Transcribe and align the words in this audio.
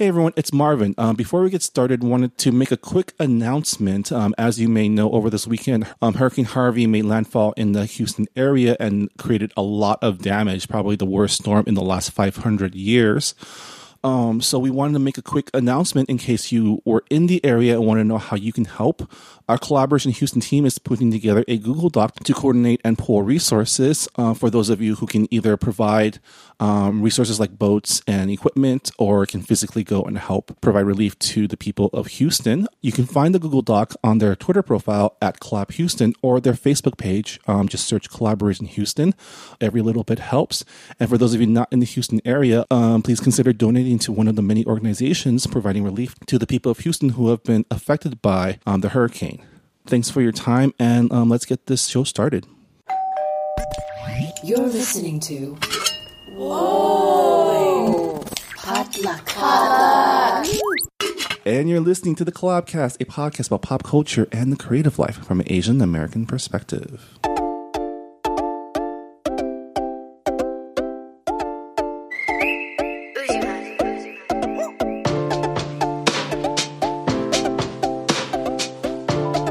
Hey 0.00 0.08
everyone, 0.08 0.32
it's 0.34 0.50
Marvin. 0.50 0.94
Um, 0.96 1.14
before 1.14 1.42
we 1.42 1.50
get 1.50 1.62
started, 1.62 2.02
wanted 2.02 2.38
to 2.38 2.52
make 2.52 2.70
a 2.70 2.78
quick 2.78 3.12
announcement. 3.18 4.10
Um, 4.10 4.34
as 4.38 4.58
you 4.58 4.66
may 4.66 4.88
know, 4.88 5.10
over 5.10 5.28
this 5.28 5.46
weekend, 5.46 5.86
um, 6.00 6.14
Hurricane 6.14 6.46
Harvey 6.46 6.86
made 6.86 7.04
landfall 7.04 7.52
in 7.58 7.72
the 7.72 7.84
Houston 7.84 8.26
area 8.34 8.78
and 8.80 9.14
created 9.18 9.52
a 9.58 9.62
lot 9.62 9.98
of 10.02 10.22
damage, 10.22 10.70
probably 10.70 10.96
the 10.96 11.04
worst 11.04 11.42
storm 11.42 11.64
in 11.66 11.74
the 11.74 11.82
last 11.82 12.12
500 12.12 12.74
years. 12.74 13.34
Um, 14.02 14.40
so 14.40 14.58
we 14.58 14.70
wanted 14.70 14.94
to 14.94 15.00
make 15.00 15.18
a 15.18 15.22
quick 15.22 15.50
announcement 15.52 16.08
in 16.08 16.16
case 16.16 16.50
you 16.50 16.80
were 16.86 17.04
in 17.10 17.26
the 17.26 17.44
area 17.44 17.74
and 17.74 17.86
want 17.86 18.00
to 18.00 18.04
know 18.04 18.16
how 18.16 18.36
you 18.36 18.54
can 18.54 18.64
help. 18.64 19.02
Our 19.50 19.58
collaboration 19.58 20.12
Houston 20.12 20.40
team 20.40 20.64
is 20.64 20.78
putting 20.78 21.10
together 21.10 21.44
a 21.48 21.58
Google 21.58 21.88
Doc 21.88 22.14
to 22.22 22.32
coordinate 22.32 22.80
and 22.84 22.96
pull 22.96 23.24
resources 23.24 24.08
uh, 24.14 24.32
for 24.32 24.48
those 24.48 24.70
of 24.70 24.80
you 24.80 24.94
who 24.94 25.08
can 25.08 25.26
either 25.34 25.56
provide 25.56 26.20
um, 26.60 27.02
resources 27.02 27.40
like 27.40 27.58
boats 27.58 28.00
and 28.06 28.30
equipment 28.30 28.92
or 28.96 29.26
can 29.26 29.42
physically 29.42 29.82
go 29.82 30.04
and 30.04 30.18
help 30.18 30.56
provide 30.60 30.86
relief 30.86 31.18
to 31.18 31.48
the 31.48 31.56
people 31.56 31.90
of 31.92 32.06
Houston. 32.06 32.68
You 32.80 32.92
can 32.92 33.06
find 33.06 33.34
the 33.34 33.40
Google 33.40 33.62
Doc 33.62 33.94
on 34.04 34.18
their 34.18 34.36
Twitter 34.36 34.62
profile 34.62 35.16
at 35.20 35.40
Collab 35.40 35.72
Houston 35.72 36.14
or 36.22 36.38
their 36.38 36.52
Facebook 36.52 36.96
page. 36.96 37.40
Um, 37.48 37.66
just 37.66 37.88
search 37.88 38.08
Collaboration 38.08 38.66
Houston. 38.66 39.14
Every 39.60 39.82
little 39.82 40.04
bit 40.04 40.20
helps. 40.20 40.64
And 41.00 41.08
for 41.08 41.18
those 41.18 41.34
of 41.34 41.40
you 41.40 41.48
not 41.48 41.72
in 41.72 41.80
the 41.80 41.86
Houston 41.86 42.20
area, 42.24 42.66
um, 42.70 43.02
please 43.02 43.18
consider 43.18 43.52
donating 43.52 43.98
to 44.00 44.12
one 44.12 44.28
of 44.28 44.36
the 44.36 44.42
many 44.42 44.64
organizations 44.64 45.48
providing 45.48 45.82
relief 45.82 46.14
to 46.26 46.38
the 46.38 46.46
people 46.46 46.70
of 46.70 46.78
Houston 46.78 47.08
who 47.10 47.30
have 47.30 47.42
been 47.42 47.64
affected 47.68 48.22
by 48.22 48.60
um, 48.64 48.82
the 48.82 48.90
hurricane. 48.90 49.39
Thanks 49.86 50.10
for 50.10 50.20
your 50.20 50.32
time, 50.32 50.72
and 50.78 51.12
um, 51.12 51.28
let's 51.28 51.44
get 51.44 51.66
this 51.66 51.86
show 51.86 52.04
started. 52.04 52.46
You're 54.44 54.68
listening 54.68 55.20
to 55.20 55.58
Whoa 56.36 58.24
Potluck. 58.56 60.46
And 61.46 61.68
you're 61.68 61.80
listening 61.80 62.14
to 62.16 62.24
the 62.24 62.32
Collabcast, 62.32 63.00
a 63.00 63.04
podcast 63.04 63.48
about 63.48 63.62
pop 63.62 63.82
culture 63.82 64.28
and 64.30 64.52
the 64.52 64.56
creative 64.56 64.98
life 64.98 65.24
from 65.24 65.40
an 65.40 65.46
Asian 65.50 65.80
American 65.80 66.26
perspective. 66.26 67.18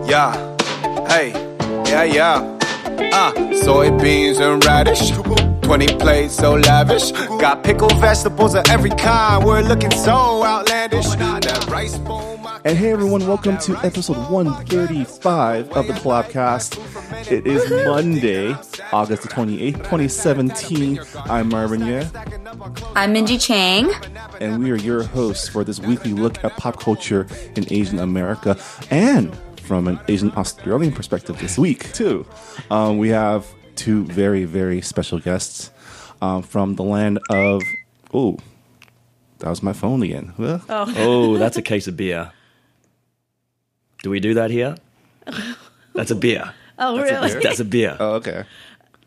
Yeah, 0.09 0.33
hey, 1.07 1.29
yeah, 1.85 2.03
yeah. 2.03 2.57
Uh, 3.13 3.31
soybeans 3.61 4.39
and 4.39 4.65
radish. 4.65 5.11
20 5.61 5.87
plates 5.99 6.33
so 6.33 6.55
lavish. 6.55 7.11
Got 7.11 7.63
pickled 7.63 7.95
vegetables 7.99 8.55
of 8.55 8.65
every 8.69 8.89
kind. 8.89 9.45
We're 9.45 9.61
looking 9.61 9.91
so 9.91 10.43
outlandish. 10.43 11.05
That 11.09 11.67
rice 11.69 11.99
bowl, 11.99 12.37
my 12.37 12.59
And 12.65 12.75
hey 12.75 12.91
everyone, 12.91 13.27
welcome 13.27 13.59
to 13.59 13.77
episode 13.85 14.17
135 14.31 15.73
of 15.73 15.85
the 15.85 15.93
Collabcast. 15.93 17.31
It 17.31 17.45
is 17.45 17.69
Monday, 17.85 18.55
August 18.91 19.21
the 19.21 19.29
28th, 19.29 19.77
2017. 19.77 20.99
I'm 21.25 21.49
Marvin 21.49 21.81
Yueh, 21.81 22.91
I'm 22.95 23.13
Minji 23.13 23.39
Chang. 23.39 23.91
and 24.41 24.63
we 24.63 24.71
are 24.71 24.75
your 24.75 25.03
hosts 25.03 25.47
for 25.47 25.63
this 25.63 25.79
weekly 25.79 26.13
look 26.13 26.43
at 26.43 26.57
pop 26.57 26.79
culture 26.79 27.27
in 27.55 27.71
Asian 27.71 27.99
America 27.99 28.57
and 28.89 29.37
from 29.69 29.87
an 29.87 29.99
Asian 30.07 30.31
Australian 30.35 30.91
perspective 30.91 31.37
this 31.39 31.55
week, 31.55 31.93
too. 31.93 32.25
Um, 32.71 32.97
we 32.97 33.09
have 33.09 33.45
two 33.75 34.03
very, 34.05 34.43
very 34.45 34.81
special 34.81 35.19
guests 35.19 35.69
um, 36.23 36.41
from 36.41 36.73
the 36.75 36.81
land 36.83 37.19
of. 37.29 37.61
Oh, 38.11 38.39
that 39.37 39.47
was 39.49 39.61
my 39.61 39.73
phone 39.73 40.01
again. 40.01 40.33
Well, 40.39 40.63
Oh, 40.67 41.37
that's 41.41 41.55
a 41.55 41.61
case 41.61 41.85
of 41.87 41.95
beer. 41.95 42.31
Do 44.01 44.09
we 44.09 44.19
do 44.19 44.33
that 44.33 44.49
here? 44.49 44.75
That's 45.93 46.09
a 46.09 46.15
beer. 46.15 46.51
Oh, 46.79 46.97
really? 46.99 47.31
That's 47.39 47.59
a 47.59 47.65
beer. 47.65 47.95
Oh, 47.99 48.13
okay. 48.15 48.45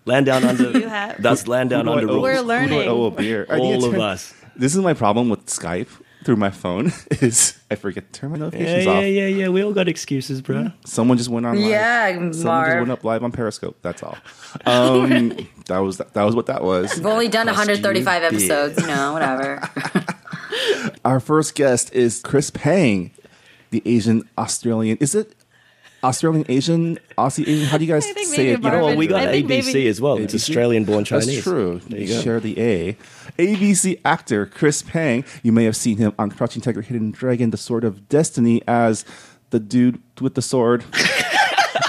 Land 0.04 0.26
down 0.26 0.44
under. 0.44 0.70
you 0.78 0.86
have- 0.88 1.20
That's 1.20 1.48
land 1.48 1.70
down 1.70 1.86
Who 1.86 1.92
I 1.92 1.94
under 1.96 2.06
rules. 2.06 2.22
We're 2.22 2.36
who 2.36 2.44
do 2.44 2.50
I 2.52 2.56
learning. 2.60 2.88
owe 2.88 3.04
a 3.06 3.10
beer? 3.10 3.46
I 3.50 3.58
need 3.58 3.62
to 3.70 3.74
All 3.78 3.84
of 3.86 3.90
turn- 3.92 4.00
us. 4.00 4.32
This 4.54 4.76
is 4.76 4.80
my 4.82 4.94
problem 4.94 5.28
with 5.28 5.46
Skype 5.46 5.88
through 6.24 6.36
my 6.36 6.50
phone 6.50 6.92
is 7.10 7.58
I 7.70 7.74
forget 7.74 8.12
to 8.12 8.20
turn 8.20 8.30
my 8.32 8.38
notifications 8.38 8.84
yeah, 8.84 8.90
off. 8.92 9.02
yeah, 9.02 9.08
yeah. 9.08 9.26
Yeah. 9.26 9.48
We 9.48 9.62
all 9.64 9.72
got 9.72 9.88
excuses, 9.88 10.40
bro. 10.42 10.70
Someone 10.84 11.18
just 11.18 11.28
went 11.30 11.46
on 11.46 11.56
live. 11.60 11.70
Yeah, 11.70 12.08
Someone 12.12 12.32
just 12.32 12.44
went 12.44 12.90
up 12.90 13.04
live 13.04 13.22
on 13.24 13.32
Periscope. 13.32 13.78
That's 13.82 14.02
all. 14.02 14.16
Um, 14.66 15.30
that 15.66 15.78
was 15.78 15.96
that 15.96 16.14
was 16.24 16.34
what 16.36 16.44
that 16.46 16.62
was. 16.62 16.94
We've 16.96 17.06
only 17.06 17.28
done 17.28 17.46
135 17.46 18.22
you 18.22 18.28
beer. 18.28 18.28
episodes, 18.28 18.78
you 18.82 18.86
know, 18.86 19.14
whatever. 19.14 19.62
Our 21.04 21.20
first 21.20 21.54
guest 21.54 21.92
is 21.94 22.20
Chris 22.22 22.50
Pang, 22.50 23.12
the 23.70 23.82
Asian 23.86 24.28
Australian. 24.36 24.98
Is 24.98 25.14
it 25.14 25.34
Australian 26.04 26.44
Asian 26.48 26.98
Aussie 27.16 27.46
Asian? 27.48 27.66
How 27.66 27.78
do 27.78 27.84
you 27.86 27.92
guys 27.92 28.04
say 28.04 28.12
maybe 28.14 28.26
it? 28.26 28.36
You 28.50 28.56
know, 28.58 28.60
Marvin- 28.68 28.82
Well, 28.84 28.96
we 28.96 29.06
got 29.06 29.28
ABC 29.28 29.46
maybe- 29.48 29.88
as 29.88 30.00
well. 30.00 30.18
It's 30.18 30.34
Australian-born 30.34 31.04
Chinese. 31.04 31.26
That's 31.28 31.42
true. 31.42 31.80
There 31.88 31.98
you 32.00 32.06
you 32.08 32.14
go. 32.16 32.20
share 32.22 32.40
the 32.40 32.60
A. 32.60 32.96
ABC 33.38 34.00
actor 34.04 34.46
Chris 34.46 34.82
Pang. 34.82 35.24
You 35.42 35.52
may 35.52 35.64
have 35.64 35.76
seen 35.76 35.96
him 35.98 36.12
on 36.18 36.30
Crouching 36.30 36.62
Tiger, 36.62 36.82
Hidden 36.82 37.10
Dragon, 37.12 37.50
The 37.50 37.56
Sword 37.56 37.84
of 37.84 38.08
Destiny 38.08 38.62
as 38.68 39.04
the 39.50 39.60
dude 39.60 40.00
with 40.20 40.34
the 40.34 40.42
sword. 40.42 40.84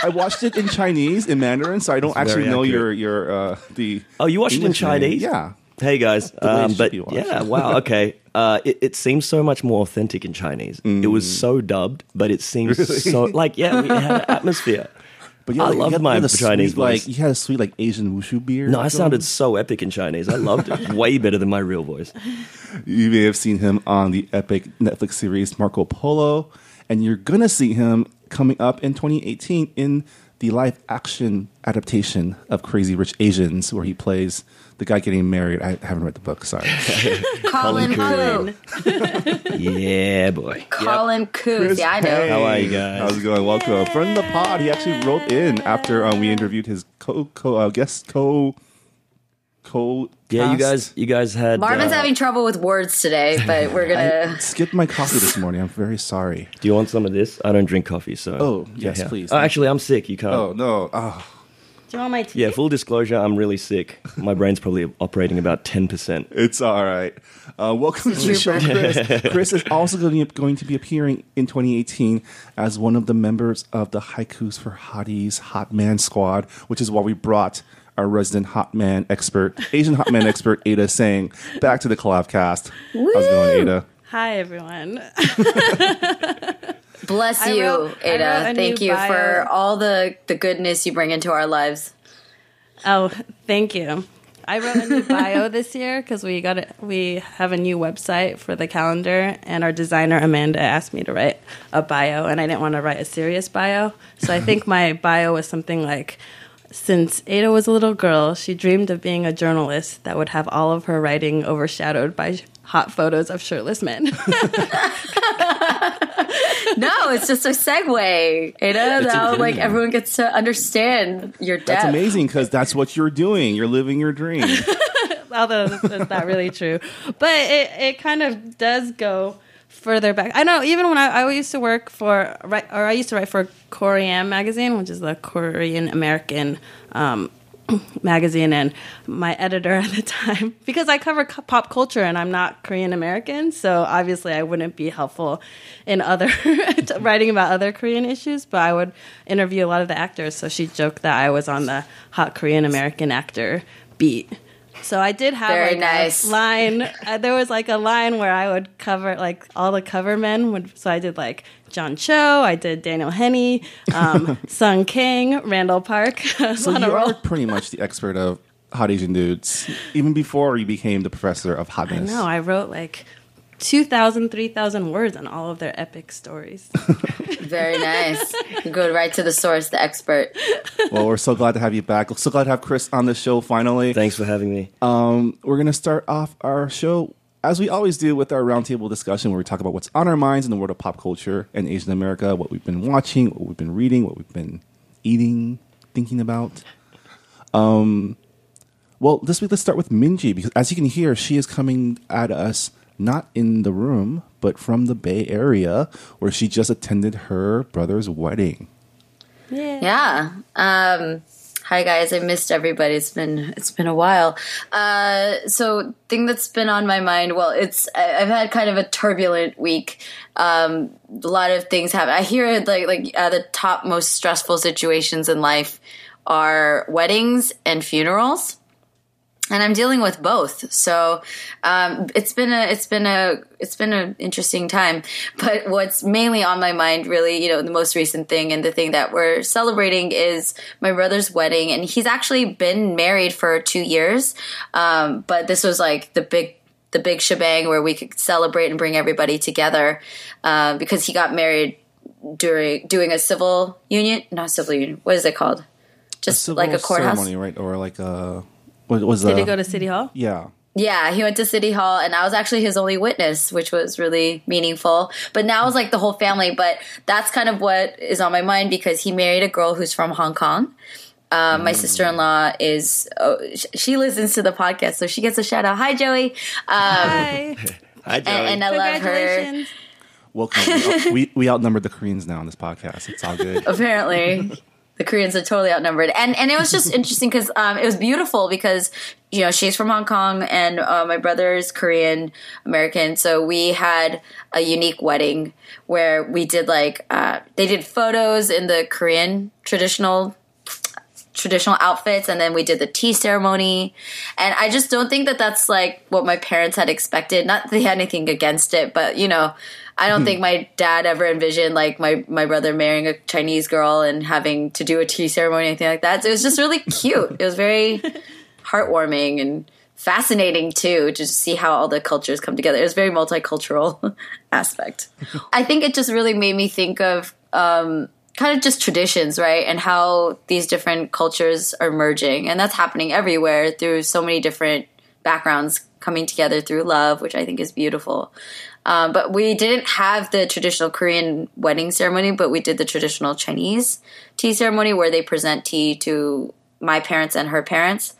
I 0.03 0.09
watched 0.09 0.43
it 0.43 0.57
in 0.57 0.67
Chinese, 0.67 1.27
in 1.27 1.39
Mandarin, 1.39 1.79
so 1.79 1.93
I 1.93 1.99
don't 1.99 2.15
actually 2.17 2.45
know 2.47 2.63
your 2.63 2.91
your 2.91 3.31
uh, 3.31 3.55
the. 3.75 4.01
Oh, 4.19 4.25
you 4.25 4.39
watched 4.41 4.55
it 4.55 4.59
in 4.59 4.63
English 4.67 4.81
name. 4.81 4.89
Chinese? 5.01 5.21
Yeah. 5.21 5.53
Hey 5.79 5.97
guys, 5.97 6.31
um, 6.41 6.73
but 6.75 6.93
yeah, 6.93 7.41
wow, 7.43 7.77
okay. 7.77 8.15
Uh, 8.35 8.59
it, 8.65 8.79
it 8.81 8.95
seems 8.95 9.27
so 9.27 9.43
much 9.43 9.63
more 9.63 9.81
authentic 9.83 10.25
in 10.25 10.33
Chinese. 10.33 10.81
It 10.83 11.05
was 11.05 11.39
so 11.39 11.61
dubbed, 11.61 12.03
but 12.15 12.31
it 12.31 12.41
seems 12.41 12.77
Mm. 12.79 12.89
Really? 12.89 12.99
so 13.01 13.23
like 13.25 13.59
yeah, 13.59 13.79
we 13.79 13.87
had 13.89 14.09
an 14.21 14.25
atmosphere. 14.27 14.87
But 15.45 15.59
I 15.59 15.69
like, 15.69 15.77
loved 15.77 16.01
my 16.01 16.19
Chinese 16.19 16.71
sweet, 16.71 16.81
like 16.81 17.01
voice. 17.01 17.07
you 17.07 17.15
had 17.15 17.31
a 17.31 17.35
sweet 17.35 17.59
like 17.59 17.73
Asian 17.77 18.17
wushu 18.17 18.45
beard. 18.45 18.71
No, 18.71 18.79
I 18.79 18.83
going. 18.83 18.89
sounded 18.91 19.23
so 19.23 19.55
epic 19.55 19.81
in 19.81 19.89
Chinese. 19.89 20.29
I 20.29 20.35
loved 20.35 20.69
it 20.69 20.93
way 20.93 21.17
better 21.17 21.37
than 21.37 21.49
my 21.49 21.59
real 21.59 21.83
voice. 21.83 22.13
You 22.85 23.09
may 23.09 23.23
have 23.23 23.35
seen 23.35 23.59
him 23.59 23.81
on 23.85 24.11
the 24.11 24.29
epic 24.31 24.65
Netflix 24.79 25.13
series 25.13 25.59
Marco 25.59 25.83
Polo, 25.85 26.49
and 26.87 27.03
you're 27.03 27.17
gonna 27.17 27.49
see 27.49 27.73
him 27.73 28.05
coming 28.29 28.59
up 28.59 28.83
in 28.83 28.93
2018 28.93 29.73
in 29.75 30.05
the 30.39 30.51
live 30.51 30.81
action 30.89 31.49
adaptation 31.65 32.35
of 32.49 32.63
Crazy 32.63 32.95
Rich 32.95 33.13
Asians, 33.19 33.73
where 33.73 33.83
he 33.83 33.93
plays 33.93 34.43
the 34.78 34.85
guy 34.85 35.00
getting 35.00 35.29
married. 35.29 35.61
I 35.61 35.75
haven't 35.81 36.03
read 36.03 36.13
the 36.16 36.19
book. 36.19 36.45
Sorry. 36.45 36.67
Colin 37.45 37.94
Colin 37.95 38.53
Khoo. 38.53 39.59
Yeah, 39.59 40.31
boy. 40.31 40.66
Colin 40.69 41.28
Khoo. 41.28 41.78
Yeah, 41.78 41.91
I 41.91 42.00
know. 42.00 42.28
How 42.29 42.44
are 42.44 42.57
you 42.59 42.69
guys? 42.72 43.00
How's 43.00 43.17
it 43.17 43.23
going? 43.23 43.45
Welcome, 43.45 43.85
friend 43.88 44.17
of 44.17 44.23
the 44.23 44.31
pod. 44.31 44.61
He 44.61 44.69
actually 44.69 45.06
wrote 45.06 45.31
in 45.31 45.61
after 45.61 46.06
um, 46.06 46.19
we 46.19 46.29
interviewed 46.31 46.66
his 46.66 46.85
co 47.00 47.25
co 47.34 47.56
uh, 47.56 47.69
guest 47.69 48.07
co 48.07 48.56
co. 49.63 50.09
Yeah, 50.29 50.51
you 50.51 50.57
guys, 50.57 50.94
you 50.95 51.05
guys 51.05 51.34
had. 51.34 51.59
Marvin's 51.59 51.91
uh, 51.91 51.95
having 51.95 52.16
trouble 52.16 52.44
with 52.44 52.57
words 52.57 53.00
today, 53.01 53.38
but 53.45 53.72
we're 53.72 53.88
gonna. 53.88 54.40
skipped 54.41 54.73
my 54.73 54.85
coffee 54.85 55.19
this 55.19 55.38
morning. 55.38 55.61
I'm 55.61 55.67
very 55.67 55.97
sorry. 55.97 56.50
Do 56.59 56.67
you 56.67 56.73
want 56.73 56.90
some 56.90 57.05
of 57.05 57.13
this? 57.13 57.40
I 57.45 57.51
don't 57.51 57.66
drink 57.66 57.85
coffee, 57.85 58.16
so. 58.16 58.38
Oh, 58.40 58.67
yes, 58.75 59.00
yeah. 59.00 59.07
please. 59.07 59.31
Oh, 59.31 59.38
actually, 59.38 59.67
I'm 59.67 59.79
sick. 59.79 60.09
You 60.09 60.17
can't. 60.17 60.34
Oh 60.34 60.53
no! 60.53 60.90
Oh, 60.91 61.25
Do 61.93 61.97
you 61.97 62.01
want 62.01 62.11
my 62.11 62.23
tea? 62.23 62.41
Yeah, 62.41 62.49
full 62.49 62.69
disclosure, 62.69 63.17
I'm 63.17 63.35
really 63.35 63.55
sick. 63.55 63.99
My 64.17 64.33
brain's 64.33 64.59
probably 64.59 64.91
operating 64.99 65.37
about 65.37 65.63
10%. 65.63 66.25
It's 66.31 66.59
all 66.59 66.83
right. 66.83 67.15
Uh, 67.59 67.75
welcome 67.77 68.15
to 68.15 68.19
the 68.19 68.33
show, 68.33 68.59
Chris. 68.59 69.21
Chris 69.31 69.53
is 69.53 69.63
also 69.69 69.99
going 69.99 70.25
to, 70.25 70.33
going 70.33 70.55
to 70.55 70.65
be 70.65 70.73
appearing 70.73 71.23
in 71.35 71.45
2018 71.45 72.23
as 72.57 72.79
one 72.79 72.95
of 72.95 73.05
the 73.05 73.13
members 73.13 73.65
of 73.71 73.91
the 73.91 73.99
Haikus 73.99 74.57
for 74.57 74.71
Hotties 74.71 75.37
Hot 75.37 75.71
Man 75.71 75.99
Squad, 75.99 76.45
which 76.65 76.81
is 76.81 76.89
why 76.89 77.01
we 77.01 77.13
brought 77.13 77.61
our 77.95 78.07
resident 78.07 78.47
hot 78.47 78.73
man 78.73 79.05
expert, 79.07 79.59
Asian 79.71 79.93
hot 79.93 80.11
man 80.11 80.25
expert, 80.25 80.63
Ada 80.65 80.87
Tseng, 80.87 81.31
back 81.61 81.79
to 81.81 81.87
the 81.87 81.95
Collabcast. 81.95 82.71
How's 82.91 83.25
it 83.25 83.29
going, 83.29 83.61
Ada? 83.61 83.85
Hi, 84.09 84.37
everyone. 84.37 84.99
Bless 87.08 87.46
you, 87.47 87.64
wrote- 87.64 87.97
Ada. 88.03 88.53
Thank 88.55 88.82
you 88.82 88.91
bio. 88.94 89.08
for 89.08 89.47
all 89.50 89.78
the 89.78 90.16
the 90.28 90.35
goodness 90.35 90.85
you 90.85 90.94
bring 90.94 91.11
into 91.11 91.32
our 91.32 91.47
lives. 91.47 91.94
Oh, 92.85 93.09
thank 93.47 93.76
you. 93.76 94.05
I 94.46 94.59
wrote 94.59 94.76
a 94.76 94.88
new 94.88 95.03
bio 95.08 95.47
this 95.47 95.73
year 95.73 96.02
because 96.02 96.23
we 96.23 96.41
got 96.41 96.58
it. 96.58 96.73
We 96.82 97.23
have 97.38 97.52
a 97.53 97.58
new 97.58 97.78
website 97.78 98.40
for 98.40 98.55
the 98.55 98.67
calendar, 98.67 99.38
and 99.44 99.64
our 99.64 99.72
designer 99.72 100.17
Amanda 100.17 100.59
asked 100.59 100.94
me 100.94 101.03
to 101.03 101.14
write 101.14 101.40
a 101.72 101.82
bio, 101.82 102.26
and 102.26 102.41
I 102.41 102.47
didn't 102.47 102.59
want 102.61 102.73
to 102.76 102.82
write 102.82 103.00
a 103.00 103.06
serious 103.06 103.47
bio, 103.47 103.94
so 104.17 104.34
I 104.34 104.41
think 104.41 104.67
my 104.76 104.94
bio 104.94 105.34
was 105.34 105.47
something 105.47 105.84
like. 105.84 106.17
Since 106.72 107.22
Ada 107.28 107.52
was 107.52 107.67
a 107.67 107.72
little 107.72 107.94
girl, 107.94 108.34
she 108.34 108.56
dreamed 108.56 108.90
of 108.90 108.99
being 108.99 109.28
a 109.28 109.32
journalist 109.32 110.03
that 110.06 110.17
would 110.17 110.29
have 110.29 110.47
all 110.47 110.72
of 110.72 110.85
her 110.85 110.99
writing 110.99 111.46
overshadowed 111.46 112.16
by 112.16 112.40
hot 112.64 112.91
photos 112.91 113.29
of 113.29 113.44
shirtless 113.44 113.84
men. 113.84 114.08
No, 116.78 117.09
it's 117.09 117.28
just 117.28 117.46
a 117.46 117.49
segue, 117.49 118.55
Ada. 118.61 119.02
Now, 119.02 119.35
like 119.35 119.58
everyone 119.58 119.90
gets 119.90 120.16
to 120.17 120.25
understand 120.25 121.34
your 121.40 121.58
depth. 121.58 121.67
That's 121.67 121.85
amazing 121.85 122.28
because 122.28 122.49
that's 122.49 122.73
what 122.73 122.96
you're 122.96 123.09
doing. 123.09 123.55
You're 123.55 123.67
living 123.67 123.99
your 123.99 124.11
dream. 124.11 124.46
although 125.34 125.67
that's 125.67 126.09
not 126.09 126.25
really 126.25 126.49
true. 126.49 126.79
But 127.20 127.29
it, 127.29 127.72
it 127.79 127.99
kind 127.99 128.22
of 128.22 128.58
does 128.58 128.91
go 128.91 129.37
further 129.67 130.14
back. 130.14 130.31
I 130.35 130.43
know 130.43 130.64
even 130.64 130.87
when 130.87 130.97
I, 130.97 131.22
I 131.23 131.31
used 131.31 131.52
to 131.52 131.59
work 131.59 131.90
for, 131.90 132.37
right, 132.43 132.66
or 132.72 132.85
I 132.85 132.93
used 132.93 133.09
to 133.09 133.16
write 133.16 133.29
for 133.29 133.47
KoreAm 133.72 134.28
magazine, 134.28 134.78
which 134.78 134.90
is 134.90 134.99
the 134.99 135.16
Korean 135.16 135.90
American 135.90 136.59
um, 136.91 137.31
magazine, 138.01 138.53
and 138.53 138.73
my 139.07 139.33
editor 139.33 139.73
at 139.83 139.91
the 139.91 140.01
time, 140.01 140.55
because 140.65 140.89
I 140.89 140.97
cover 140.97 141.25
pop 141.25 141.69
culture 141.69 142.01
and 142.01 142.17
I'm 142.17 142.31
not 142.31 142.63
Korean 142.63 142.93
American, 142.93 143.51
so 143.51 143.83
obviously 143.83 144.33
I 144.33 144.43
wouldn't 144.43 144.75
be 144.75 144.89
helpful 144.89 145.41
in 145.85 146.01
other 146.01 146.29
writing 146.99 147.29
about 147.29 147.51
other 147.51 147.71
Korean 147.71 148.05
issues. 148.05 148.45
But 148.45 148.61
I 148.61 148.73
would 148.73 148.91
interview 149.25 149.65
a 149.65 149.67
lot 149.67 149.81
of 149.81 149.87
the 149.87 149.97
actors, 149.97 150.35
so 150.35 150.49
she 150.49 150.67
joked 150.67 151.01
that 151.03 151.17
I 151.17 151.29
was 151.29 151.47
on 151.47 151.65
the 151.65 151.85
hot 152.11 152.35
Korean 152.35 152.65
American 152.65 153.11
actor 153.11 153.63
beat. 153.97 154.31
So 154.81 154.99
I 154.99 155.13
did 155.13 155.33
have 155.33 155.49
Very 155.49 155.71
like 155.71 155.79
nice. 155.79 156.25
a 156.25 156.29
line. 156.29 156.81
Uh, 157.07 157.17
there 157.17 157.33
was 157.33 157.49
like 157.49 157.69
a 157.69 157.77
line 157.77 158.17
where 158.17 158.33
I 158.33 158.51
would 158.51 158.77
cover 158.77 159.15
like 159.15 159.47
all 159.55 159.71
the 159.71 159.81
cover 159.81 160.17
men. 160.17 160.51
Would, 160.51 160.77
so 160.77 160.91
I 160.91 160.99
did 160.99 161.15
like 161.15 161.45
John 161.73 161.96
Cho, 161.96 162.14
I 162.43 162.55
did 162.55 162.81
Daniel 162.84 163.09
Henney, 163.09 163.64
um, 163.93 164.37
Sung 164.47 164.85
Kang, 164.85 165.41
Randall 165.47 165.81
Park. 165.81 166.22
So 166.55 166.72
on 166.73 166.84
a 166.84 166.87
you 166.87 166.93
roll. 166.93 167.09
are 167.11 167.14
pretty 167.16 167.46
much 167.46 167.72
the 167.72 167.81
expert 167.81 168.16
of 168.16 168.40
hot 168.72 168.91
Asian 168.91 169.11
dudes, 169.11 169.70
even 169.93 170.14
before 170.14 170.55
you 170.58 170.66
became 170.66 171.02
the 171.02 171.09
professor 171.09 171.53
of 171.53 171.70
I 171.70 171.73
hotness. 171.73 172.09
No, 172.09 172.23
I 172.25 172.40
wrote 172.40 172.70
like 172.70 173.05
2,000, 173.59 174.29
3,000 174.29 174.91
words 174.91 175.16
on 175.17 175.25
all 175.28 175.49
of 175.49 175.59
their 175.59 175.78
epic 175.79 176.11
stories. 176.11 176.70
Very 177.40 177.78
nice. 177.78 178.34
You 178.64 178.72
go 178.72 178.91
right 178.93 179.11
to 179.14 179.23
the 179.23 179.31
source, 179.31 179.70
the 179.70 179.81
expert. 179.81 180.35
Well, 180.91 181.08
we're 181.08 181.17
so 181.17 181.34
glad 181.35 181.53
to 181.53 181.59
have 181.59 181.73
you 181.73 181.81
back. 181.81 182.09
so 182.17 182.29
glad 182.29 182.43
to 182.46 182.49
have 182.52 182.61
Chris 182.61 182.90
on 182.93 183.05
the 183.05 183.14
show 183.16 183.41
finally. 183.41 183.93
Thanks 183.93 184.16
for 184.16 184.25
having 184.25 184.53
me. 184.53 184.72
Um, 184.81 185.40
we're 185.43 185.58
going 185.58 185.67
to 185.67 185.73
start 185.73 186.05
off 186.08 186.35
our 186.41 186.70
show 186.70 187.16
as 187.43 187.59
we 187.59 187.67
always 187.69 187.97
do 187.97 188.16
with 188.16 188.31
our 188.31 188.41
roundtable 188.41 188.90
discussion 188.90 189.31
where 189.31 189.37
we 189.37 189.43
talk 189.43 189.59
about 189.59 189.73
what's 189.73 189.90
on 189.93 190.07
our 190.07 190.16
minds 190.16 190.45
in 190.45 190.51
the 190.51 190.57
world 190.57 190.69
of 190.69 190.78
pop 190.78 190.97
culture 190.97 191.49
and 191.53 191.67
Asian 191.67 191.91
America, 191.91 192.35
what 192.35 192.49
we've 192.49 192.63
been 192.63 192.81
watching, 192.81 193.28
what 193.28 193.47
we've 193.47 193.57
been 193.57 193.75
reading, 193.75 194.05
what 194.05 194.17
we've 194.17 194.31
been 194.34 194.61
eating, 195.03 195.59
thinking 195.93 196.22
about. 196.22 196.63
Um, 197.53 198.16
well, 198.99 199.17
this 199.19 199.41
week 199.41 199.51
let's 199.51 199.61
start 199.61 199.78
with 199.78 199.90
Minji 199.90 200.34
because 200.34 200.51
as 200.55 200.72
you 200.72 200.75
can 200.75 200.85
hear, 200.85 201.16
she 201.16 201.35
is 201.35 201.45
coming 201.45 201.99
at 202.09 202.31
us 202.31 202.72
not 202.97 203.29
in 203.35 203.63
the 203.63 203.73
room, 203.73 204.23
but 204.39 204.57
from 204.57 204.85
the 204.85 204.96
Bay 204.96 205.28
Area 205.28 205.89
where 206.19 206.31
she 206.31 206.47
just 206.47 206.69
attended 206.69 207.16
her 207.16 207.63
brother's 207.66 208.09
wedding. 208.09 208.69
Yeah. 209.49 209.79
Yeah. 209.81 210.31
Um, 210.55 211.23
hi 211.63 211.83
guys, 211.83 212.13
I 212.13 212.19
missed 212.19 212.51
everybody. 212.51 212.95
It's 212.95 213.11
been 213.11 213.53
it's 213.57 213.71
been 213.71 213.87
a 213.87 213.95
while. 213.95 214.37
Uh, 214.71 215.35
so 215.47 215.93
thing 216.09 216.25
that's 216.25 216.47
been 216.47 216.69
on 216.69 216.85
my 216.85 216.99
mind. 216.99 217.35
Well, 217.35 217.49
it's 217.49 217.87
I've 217.95 218.27
had 218.27 218.51
kind 218.51 218.69
of 218.69 218.77
a 218.77 218.83
turbulent 218.83 219.57
week. 219.57 220.05
Um, 220.35 220.91
a 221.23 221.27
lot 221.27 221.51
of 221.51 221.69
things 221.69 221.91
happen. 221.91 222.13
I 222.13 222.21
hear 222.21 222.59
like 222.61 222.87
like 222.87 223.11
uh, 223.15 223.29
the 223.29 223.45
top 223.51 223.85
most 223.85 224.09
stressful 224.09 224.57
situations 224.57 225.29
in 225.29 225.41
life 225.41 225.79
are 226.25 226.85
weddings 226.89 227.53
and 227.65 227.83
funerals 227.83 228.57
and 229.53 229.61
I'm 229.61 229.73
dealing 229.73 230.02
with 230.02 230.20
both. 230.20 230.73
So 230.73 231.22
um, 231.64 232.08
it's 232.16 232.34
been 232.34 232.52
a 232.52 232.64
it's 232.64 232.88
been 232.88 233.05
a 233.05 233.44
it's 233.59 233.76
been 233.76 233.94
an 233.94 234.16
interesting 234.17 234.67
time. 234.67 235.03
But 235.38 235.70
what's 235.70 236.03
mainly 236.03 236.44
on 236.44 236.59
my 236.59 236.72
mind, 236.72 237.05
really, 237.05 237.44
you 237.44 237.50
know, 237.50 237.61
the 237.61 237.72
most 237.72 237.96
recent 237.96 238.28
thing 238.28 238.52
and 238.52 238.66
the 238.66 238.72
thing 238.72 238.91
that 238.91 239.14
we're 239.14 239.44
celebrating 239.44 240.11
is 240.11 240.55
my 240.82 240.91
brother's 240.91 241.32
wedding, 241.32 241.72
and 241.72 241.85
he's 241.85 242.08
actually 242.08 242.46
been 242.46 242.96
married 242.96 243.32
for 243.32 243.61
two 243.61 243.82
years. 243.82 244.34
Um, 244.73 245.23
but 245.28 245.46
this 245.46 245.64
was 245.64 245.79
like 245.79 246.16
the 246.16 246.23
big 246.23 246.56
the 246.90 246.99
big 246.99 247.22
shebang 247.22 247.67
where 247.67 247.82
we 247.82 247.94
could 247.94 248.20
celebrate 248.20 248.70
and 248.70 248.79
bring 248.79 248.96
everybody 248.96 249.38
together 249.38 250.02
uh, 250.44 250.78
because 250.79 251.06
he 251.06 251.14
got 251.14 251.34
married 251.34 251.78
during 252.38 252.88
doing 252.88 253.11
a 253.11 253.20
civil 253.20 253.79
union, 253.88 254.23
not 254.32 254.49
civil 254.49 254.73
union. 254.73 254.99
What 255.03 255.16
is 255.16 255.26
it 255.26 255.35
called? 255.35 255.64
Just 256.22 256.44
Civil 256.44 256.58
like 256.58 256.74
a 256.74 256.79
courthouse. 256.79 257.17
ceremony, 257.17 257.36
right? 257.36 257.58
Or 257.58 257.77
like 257.77 258.00
a 258.00 258.44
what 258.88 259.01
was 259.01 259.22
Did 259.24 259.34
a, 259.34 259.39
he 259.39 259.46
go 259.46 259.56
to 259.56 259.63
City 259.63 259.88
Hall? 259.88 260.10
Yeah. 260.13 260.48
Yeah, 260.75 261.12
he 261.12 261.22
went 261.22 261.38
to 261.38 261.46
City 261.46 261.72
Hall, 261.72 262.00
and 262.00 262.15
I 262.15 262.24
was 262.24 262.34
actually 262.34 262.63
his 262.63 262.77
only 262.77 262.98
witness, 262.98 263.51
which 263.51 263.72
was 263.72 264.00
really 264.00 264.41
meaningful. 264.48 265.12
But 265.32 265.46
now 265.46 265.68
it's 265.68 265.75
like 265.75 265.91
the 265.91 266.00
whole 266.00 266.13
family. 266.13 266.56
But 266.56 266.80
that's 267.06 267.30
kind 267.30 267.48
of 267.48 267.62
what 267.62 268.00
is 268.00 268.20
on 268.20 268.32
my 268.32 268.41
mind 268.41 268.72
because 268.72 269.01
he 269.01 269.12
married 269.12 269.44
a 269.44 269.48
girl 269.48 269.75
who's 269.75 269.94
from 269.94 270.12
Hong 270.12 270.34
Kong. 270.34 270.74
Um, 271.32 271.63
my 271.63 271.72
sister 271.72 272.03
in 272.06 272.15
law 272.15 272.53
is, 272.60 273.10
oh, 273.20 273.39
she 273.75 273.98
listens 273.98 274.34
to 274.34 274.44
the 274.44 274.51
podcast, 274.51 274.96
so 274.96 275.08
she 275.08 275.22
gets 275.22 275.38
a 275.38 275.44
shout 275.44 275.65
out. 275.65 275.77
Hi, 275.77 275.94
Joey. 275.96 276.32
Um, 276.32 276.36
Hi. 276.68 277.56
Hi, 278.06 278.20
Joey. 278.20 278.34
and, 278.34 278.63
and 278.63 278.63
I 278.63 278.70
love 278.70 279.01
her. 279.01 279.10
Congratulations. 279.10 279.70
Welcome. 280.34 280.63
we, 281.06 281.12
we 281.12 281.32
we 281.36 281.50
outnumbered 281.50 281.84
the 281.84 281.89
Koreans 281.89 282.25
now 282.25 282.39
on 282.39 282.48
this 282.48 282.56
podcast. 282.56 283.10
It's 283.10 283.24
all 283.24 283.38
good. 283.38 283.68
apparently 283.68 284.51
the 284.98 285.03
koreans 285.03 285.36
are 285.36 285.41
totally 285.41 285.72
outnumbered. 285.72 286.12
And 286.15 286.36
and 286.36 286.51
it 286.51 286.60
was 286.60 286.72
just 286.72 286.93
interesting 286.93 287.29
because 287.29 287.51
um, 287.55 287.77
it 287.77 287.86
was 287.86 287.95
beautiful 287.95 288.50
because 288.50 288.91
you 289.31 289.41
know 289.41 289.51
she's 289.51 289.75
from 289.75 289.88
hong 289.88 290.05
kong 290.05 290.43
and 290.43 290.79
uh, 290.79 291.05
my 291.05 291.17
brother's 291.17 291.72
korean 291.72 292.31
american. 292.65 293.15
So 293.15 293.43
we 293.43 293.69
had 293.69 294.22
a 294.51 294.62
unique 294.62 295.01
wedding 295.01 295.53
where 295.88 296.24
we 296.24 296.45
did 296.45 296.67
like 296.67 297.05
uh, 297.10 297.39
they 297.55 297.67
did 297.67 297.84
photos 297.86 298.50
in 298.50 298.67
the 298.67 298.88
korean 298.89 299.51
traditional 299.63 300.36
traditional 301.34 301.75
outfits 301.79 302.29
and 302.29 302.39
then 302.39 302.53
we 302.53 302.63
did 302.63 302.77
the 302.77 302.86
tea 302.86 303.12
ceremony. 303.12 303.96
And 304.38 304.53
i 304.60 304.69
just 304.69 304.91
don't 304.91 305.10
think 305.10 305.25
that 305.25 305.39
that's 305.39 305.67
like 305.67 306.05
what 306.10 306.25
my 306.25 306.38
parents 306.38 306.77
had 306.77 306.89
expected. 306.89 307.48
Not 307.48 307.63
that 307.63 307.72
they 307.72 307.81
had 307.81 307.98
anything 307.98 308.29
against 308.29 308.74
it 308.75 308.93
but 308.93 309.17
you 309.17 309.27
know 309.27 309.53
i 309.98 310.07
don't 310.07 310.25
think 310.25 310.39
my 310.39 310.67
dad 310.75 311.05
ever 311.05 311.25
envisioned 311.25 311.75
like 311.75 312.00
my 312.00 312.24
my 312.27 312.45
brother 312.45 312.74
marrying 312.74 313.07
a 313.07 313.13
chinese 313.27 313.67
girl 313.67 314.01
and 314.01 314.24
having 314.24 314.72
to 314.72 314.84
do 314.84 315.00
a 315.00 315.05
tea 315.05 315.27
ceremony 315.27 315.65
or 315.65 315.67
anything 315.67 315.88
like 315.88 316.01
that 316.01 316.24
so 316.24 316.29
it 316.29 316.31
was 316.31 316.43
just 316.43 316.57
really 316.57 316.79
cute 316.79 317.36
it 317.39 317.45
was 317.45 317.55
very 317.55 318.01
heartwarming 318.63 319.39
and 319.41 319.69
fascinating 320.03 320.69
too 320.72 321.07
to 321.07 321.12
just 321.13 321.39
see 321.39 321.55
how 321.55 321.72
all 321.72 321.88
the 321.88 322.01
cultures 322.01 322.41
come 322.41 322.57
together. 322.57 322.77
It 322.77 322.84
was 322.84 322.93
very 322.93 323.10
multicultural 323.10 324.15
aspect. 324.51 325.07
I 325.53 325.63
think 325.63 325.84
it 325.84 325.93
just 325.93 326.12
really 326.12 326.34
made 326.34 326.57
me 326.57 326.67
think 326.67 327.00
of 327.00 327.34
um, 327.53 328.10
kind 328.36 328.57
of 328.57 328.62
just 328.62 328.81
traditions, 328.81 329.39
right? 329.39 329.65
And 329.65 329.79
how 329.79 330.39
these 330.48 330.67
different 330.67 331.13
cultures 331.13 331.74
are 331.75 331.89
merging. 331.89 332.50
And 332.50 332.60
that's 332.60 332.75
happening 332.75 333.13
everywhere 333.13 333.72
through 333.72 334.03
so 334.03 334.22
many 334.22 334.41
different 334.41 334.88
backgrounds 335.24 335.81
coming 336.01 336.25
together 336.25 336.60
through 336.60 336.84
love, 336.84 337.22
which 337.22 337.34
I 337.34 337.46
think 337.46 337.62
is 337.62 337.72
beautiful. 337.72 338.34
Um, 338.86 339.13
but 339.13 339.32
we 339.32 339.53
didn't 339.53 339.88
have 339.88 340.32
the 340.32 340.46
traditional 340.46 340.89
Korean 340.89 341.48
wedding 341.56 341.92
ceremony, 341.92 342.32
but 342.32 342.50
we 342.50 342.60
did 342.60 342.78
the 342.78 342.86
traditional 342.86 343.34
Chinese 343.34 344.00
tea 344.36 344.54
ceremony 344.54 344.94
where 344.94 345.10
they 345.10 345.22
present 345.22 345.63
tea 345.63 345.96
to 345.98 346.54
my 346.82 347.00
parents 347.00 347.36
and 347.36 347.50
her 347.50 347.63
parents 347.63 348.16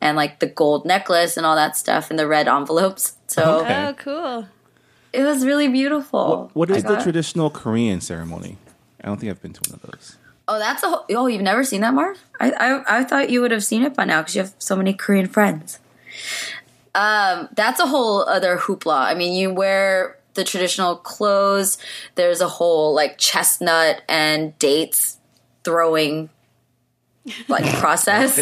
and 0.00 0.16
like 0.16 0.38
the 0.38 0.46
gold 0.46 0.86
necklace 0.86 1.36
and 1.36 1.44
all 1.44 1.56
that 1.56 1.76
stuff 1.76 2.08
and 2.10 2.18
the 2.18 2.26
red 2.26 2.48
envelopes. 2.48 3.16
So 3.26 3.60
Okay. 3.60 3.84
Oh, 3.88 3.94
cool. 3.94 4.46
it 5.12 5.24
was 5.24 5.44
really 5.44 5.68
beautiful. 5.68 6.50
What 6.54 6.70
is 6.70 6.84
the 6.84 6.96
traditional 7.02 7.50
Korean 7.50 8.00
ceremony? 8.00 8.56
I 9.02 9.08
don't 9.08 9.18
think 9.20 9.30
I've 9.30 9.42
been 9.42 9.52
to 9.52 9.70
one 9.70 9.80
of 9.82 9.90
those. 9.90 10.16
Oh, 10.50 10.58
that's 10.58 10.82
a 10.82 10.88
whole, 10.88 11.04
oh, 11.10 11.26
you've 11.26 11.42
never 11.42 11.62
seen 11.64 11.82
that, 11.82 11.92
Mark? 11.92 12.16
I 12.40 12.50
I, 12.52 13.00
I 13.00 13.04
thought 13.04 13.28
you 13.28 13.42
would 13.42 13.50
have 13.50 13.62
seen 13.64 13.82
it 13.82 13.92
by 13.94 14.06
now 14.06 14.22
because 14.22 14.34
you 14.34 14.40
have 14.42 14.54
so 14.58 14.74
many 14.76 14.94
Korean 14.94 15.26
friends. 15.26 15.78
Um, 16.98 17.48
that's 17.54 17.78
a 17.78 17.86
whole 17.86 18.22
other 18.22 18.58
hoopla. 18.58 18.98
I 18.98 19.14
mean, 19.14 19.32
you 19.32 19.52
wear 19.54 20.18
the 20.34 20.42
traditional 20.42 20.96
clothes. 20.96 21.78
There's 22.16 22.40
a 22.40 22.48
whole 22.48 22.92
like 22.92 23.18
chestnut 23.18 24.02
and 24.08 24.58
dates 24.58 25.16
throwing 25.62 26.28
like 27.46 27.64
process. 27.78 28.36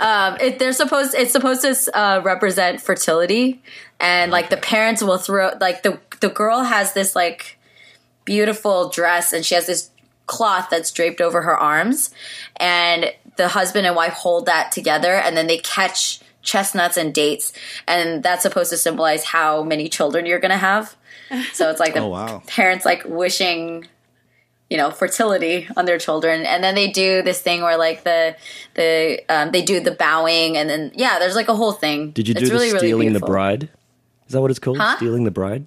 um, 0.00 0.36
it, 0.40 0.58
they're 0.58 0.72
supposed 0.72 1.14
it's 1.14 1.30
supposed 1.30 1.62
to 1.62 1.96
uh, 1.96 2.20
represent 2.24 2.80
fertility, 2.80 3.62
and 4.00 4.32
like 4.32 4.50
the 4.50 4.56
parents 4.56 5.00
will 5.00 5.18
throw 5.18 5.52
like 5.60 5.84
the 5.84 6.00
the 6.20 6.28
girl 6.28 6.64
has 6.64 6.94
this 6.94 7.14
like 7.14 7.56
beautiful 8.24 8.88
dress 8.88 9.32
and 9.32 9.46
she 9.46 9.54
has 9.54 9.66
this 9.66 9.90
cloth 10.26 10.68
that's 10.70 10.90
draped 10.90 11.20
over 11.20 11.42
her 11.42 11.58
arms 11.58 12.10
and 12.56 13.12
the 13.36 13.48
husband 13.48 13.86
and 13.86 13.96
wife 13.96 14.12
hold 14.12 14.46
that 14.46 14.70
together 14.70 15.14
and 15.14 15.36
then 15.36 15.48
they 15.48 15.58
catch 15.58 16.21
chestnuts 16.42 16.96
and 16.96 17.14
dates 17.14 17.52
and 17.86 18.22
that's 18.22 18.42
supposed 18.42 18.70
to 18.70 18.76
symbolize 18.76 19.24
how 19.24 19.62
many 19.62 19.88
children 19.88 20.26
you're 20.26 20.40
going 20.40 20.50
to 20.50 20.56
have 20.56 20.96
so 21.52 21.70
it's 21.70 21.80
like 21.80 21.94
the 21.94 22.00
Oh, 22.00 22.08
wow. 22.08 22.42
parents 22.46 22.84
like 22.84 23.04
wishing 23.04 23.86
you 24.68 24.76
know 24.76 24.90
fertility 24.90 25.68
on 25.76 25.84
their 25.84 25.98
children 25.98 26.44
and 26.44 26.64
then 26.64 26.74
they 26.74 26.90
do 26.90 27.22
this 27.22 27.40
thing 27.40 27.62
where 27.62 27.76
like 27.76 28.04
the 28.04 28.34
the 28.74 29.20
um, 29.28 29.50
they 29.52 29.62
do 29.62 29.80
the 29.80 29.90
bowing 29.92 30.56
and 30.56 30.68
then 30.70 30.90
yeah 30.94 31.18
there's 31.18 31.36
like 31.36 31.48
a 31.48 31.54
whole 31.54 31.72
thing 31.72 32.10
Did 32.10 32.26
you 32.28 32.34
do 32.34 32.40
It's 32.40 32.48
the 32.48 32.54
really, 32.54 32.66
really 32.72 32.78
stealing 32.78 33.12
the 33.12 33.20
bride? 33.20 33.68
Is 34.26 34.32
that 34.32 34.40
what 34.40 34.50
it's 34.50 34.58
called? 34.60 34.78
Huh? 34.78 34.96
Stealing 34.96 35.24
the 35.24 35.30
bride? 35.30 35.66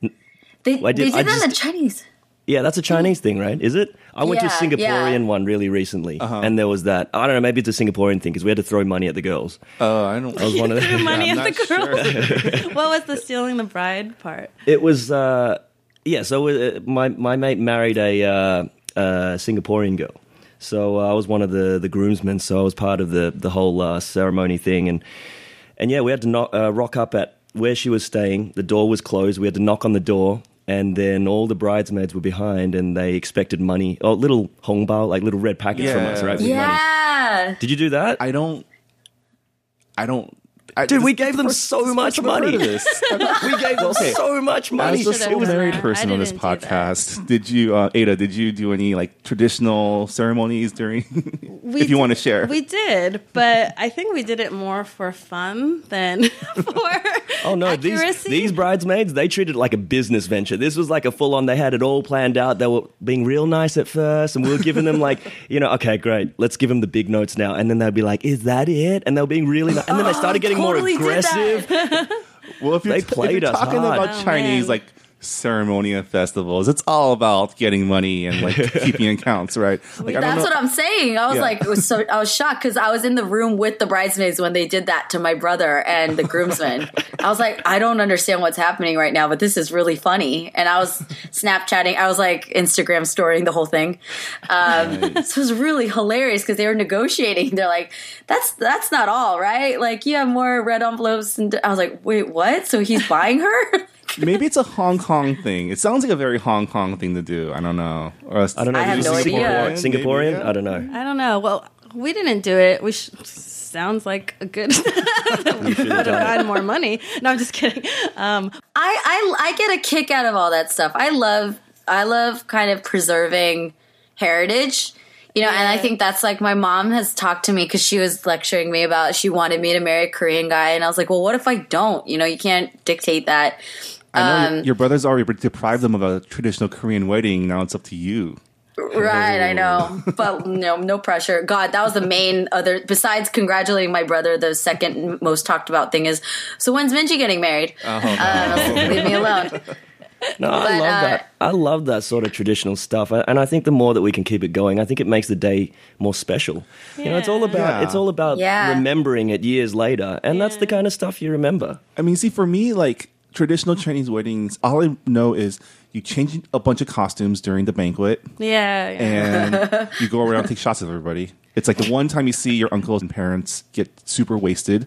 they, 0.00 0.82
I 0.82 0.92
did- 0.92 1.06
they 1.06 1.10
did 1.10 1.14
I 1.14 1.22
that 1.22 1.42
in 1.44 1.48
the 1.50 1.54
chinese 1.54 2.04
Yeah, 2.46 2.62
that's 2.62 2.78
a 2.78 2.82
Chinese 2.82 3.20
thing, 3.20 3.38
right? 3.38 3.60
Is 3.60 3.74
it? 3.74 3.94
I 4.14 4.24
went 4.24 4.40
to 4.40 4.46
a 4.46 4.50
Singaporean 4.50 4.78
yeah. 4.78 5.18
one 5.18 5.44
really 5.44 5.68
recently, 5.68 6.18
and 6.20 6.58
there 6.58 6.68
was 6.68 6.84
that. 6.84 7.10
I 7.14 7.26
don't 7.26 7.36
know, 7.36 7.40
maybe 7.40 7.60
it's 7.60 7.68
a 7.68 7.84
Singaporean 7.84 8.20
thing 8.20 8.32
because 8.32 8.44
we 8.44 8.50
had 8.50 8.56
to 8.56 8.62
throw 8.62 8.84
money 8.84 9.06
at 9.06 9.14
the 9.14 9.22
girls. 9.22 9.58
Oh, 9.80 10.04
I 10.06 10.20
don't. 10.20 10.40
I 10.40 10.44
was 10.44 10.56
one 10.56 10.72
of 10.72 10.82
the, 10.82 10.98
money 10.98 11.30
I'm 11.30 11.38
at 11.38 11.54
the 11.54 11.76
not 11.76 11.88
girls. 11.88 12.64
what 12.74 12.88
was 12.88 13.04
the 13.04 13.16
stealing 13.16 13.56
the 13.56 13.64
bride 13.64 14.18
part? 14.18 14.50
It 14.66 14.82
was, 14.82 15.10
uh, 15.10 15.58
yeah. 16.04 16.22
So 16.22 16.48
uh, 16.48 16.80
my 16.84 17.08
my 17.08 17.36
mate 17.36 17.58
married 17.58 17.98
a 17.98 18.24
uh, 18.24 18.32
uh, 18.96 19.36
Singaporean 19.36 19.96
girl, 19.96 20.14
so 20.58 20.98
uh, 20.98 21.10
I 21.10 21.12
was 21.12 21.28
one 21.28 21.42
of 21.42 21.50
the 21.50 21.78
the 21.78 21.88
groomsmen. 21.88 22.38
So 22.38 22.58
I 22.58 22.62
was 22.62 22.74
part 22.74 23.00
of 23.00 23.10
the 23.10 23.32
the 23.34 23.50
whole 23.50 23.80
uh, 23.80 24.00
ceremony 24.00 24.58
thing, 24.58 24.88
and 24.88 25.04
and 25.76 25.90
yeah, 25.90 26.00
we 26.00 26.10
had 26.10 26.22
to 26.22 26.28
knock, 26.28 26.50
uh, 26.54 26.72
rock 26.72 26.96
up 26.96 27.14
at 27.14 27.36
where 27.52 27.74
she 27.74 27.88
was 27.88 28.04
staying. 28.04 28.52
The 28.54 28.62
door 28.62 28.88
was 28.88 29.00
closed. 29.00 29.38
We 29.38 29.46
had 29.46 29.54
to 29.54 29.62
knock 29.62 29.84
on 29.84 29.92
the 29.92 30.00
door. 30.00 30.42
And 30.70 30.94
then 30.94 31.26
all 31.26 31.48
the 31.48 31.56
bridesmaids 31.56 32.14
were 32.14 32.20
behind, 32.20 32.76
and 32.76 32.96
they 32.96 33.14
expected 33.14 33.60
money. 33.60 33.98
Oh, 34.02 34.12
little 34.12 34.46
hongbao, 34.62 35.08
like 35.08 35.24
little 35.24 35.40
red 35.40 35.58
packets 35.58 35.90
from 35.90 36.06
us, 36.06 36.22
right? 36.22 36.38
with 36.38 36.42
money. 36.42 36.52
Yeah. 36.52 37.56
Did 37.58 37.70
you 37.70 37.76
do 37.76 37.90
that? 37.90 38.18
I 38.20 38.30
don't. 38.30 38.64
I 39.98 40.06
don't. 40.06 40.39
I, 40.76 40.86
Dude, 40.86 40.98
this 41.00 41.04
we 41.04 41.12
gave 41.14 41.36
them 41.36 41.46
first- 41.46 41.64
so 41.64 41.78
this 41.78 41.88
is 41.88 41.90
the 41.90 41.94
much 41.94 42.16
first 42.16 42.26
I've 42.28 42.42
heard 42.42 42.52
money. 42.52 43.52
we 43.54 43.60
gave 43.60 43.76
them 43.76 43.86
Okay. 43.86 44.12
so 44.12 44.40
much 44.40 44.72
money. 44.72 45.00
As 45.00 45.04
the 45.06 45.12
should've 45.12 45.28
sole 45.32 45.40
done 45.40 45.48
married 45.48 45.74
that. 45.74 45.82
person 45.82 46.10
on 46.12 46.18
this 46.18 46.30
didn't 46.32 46.42
do 46.42 46.48
that. 46.48 46.60
podcast, 46.68 47.26
did 47.26 47.50
you, 47.50 47.74
uh, 47.76 47.90
Ada? 47.94 48.16
Did 48.16 48.32
you 48.32 48.52
do 48.52 48.72
any 48.72 48.94
like 48.94 49.22
traditional 49.22 50.06
ceremonies 50.06 50.72
during? 50.72 51.04
If 51.70 51.82
you 51.82 51.86
did- 51.86 51.94
want 52.00 52.10
to 52.10 52.16
share, 52.16 52.46
We 52.46 52.62
did, 52.62 53.20
but 53.32 53.74
I 53.78 53.90
think 53.90 54.12
we 54.12 54.24
did 54.24 54.40
it 54.40 54.50
more 54.52 54.82
for 54.82 55.12
fun 55.12 55.82
than 55.88 56.24
for 56.56 56.90
Oh 57.44 57.54
no, 57.54 57.76
these 57.76 58.24
these 58.24 58.50
bridesmaids, 58.50 59.14
they 59.14 59.28
treated 59.28 59.54
it 59.54 59.58
like 59.58 59.72
a 59.72 59.76
business 59.78 60.26
venture. 60.26 60.56
This 60.56 60.74
was 60.76 60.90
like 60.90 61.04
a 61.04 61.12
full 61.12 61.32
on 61.36 61.46
they 61.46 61.54
had 61.56 61.72
it 61.72 61.80
all 61.82 62.02
planned 62.02 62.36
out. 62.36 62.58
They 62.58 62.66
were 62.66 62.82
being 63.04 63.24
real 63.24 63.46
nice 63.46 63.76
at 63.76 63.86
first 63.86 64.34
and 64.34 64.44
we 64.44 64.50
were 64.50 64.58
giving 64.58 64.84
them 64.84 64.98
like, 65.08 65.20
you 65.48 65.60
know, 65.60 65.70
okay, 65.74 65.96
great, 65.96 66.32
let's 66.38 66.56
give 66.56 66.68
them 66.68 66.80
the 66.80 66.88
big 66.88 67.08
notes 67.08 67.38
now. 67.38 67.54
And 67.54 67.70
then 67.70 67.78
they'd 67.78 67.94
be 67.94 68.02
like, 68.02 68.24
Is 68.24 68.42
that 68.44 68.68
it? 68.68 69.04
And 69.06 69.16
they 69.16 69.20
were 69.20 69.28
being 69.28 69.46
really 69.46 69.72
nice. 69.74 69.86
And 69.86 69.96
then 69.96 70.06
they 70.06 70.12
started 70.12 70.40
getting 70.42 70.58
totally 70.62 70.96
more 70.98 71.08
did 71.14 71.24
that. 71.24 71.66
aggressive. 71.66 72.10
well, 72.62 72.74
if 72.76 72.84
you're, 72.84 72.92
they 72.94 72.98
if 72.98 73.10
you're 73.42 73.50
us 73.50 73.58
talking 73.58 73.80
hard. 73.80 73.98
about 73.98 74.16
Oh, 74.20 74.22
Chinese 74.24 74.62
man. 74.62 74.68
like 74.68 74.82
ceremony 75.20 75.92
and 75.92 76.06
festivals, 76.06 76.66
it's 76.68 76.82
all 76.86 77.12
about 77.12 77.56
getting 77.56 77.86
money 77.86 78.26
and 78.26 78.40
like 78.40 78.54
keeping 78.82 79.08
accounts, 79.08 79.56
right? 79.56 79.80
Like, 80.00 80.16
I 80.16 80.20
don't 80.20 80.22
That's 80.22 80.36
know- 80.38 80.42
what 80.44 80.56
I'm 80.56 80.68
saying. 80.68 81.18
I 81.18 81.26
was 81.28 81.36
Yeah. 81.36 81.42
like, 81.42 81.60
it 81.60 81.68
was 81.68 81.86
so 81.86 82.04
I 82.10 82.18
was 82.18 82.34
shocked 82.34 82.62
because 82.62 82.76
I 82.76 82.90
was 82.90 83.04
in 83.04 83.14
the 83.14 83.24
room 83.24 83.56
with 83.58 83.78
the 83.78 83.86
bridesmaids 83.86 84.40
when 84.40 84.52
they 84.54 84.66
did 84.66 84.86
that 84.86 85.10
to 85.10 85.18
my 85.18 85.34
brother 85.34 85.82
and 85.86 86.16
the 86.16 86.22
groomsmen. 86.24 86.88
I 87.18 87.28
was 87.28 87.38
like, 87.38 87.60
I 87.66 87.78
don't 87.78 88.00
understand 88.00 88.40
what's 88.40 88.56
happening 88.56 88.96
right 88.96 89.12
now, 89.12 89.28
but 89.28 89.38
this 89.40 89.56
is 89.56 89.70
really 89.70 89.96
funny. 89.96 90.50
And 90.54 90.68
I 90.68 90.78
was 90.78 91.02
Snapchatting. 91.32 91.96
I 91.96 92.06
was 92.08 92.18
like 92.18 92.46
Instagram 92.56 93.06
storying 93.06 93.44
the 93.44 93.52
whole 93.52 93.66
thing. 93.66 93.98
Um, 94.48 95.00
So 95.22 95.40
it 95.40 95.44
was 95.44 95.52
really 95.52 95.88
hilarious 95.88 96.42
because 96.42 96.56
they 96.56 96.66
were 96.66 96.74
negotiating. 96.74 97.54
They're 97.56 97.68
like, 97.68 97.92
"That's 98.26 98.52
that's 98.52 98.90
not 98.90 99.08
all, 99.08 99.38
right? 99.38 99.78
Like 99.80 100.06
you 100.06 100.16
have 100.16 100.28
more 100.28 100.62
red 100.62 100.82
envelopes." 100.82 101.38
And 101.38 101.58
I 101.62 101.68
was 101.68 101.78
like, 101.78 102.00
"Wait, 102.04 102.28
what? 102.30 102.66
So 102.66 102.80
he's 102.80 103.06
buying 103.06 103.40
her?" 103.40 103.62
Maybe 104.18 104.46
it's 104.46 104.56
a 104.56 104.62
Hong 104.62 104.98
Kong 104.98 105.36
thing. 105.36 105.70
It 105.70 105.78
sounds 105.78 106.02
like 106.04 106.12
a 106.12 106.16
very 106.16 106.38
Hong 106.38 106.66
Kong 106.66 106.96
thing 106.96 107.14
to 107.14 107.22
do. 107.22 107.52
I 107.52 107.60
don't 107.60 107.76
know. 107.76 108.12
Or 108.26 108.46
I 108.56 108.64
don't 108.64 108.72
know. 108.72 108.80
I 108.80 108.82
have 108.82 108.98
is 108.98 109.06
it 109.06 109.10
no 109.10 109.16
idea. 109.16 109.40
Singaporean? 109.76 110.32
Maybe, 110.32 110.38
yeah. 110.38 110.48
I 110.48 110.52
don't 110.52 110.64
know. 110.64 110.90
I 110.92 111.04
don't 111.04 111.16
know. 111.16 111.38
Well, 111.38 111.66
we 111.94 112.12
didn't 112.12 112.40
do 112.40 112.56
it. 112.58 112.82
We 112.82 112.92
sh- 112.92 113.10
sounds 113.24 114.06
like 114.06 114.34
a 114.40 114.46
good. 114.46 114.72
You 115.30 115.74
should 115.74 115.86
have 115.86 116.06
would 116.06 116.06
have 116.06 116.06
gotten 116.06 116.46
more 116.46 116.62
money. 116.62 117.00
No, 117.22 117.30
I'm 117.30 117.38
just 117.38 117.52
kidding. 117.52 117.84
Um, 118.16 118.50
I, 118.74 119.02
I 119.04 119.34
I 119.38 119.52
get 119.56 119.78
a 119.78 119.80
kick 119.80 120.10
out 120.10 120.26
of 120.26 120.34
all 120.34 120.50
that 120.50 120.72
stuff. 120.72 120.90
I 120.94 121.10
love 121.10 121.60
I 121.86 122.02
love 122.04 122.46
kind 122.48 122.70
of 122.70 122.82
preserving 122.82 123.74
heritage. 124.16 124.92
You 125.34 125.42
know, 125.42 125.48
and 125.50 125.68
I 125.68 125.78
think 125.78 126.00
that's 126.00 126.24
like 126.24 126.40
my 126.40 126.54
mom 126.54 126.90
has 126.90 127.14
talked 127.14 127.44
to 127.44 127.52
me 127.52 127.64
because 127.64 127.82
she 127.82 128.00
was 128.00 128.26
lecturing 128.26 128.72
me 128.72 128.82
about 128.82 129.14
she 129.14 129.28
wanted 129.28 129.60
me 129.60 129.72
to 129.74 129.80
marry 129.80 130.06
a 130.06 130.10
Korean 130.10 130.48
guy, 130.48 130.70
and 130.70 130.82
I 130.82 130.88
was 130.88 130.98
like, 130.98 131.08
well, 131.08 131.22
what 131.22 131.36
if 131.36 131.46
I 131.46 131.56
don't? 131.56 132.04
You 132.08 132.18
know, 132.18 132.24
you 132.24 132.38
can't 132.38 132.84
dictate 132.84 133.26
that. 133.26 133.60
I 134.14 134.20
know 134.22 134.46
Um, 134.48 134.54
your, 134.56 134.64
your 134.64 134.74
brother's 134.74 135.04
already 135.06 135.32
deprived 135.34 135.82
them 135.82 135.94
of 135.94 136.02
a 136.02 136.20
traditional 136.20 136.68
Korean 136.68 137.06
wedding. 137.06 137.46
Now 137.46 137.62
it's 137.62 137.74
up 137.74 137.84
to 137.84 137.96
you. 137.96 138.36
Right, 138.78 139.40
I 139.42 139.52
know, 139.52 140.02
but 140.16 140.46
no, 140.46 140.76
no 140.76 140.98
pressure. 140.98 141.42
God, 141.42 141.72
that 141.72 141.82
was 141.82 141.92
the 141.92 142.00
main 142.00 142.48
other. 142.50 142.80
Besides 142.86 143.28
congratulating 143.28 143.92
my 143.92 144.02
brother, 144.04 144.38
the 144.38 144.54
second 144.54 145.20
most 145.20 145.44
talked 145.44 145.68
about 145.68 145.92
thing 145.92 146.06
is, 146.06 146.22
so 146.58 146.72
when's 146.72 146.92
Minji 146.92 147.18
getting 147.18 147.40
married? 147.40 147.74
Uh, 147.84 148.88
leave 148.90 149.04
me 149.04 149.12
alone. 149.14 149.60
No, 150.38 150.50
I 150.50 150.78
love 150.78 150.80
uh, 150.80 151.00
that. 151.08 151.30
I 151.40 151.50
love 151.50 151.86
that 151.86 152.04
sort 152.04 152.24
of 152.24 152.32
traditional 152.32 152.76
stuff, 152.76 153.10
and 153.10 153.38
I 153.38 153.46
think 153.46 153.64
the 153.64 153.70
more 153.70 153.92
that 153.94 154.02
we 154.02 154.12
can 154.12 154.24
keep 154.24 154.42
it 154.44 154.48
going, 154.48 154.78
I 154.80 154.84
think 154.84 155.00
it 155.00 155.06
makes 155.06 155.28
the 155.28 155.36
day 155.36 155.72
more 155.98 156.12
special. 156.14 156.64
You 156.98 157.06
know, 157.06 157.16
it's 157.18 157.28
all 157.28 157.42
about 157.44 157.58
Yeah. 157.58 157.82
it's 157.82 157.94
all 157.94 158.08
about 158.08 158.38
Yeah. 158.38 158.68
remembering 158.70 159.30
it 159.30 159.44
years 159.44 159.74
later, 159.74 160.20
and 160.22 160.40
that's 160.40 160.56
the 160.56 160.66
kind 160.66 160.86
of 160.86 160.92
stuff 160.92 161.20
you 161.22 161.30
remember. 161.30 161.80
I 161.98 162.02
mean, 162.02 162.16
see, 162.16 162.28
for 162.30 162.46
me, 162.46 162.72
like 162.72 163.10
traditional 163.32 163.76
Chinese 163.76 164.10
weddings, 164.10 164.58
all 164.62 164.82
I 164.84 164.96
know 165.06 165.34
is 165.34 165.58
you 165.92 166.00
change 166.00 166.40
a 166.54 166.58
bunch 166.60 166.80
of 166.80 166.86
costumes 166.86 167.40
during 167.40 167.64
the 167.64 167.72
banquet 167.72 168.22
yeah, 168.38 168.90
yeah. 168.90 168.98
and 169.00 169.88
you 170.00 170.08
go 170.08 170.20
around 170.22 170.40
and 170.40 170.48
take 170.48 170.58
shots 170.58 170.82
of 170.82 170.88
everybody. 170.88 171.32
It's 171.56 171.66
like 171.66 171.78
the 171.78 171.90
one 171.90 172.06
time 172.06 172.28
you 172.28 172.32
see 172.32 172.54
your 172.54 172.68
uncles 172.72 173.02
and 173.02 173.10
parents 173.10 173.64
get 173.72 173.90
super 174.08 174.38
wasted, 174.38 174.86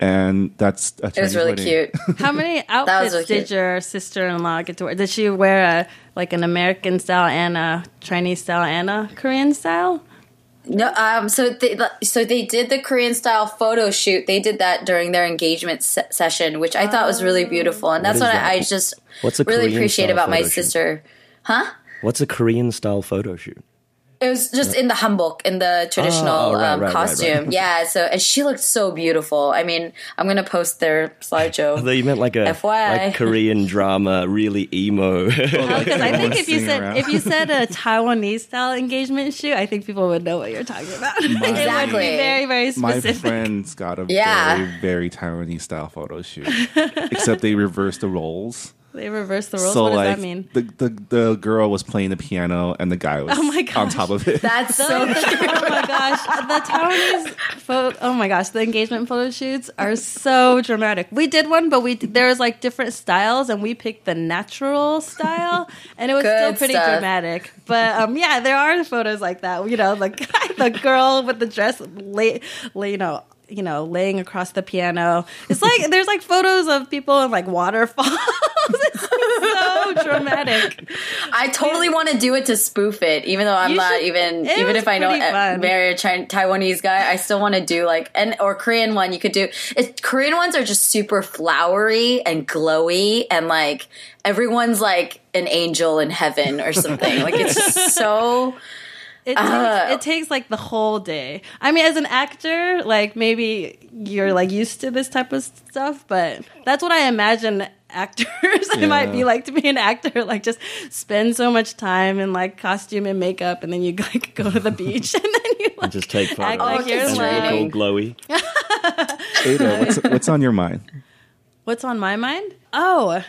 and 0.00 0.50
that's 0.58 0.94
a 1.02 1.06
It 1.06 1.18
was 1.18 1.36
really 1.36 1.52
wedding. 1.52 1.64
cute. 1.64 1.90
How 2.18 2.32
many 2.32 2.64
outfits 2.68 3.12
really 3.12 3.24
did 3.24 3.46
cute. 3.46 3.50
your 3.50 3.80
sister-in-law 3.80 4.62
get 4.62 4.78
to 4.78 4.84
wear? 4.84 4.94
Did 4.96 5.08
she 5.08 5.30
wear 5.30 5.62
a 5.64 5.86
like 6.16 6.32
an 6.32 6.42
American 6.42 6.98
style 6.98 7.26
and 7.28 7.56
a 7.56 7.84
Chinese 8.00 8.42
style 8.42 8.62
and 8.64 8.90
a 8.90 9.08
Korean 9.14 9.54
style? 9.54 10.02
No, 10.68 10.92
um, 10.94 11.28
so 11.28 11.50
they 11.50 11.78
so 12.02 12.24
they 12.24 12.44
did 12.44 12.70
the 12.70 12.80
Korean 12.80 13.14
style 13.14 13.46
photo 13.46 13.90
shoot. 13.90 14.26
They 14.26 14.40
did 14.40 14.58
that 14.58 14.84
during 14.84 15.12
their 15.12 15.24
engagement 15.24 15.82
se- 15.82 16.08
session, 16.10 16.58
which 16.58 16.74
I 16.74 16.88
thought 16.88 17.06
was 17.06 17.22
really 17.22 17.44
beautiful, 17.44 17.92
and 17.92 18.04
that's 18.04 18.16
is 18.16 18.22
what 18.22 18.32
that? 18.32 18.44
I, 18.44 18.60
just 18.60 18.94
What's 19.22 19.38
a 19.38 19.44
really 19.44 19.66
Korean 19.66 19.76
appreciate 19.76 20.10
about 20.10 20.28
my 20.28 20.42
shoot? 20.42 20.52
sister. 20.52 21.04
Huh? 21.42 21.66
What's 22.02 22.20
a 22.20 22.26
Korean 22.26 22.72
style 22.72 23.02
photo 23.02 23.36
shoot? 23.36 23.62
It 24.18 24.28
was 24.30 24.50
just 24.50 24.74
in 24.74 24.88
the 24.88 24.94
hanbok, 24.94 25.42
in 25.44 25.58
the 25.58 25.88
traditional 25.92 26.28
Oh, 26.34 26.54
right, 26.54 26.72
um, 26.72 26.80
right, 26.80 26.86
right, 26.86 26.92
costume. 26.92 27.44
right. 27.44 27.52
Yeah, 27.52 27.84
so 27.84 28.00
and 28.04 28.20
she 28.20 28.44
looked 28.44 28.60
so 28.60 28.90
beautiful. 28.90 29.52
I 29.54 29.62
mean, 29.62 29.92
I'm 30.16 30.26
gonna 30.26 30.42
post 30.42 30.80
their 30.80 31.14
slideshow. 31.20 31.76
Although 31.76 31.90
you 31.90 32.02
meant 32.04 32.18
like 32.18 32.34
a 32.36 32.46
FYI. 32.46 32.96
like 32.96 33.14
Korean 33.14 33.66
drama, 33.66 34.26
really 34.26 34.68
emo. 34.72 35.26
Because 35.26 36.00
I 36.00 36.16
think 36.16 36.34
if 36.36 36.48
you 36.48 36.60
said 36.60 36.80
around. 36.82 36.96
if 36.96 37.08
you 37.08 37.18
said 37.18 37.50
a 37.50 37.66
Taiwanese 37.66 38.40
style 38.40 38.72
engagement 38.72 39.34
shoot, 39.34 39.52
I 39.52 39.66
think 39.66 39.84
people 39.84 40.08
would 40.08 40.24
know 40.24 40.38
what 40.38 40.50
you're 40.50 40.64
talking 40.64 40.92
about. 40.96 41.14
it 41.22 41.28
would 41.30 41.40
be 41.40 41.46
Exactly. 41.50 42.16
very 42.16 42.46
very 42.46 42.72
My 42.76 43.00
friends 43.00 43.74
got 43.74 43.98
a 43.98 44.06
Yeah. 44.08 44.56
very, 44.56 44.70
very 44.80 45.10
Taiwanese 45.10 45.60
style 45.62 45.88
photo 45.88 46.22
shoot, 46.22 46.48
except 47.12 47.42
they 47.42 47.54
reversed 47.54 48.00
the 48.00 48.08
roles. 48.08 48.72
They 48.96 49.08
reverse 49.10 49.48
the 49.48 49.58
roles. 49.58 49.74
So 49.74 49.82
what 49.84 49.90
does 49.90 49.96
like 49.96 50.16
that 50.16 50.22
mean? 50.22 50.48
the, 50.54 50.62
the 50.62 50.88
the 51.08 51.34
girl 51.36 51.70
was 51.70 51.82
playing 51.82 52.10
the 52.10 52.16
piano 52.16 52.74
and 52.78 52.90
the 52.90 52.96
guy 52.96 53.22
was 53.22 53.38
Oh 53.38 53.42
my 53.42 53.66
on 53.76 53.90
top 53.90 54.10
of 54.10 54.26
it. 54.26 54.40
That's 54.40 54.74
so 54.76 54.86
oh 54.90 55.06
my 55.06 55.84
gosh, 55.86 56.22
the 56.24 56.72
Taiwanese 56.72 57.28
photo. 57.60 57.98
Oh 58.00 58.12
my 58.14 58.28
gosh, 58.28 58.48
the 58.48 58.62
engagement 58.62 59.06
photo 59.08 59.30
shoots 59.30 59.70
are 59.78 59.96
so 59.96 60.60
dramatic. 60.62 61.08
We 61.10 61.26
did 61.26 61.48
one, 61.50 61.68
but 61.68 61.80
we 61.80 61.94
there 61.96 62.26
was 62.26 62.40
like 62.40 62.60
different 62.60 62.92
styles, 62.92 63.50
and 63.50 63.62
we 63.62 63.74
picked 63.74 64.06
the 64.06 64.14
natural 64.14 65.00
style, 65.00 65.68
and 65.98 66.10
it 66.10 66.14
was 66.14 66.24
still 66.24 66.54
pretty 66.54 66.74
stuff. 66.74 66.88
dramatic. 66.88 67.52
But 67.66 68.00
um, 68.00 68.16
yeah, 68.16 68.40
there 68.40 68.56
are 68.56 68.82
photos 68.84 69.20
like 69.20 69.42
that. 69.42 69.68
You 69.68 69.76
know, 69.76 69.94
the 69.94 70.08
guy, 70.08 70.48
the 70.70 70.70
girl 70.70 71.22
with 71.24 71.38
the 71.38 71.46
dress, 71.46 71.80
lay, 71.80 72.40
lay, 72.74 72.92
you 72.92 72.98
know. 72.98 73.22
You 73.48 73.62
know, 73.62 73.84
laying 73.84 74.18
across 74.18 74.50
the 74.52 74.62
piano. 74.62 75.24
It's 75.48 75.62
like 75.62 75.86
there's 75.90 76.08
like 76.08 76.20
photos 76.22 76.66
of 76.66 76.90
people 76.90 77.22
in 77.22 77.30
like 77.30 77.46
waterfalls. 77.46 78.08
it's 78.70 79.00
so 79.00 79.94
dramatic. 80.04 80.90
I 81.32 81.46
totally 81.48 81.88
want 81.88 82.08
to 82.08 82.18
do 82.18 82.34
it 82.34 82.46
to 82.46 82.56
spoof 82.56 83.02
it, 83.02 83.24
even 83.24 83.46
though 83.46 83.54
I'm 83.54 83.70
You 83.70 83.76
not 83.76 83.92
should- 83.92 84.02
even 84.06 84.46
even 84.46 84.74
if 84.74 84.88
I 84.88 84.98
know 84.98 85.10
pretty 85.10 85.24
fun. 85.30 85.60
marry 85.60 85.92
a 85.92 85.96
Chin- 85.96 86.26
Taiwanese 86.26 86.82
guy, 86.82 87.08
I 87.08 87.14
still 87.16 87.38
want 87.40 87.54
to 87.54 87.64
do 87.64 87.86
like 87.86 88.10
and 88.16 88.34
or 88.40 88.56
Korean 88.56 88.94
one. 88.96 89.12
You 89.12 89.20
could 89.20 89.30
do 89.32 89.48
it. 89.76 90.02
Korean 90.02 90.34
ones 90.36 90.56
are 90.56 90.64
just 90.64 90.82
super 90.84 91.22
flowery 91.22 92.26
and 92.26 92.48
glowy, 92.48 93.26
and 93.30 93.46
like 93.46 93.86
everyone's 94.24 94.80
like 94.80 95.20
an 95.34 95.46
angel 95.46 96.00
in 96.00 96.10
heaven 96.10 96.60
or 96.60 96.72
something. 96.72 97.22
like 97.22 97.34
it's 97.34 97.54
just 97.54 97.94
so. 97.94 98.56
It 99.26 99.36
takes, 99.36 99.50
Uh. 99.50 99.88
it 99.90 100.00
takes 100.00 100.30
like 100.30 100.48
the 100.48 100.56
whole 100.56 101.00
day. 101.00 101.42
I 101.60 101.72
mean, 101.72 101.84
as 101.84 101.96
an 101.96 102.06
actor, 102.06 102.82
like 102.84 103.16
maybe 103.16 103.76
you're 103.92 104.32
like 104.32 104.50
used 104.52 104.80
to 104.82 104.90
this 104.92 105.08
type 105.08 105.32
of 105.32 105.42
stuff, 105.42 106.04
but 106.06 106.42
that's 106.64 106.80
what 106.82 106.92
I 106.92 107.08
imagine 107.08 107.66
actors 107.90 108.26
it 108.42 108.88
might 108.88 109.10
be 109.12 109.24
like 109.24 109.44
to 109.46 109.52
be 109.52 109.68
an 109.68 109.78
actor. 109.78 110.24
Like 110.24 110.42
just 110.44 110.60
spend 110.90 111.34
so 111.34 111.50
much 111.50 111.76
time 111.76 112.20
in 112.20 112.32
like 112.32 112.56
costume 112.56 113.04
and 113.04 113.18
makeup, 113.18 113.64
and 113.64 113.72
then 113.72 113.82
you 113.82 113.96
like 113.96 114.34
go 114.36 114.48
to 114.48 114.60
the 114.60 114.70
beach, 114.70 115.12
and 115.14 115.24
then 115.24 115.52
you 115.58 115.70
like 115.78 115.90
just 115.90 116.08
take 116.10 116.28
photos. 116.28 116.44
act 116.52 116.60
like 116.60 116.80
Oh, 116.82 116.86
you're 116.86 117.00
and 117.08 117.16
like. 117.18 117.42
look 117.52 117.52
all 117.52 117.70
glowy. 117.80 118.14
Ada, 119.44 119.78
what's 119.80 119.96
what's 120.04 120.28
on 120.28 120.40
your 120.40 120.52
mind? 120.52 120.82
What's 121.64 121.82
on 121.82 121.98
my 121.98 122.14
mind? 122.14 122.54
Oh, 122.72 123.24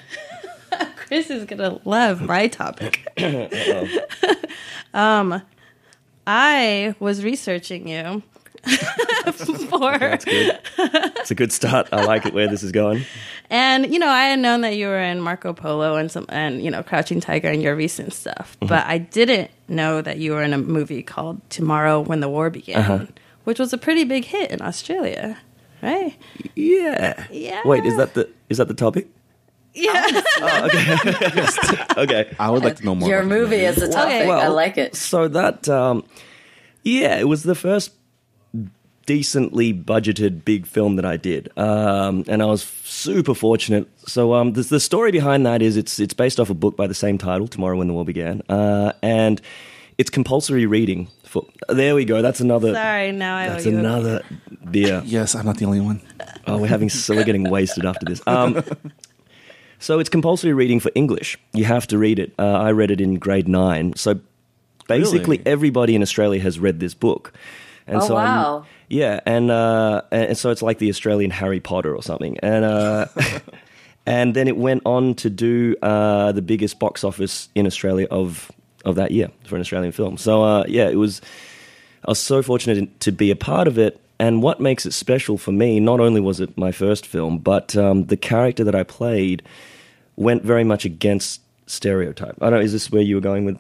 Chris 0.96 1.32
is 1.32 1.46
gonna 1.46 1.80
love 1.86 2.22
my 2.22 2.48
topic. 2.48 3.08
um, 4.94 5.42
I 6.28 6.94
was 7.00 7.24
researching 7.24 7.88
you 7.88 8.22
for, 9.32 9.98
That's 9.98 10.26
good. 10.26 10.60
It's 10.76 11.32
a 11.32 11.36
good 11.36 11.54
start. 11.54 11.88
I 11.94 12.04
like 12.04 12.26
it 12.26 12.34
where 12.34 12.50
this 12.50 12.64
is 12.64 12.74
going. 12.74 13.04
and 13.50 13.94
you 13.94 13.98
know, 13.98 14.10
I 14.10 14.26
had 14.26 14.40
known 14.40 14.62
that 14.62 14.76
you 14.76 14.88
were 14.88 15.00
in 15.00 15.22
Marco 15.22 15.54
Polo 15.54 15.96
and 15.96 16.12
some, 16.12 16.26
and 16.28 16.62
you 16.62 16.70
know, 16.70 16.84
Crouching 16.84 17.22
Tiger 17.22 17.48
and 17.48 17.62
your 17.64 17.78
recent 17.78 18.12
stuff, 18.12 18.58
mm-hmm. 18.58 18.68
but 18.68 18.86
I 18.88 18.98
didn't 18.98 19.52
know 19.70 20.02
that 20.02 20.18
you 20.18 20.34
were 20.34 20.44
in 20.44 20.52
a 20.52 20.58
movie 20.58 21.02
called 21.02 21.40
Tomorrow 21.50 22.02
When 22.02 22.20
the 22.20 22.28
War 22.28 22.50
Began, 22.50 22.78
uh-huh. 22.80 23.06
which 23.46 23.58
was 23.58 23.72
a 23.72 23.78
pretty 23.78 24.04
big 24.04 24.26
hit 24.26 24.52
in 24.52 24.62
Australia, 24.62 25.38
right? 25.82 26.14
Yeah. 26.56 27.26
Yeah. 27.32 27.62
Wait, 27.64 27.86
is 27.86 27.96
that 27.96 28.16
the 28.16 28.30
is 28.50 28.58
that 28.58 28.68
the 28.68 28.74
topic? 28.74 29.08
Yeah. 29.78 30.22
Okay. 30.42 30.98
Okay. 31.98 32.36
I 32.40 32.52
would 32.52 32.64
like 32.64 32.76
to 32.78 32.86
know 32.86 32.94
more. 32.96 33.10
Your 33.10 33.20
about 33.20 33.30
movie 33.30 33.56
is 33.56 33.82
a 33.82 33.90
topic. 33.90 34.22
Okay. 34.22 34.30
I 34.30 34.48
like 34.50 34.78
it. 34.78 34.96
So 34.96 35.28
that, 35.30 35.68
um, 35.68 36.04
yeah, 36.84 37.18
it 37.18 37.28
was 37.28 37.42
the 37.44 37.56
first 37.56 37.92
decently 39.08 39.74
budgeted 39.74 40.46
big 40.46 40.68
film 40.68 40.98
that 40.98 41.06
I 41.06 41.18
did, 41.18 41.50
um, 41.58 42.24
and 42.28 42.44
I 42.44 42.46
was 42.46 42.62
super 42.62 43.34
fortunate. 43.34 43.88
So 44.06 44.34
um, 44.34 44.54
the, 44.54 44.62
the 44.62 44.80
story 44.80 45.12
behind 45.12 45.46
that 45.48 45.62
is 45.64 45.78
it's 45.78 46.00
it's 46.00 46.14
based 46.14 46.40
off 46.40 46.52
a 46.52 46.54
book 46.54 46.78
by 46.78 46.86
the 46.86 46.94
same 46.94 47.18
title, 47.18 47.48
Tomorrow 47.48 47.78
When 47.78 47.88
the 47.88 47.94
War 47.94 48.06
Began, 48.06 48.44
uh, 48.50 48.94
and 49.02 49.42
it's 49.98 50.12
compulsory 50.12 50.68
reading. 50.68 51.08
For 51.24 51.46
there 51.68 51.96
we 51.96 52.06
go. 52.06 52.22
That's 52.22 52.42
another. 52.42 52.74
Sorry, 52.74 53.12
now 53.12 53.36
I 53.38 53.48
That's 53.50 53.66
owe 53.66 53.70
another 53.70 54.24
beer. 54.70 55.02
Yes, 55.06 55.34
I'm 55.36 55.46
not 55.46 55.58
the 55.58 55.66
only 55.66 55.82
one. 55.82 56.02
Oh, 56.46 56.58
we're 56.58 56.68
having 56.68 56.90
so 56.90 57.16
we're 57.16 57.24
getting 57.24 57.50
wasted 57.50 57.86
after 57.86 58.06
this. 58.06 58.22
Um, 58.28 58.64
so 59.80 60.00
it's 60.00 60.10
compulsory 60.10 60.54
reading 60.54 60.80
for 60.80 60.92
English. 60.96 61.38
You 61.54 61.66
have 61.66 61.88
to 61.88 61.98
read 61.98 62.20
it. 62.20 62.34
Uh, 62.40 62.44
I 62.68 62.72
read 62.72 62.92
it 62.92 63.00
in 63.02 63.16
grade 63.20 63.48
nine. 63.48 63.94
So 63.96 64.20
basically, 64.88 65.38
Really? 65.38 65.48
everybody 65.52 65.96
in 65.96 66.02
Australia 66.02 66.42
has 66.42 66.60
read 66.60 66.80
this 66.80 66.94
book. 66.94 67.34
And 67.88 67.98
Oh, 67.98 68.08
so 68.08 68.16
I'm- 68.18 68.28
wow. 68.44 68.66
yeah, 68.90 69.20
and 69.26 69.50
uh, 69.52 70.02
and 70.12 70.38
so 70.38 70.50
it's 70.52 70.62
like 70.62 70.78
the 70.80 70.90
Australian 70.90 71.32
Harry 71.32 71.60
Potter 71.60 71.96
or 71.96 72.04
something. 72.04 72.38
And 72.44 72.66
uh, 72.66 73.06
and 74.06 74.34
then 74.34 74.48
it 74.48 74.58
went 74.58 74.82
on 74.86 75.16
to 75.16 75.30
do 75.30 75.76
uh, 75.82 76.32
the 76.34 76.42
biggest 76.42 76.80
box 76.80 77.04
office 77.04 77.50
in 77.56 77.66
Australia 77.66 78.08
of 78.12 78.52
of 78.86 78.96
that 78.96 79.12
year 79.12 79.30
for 79.46 79.56
an 79.56 79.62
Australian 79.62 79.92
film. 79.94 80.18
So 80.18 80.44
uh, 80.44 80.64
yeah, 80.68 80.90
it 80.90 80.98
was. 80.98 81.22
I 82.06 82.12
was 82.12 82.20
so 82.20 82.42
fortunate 82.42 83.00
to 83.02 83.12
be 83.12 83.32
a 83.32 83.36
part 83.36 83.68
of 83.68 83.78
it. 83.78 84.00
And 84.20 84.42
what 84.42 84.60
makes 84.60 84.86
it 84.86 84.94
special 84.94 85.38
for 85.38 85.52
me, 85.52 85.80
not 85.80 86.00
only 86.00 86.20
was 86.22 86.40
it 86.40 86.58
my 86.58 86.72
first 86.72 87.06
film, 87.06 87.38
but 87.38 87.76
um, 87.76 88.06
the 88.06 88.18
character 88.18 88.64
that 88.64 88.74
I 88.74 88.84
played 88.84 89.44
went 90.16 90.44
very 90.44 90.64
much 90.64 90.86
against 90.86 91.42
stereotype. 91.68 92.36
I 92.42 92.50
don't 92.50 92.60
know, 92.60 92.66
is 92.66 92.72
this 92.72 92.92
where 92.92 93.02
you 93.04 93.16
were 93.16 93.22
going 93.22 93.46
with? 93.46 93.58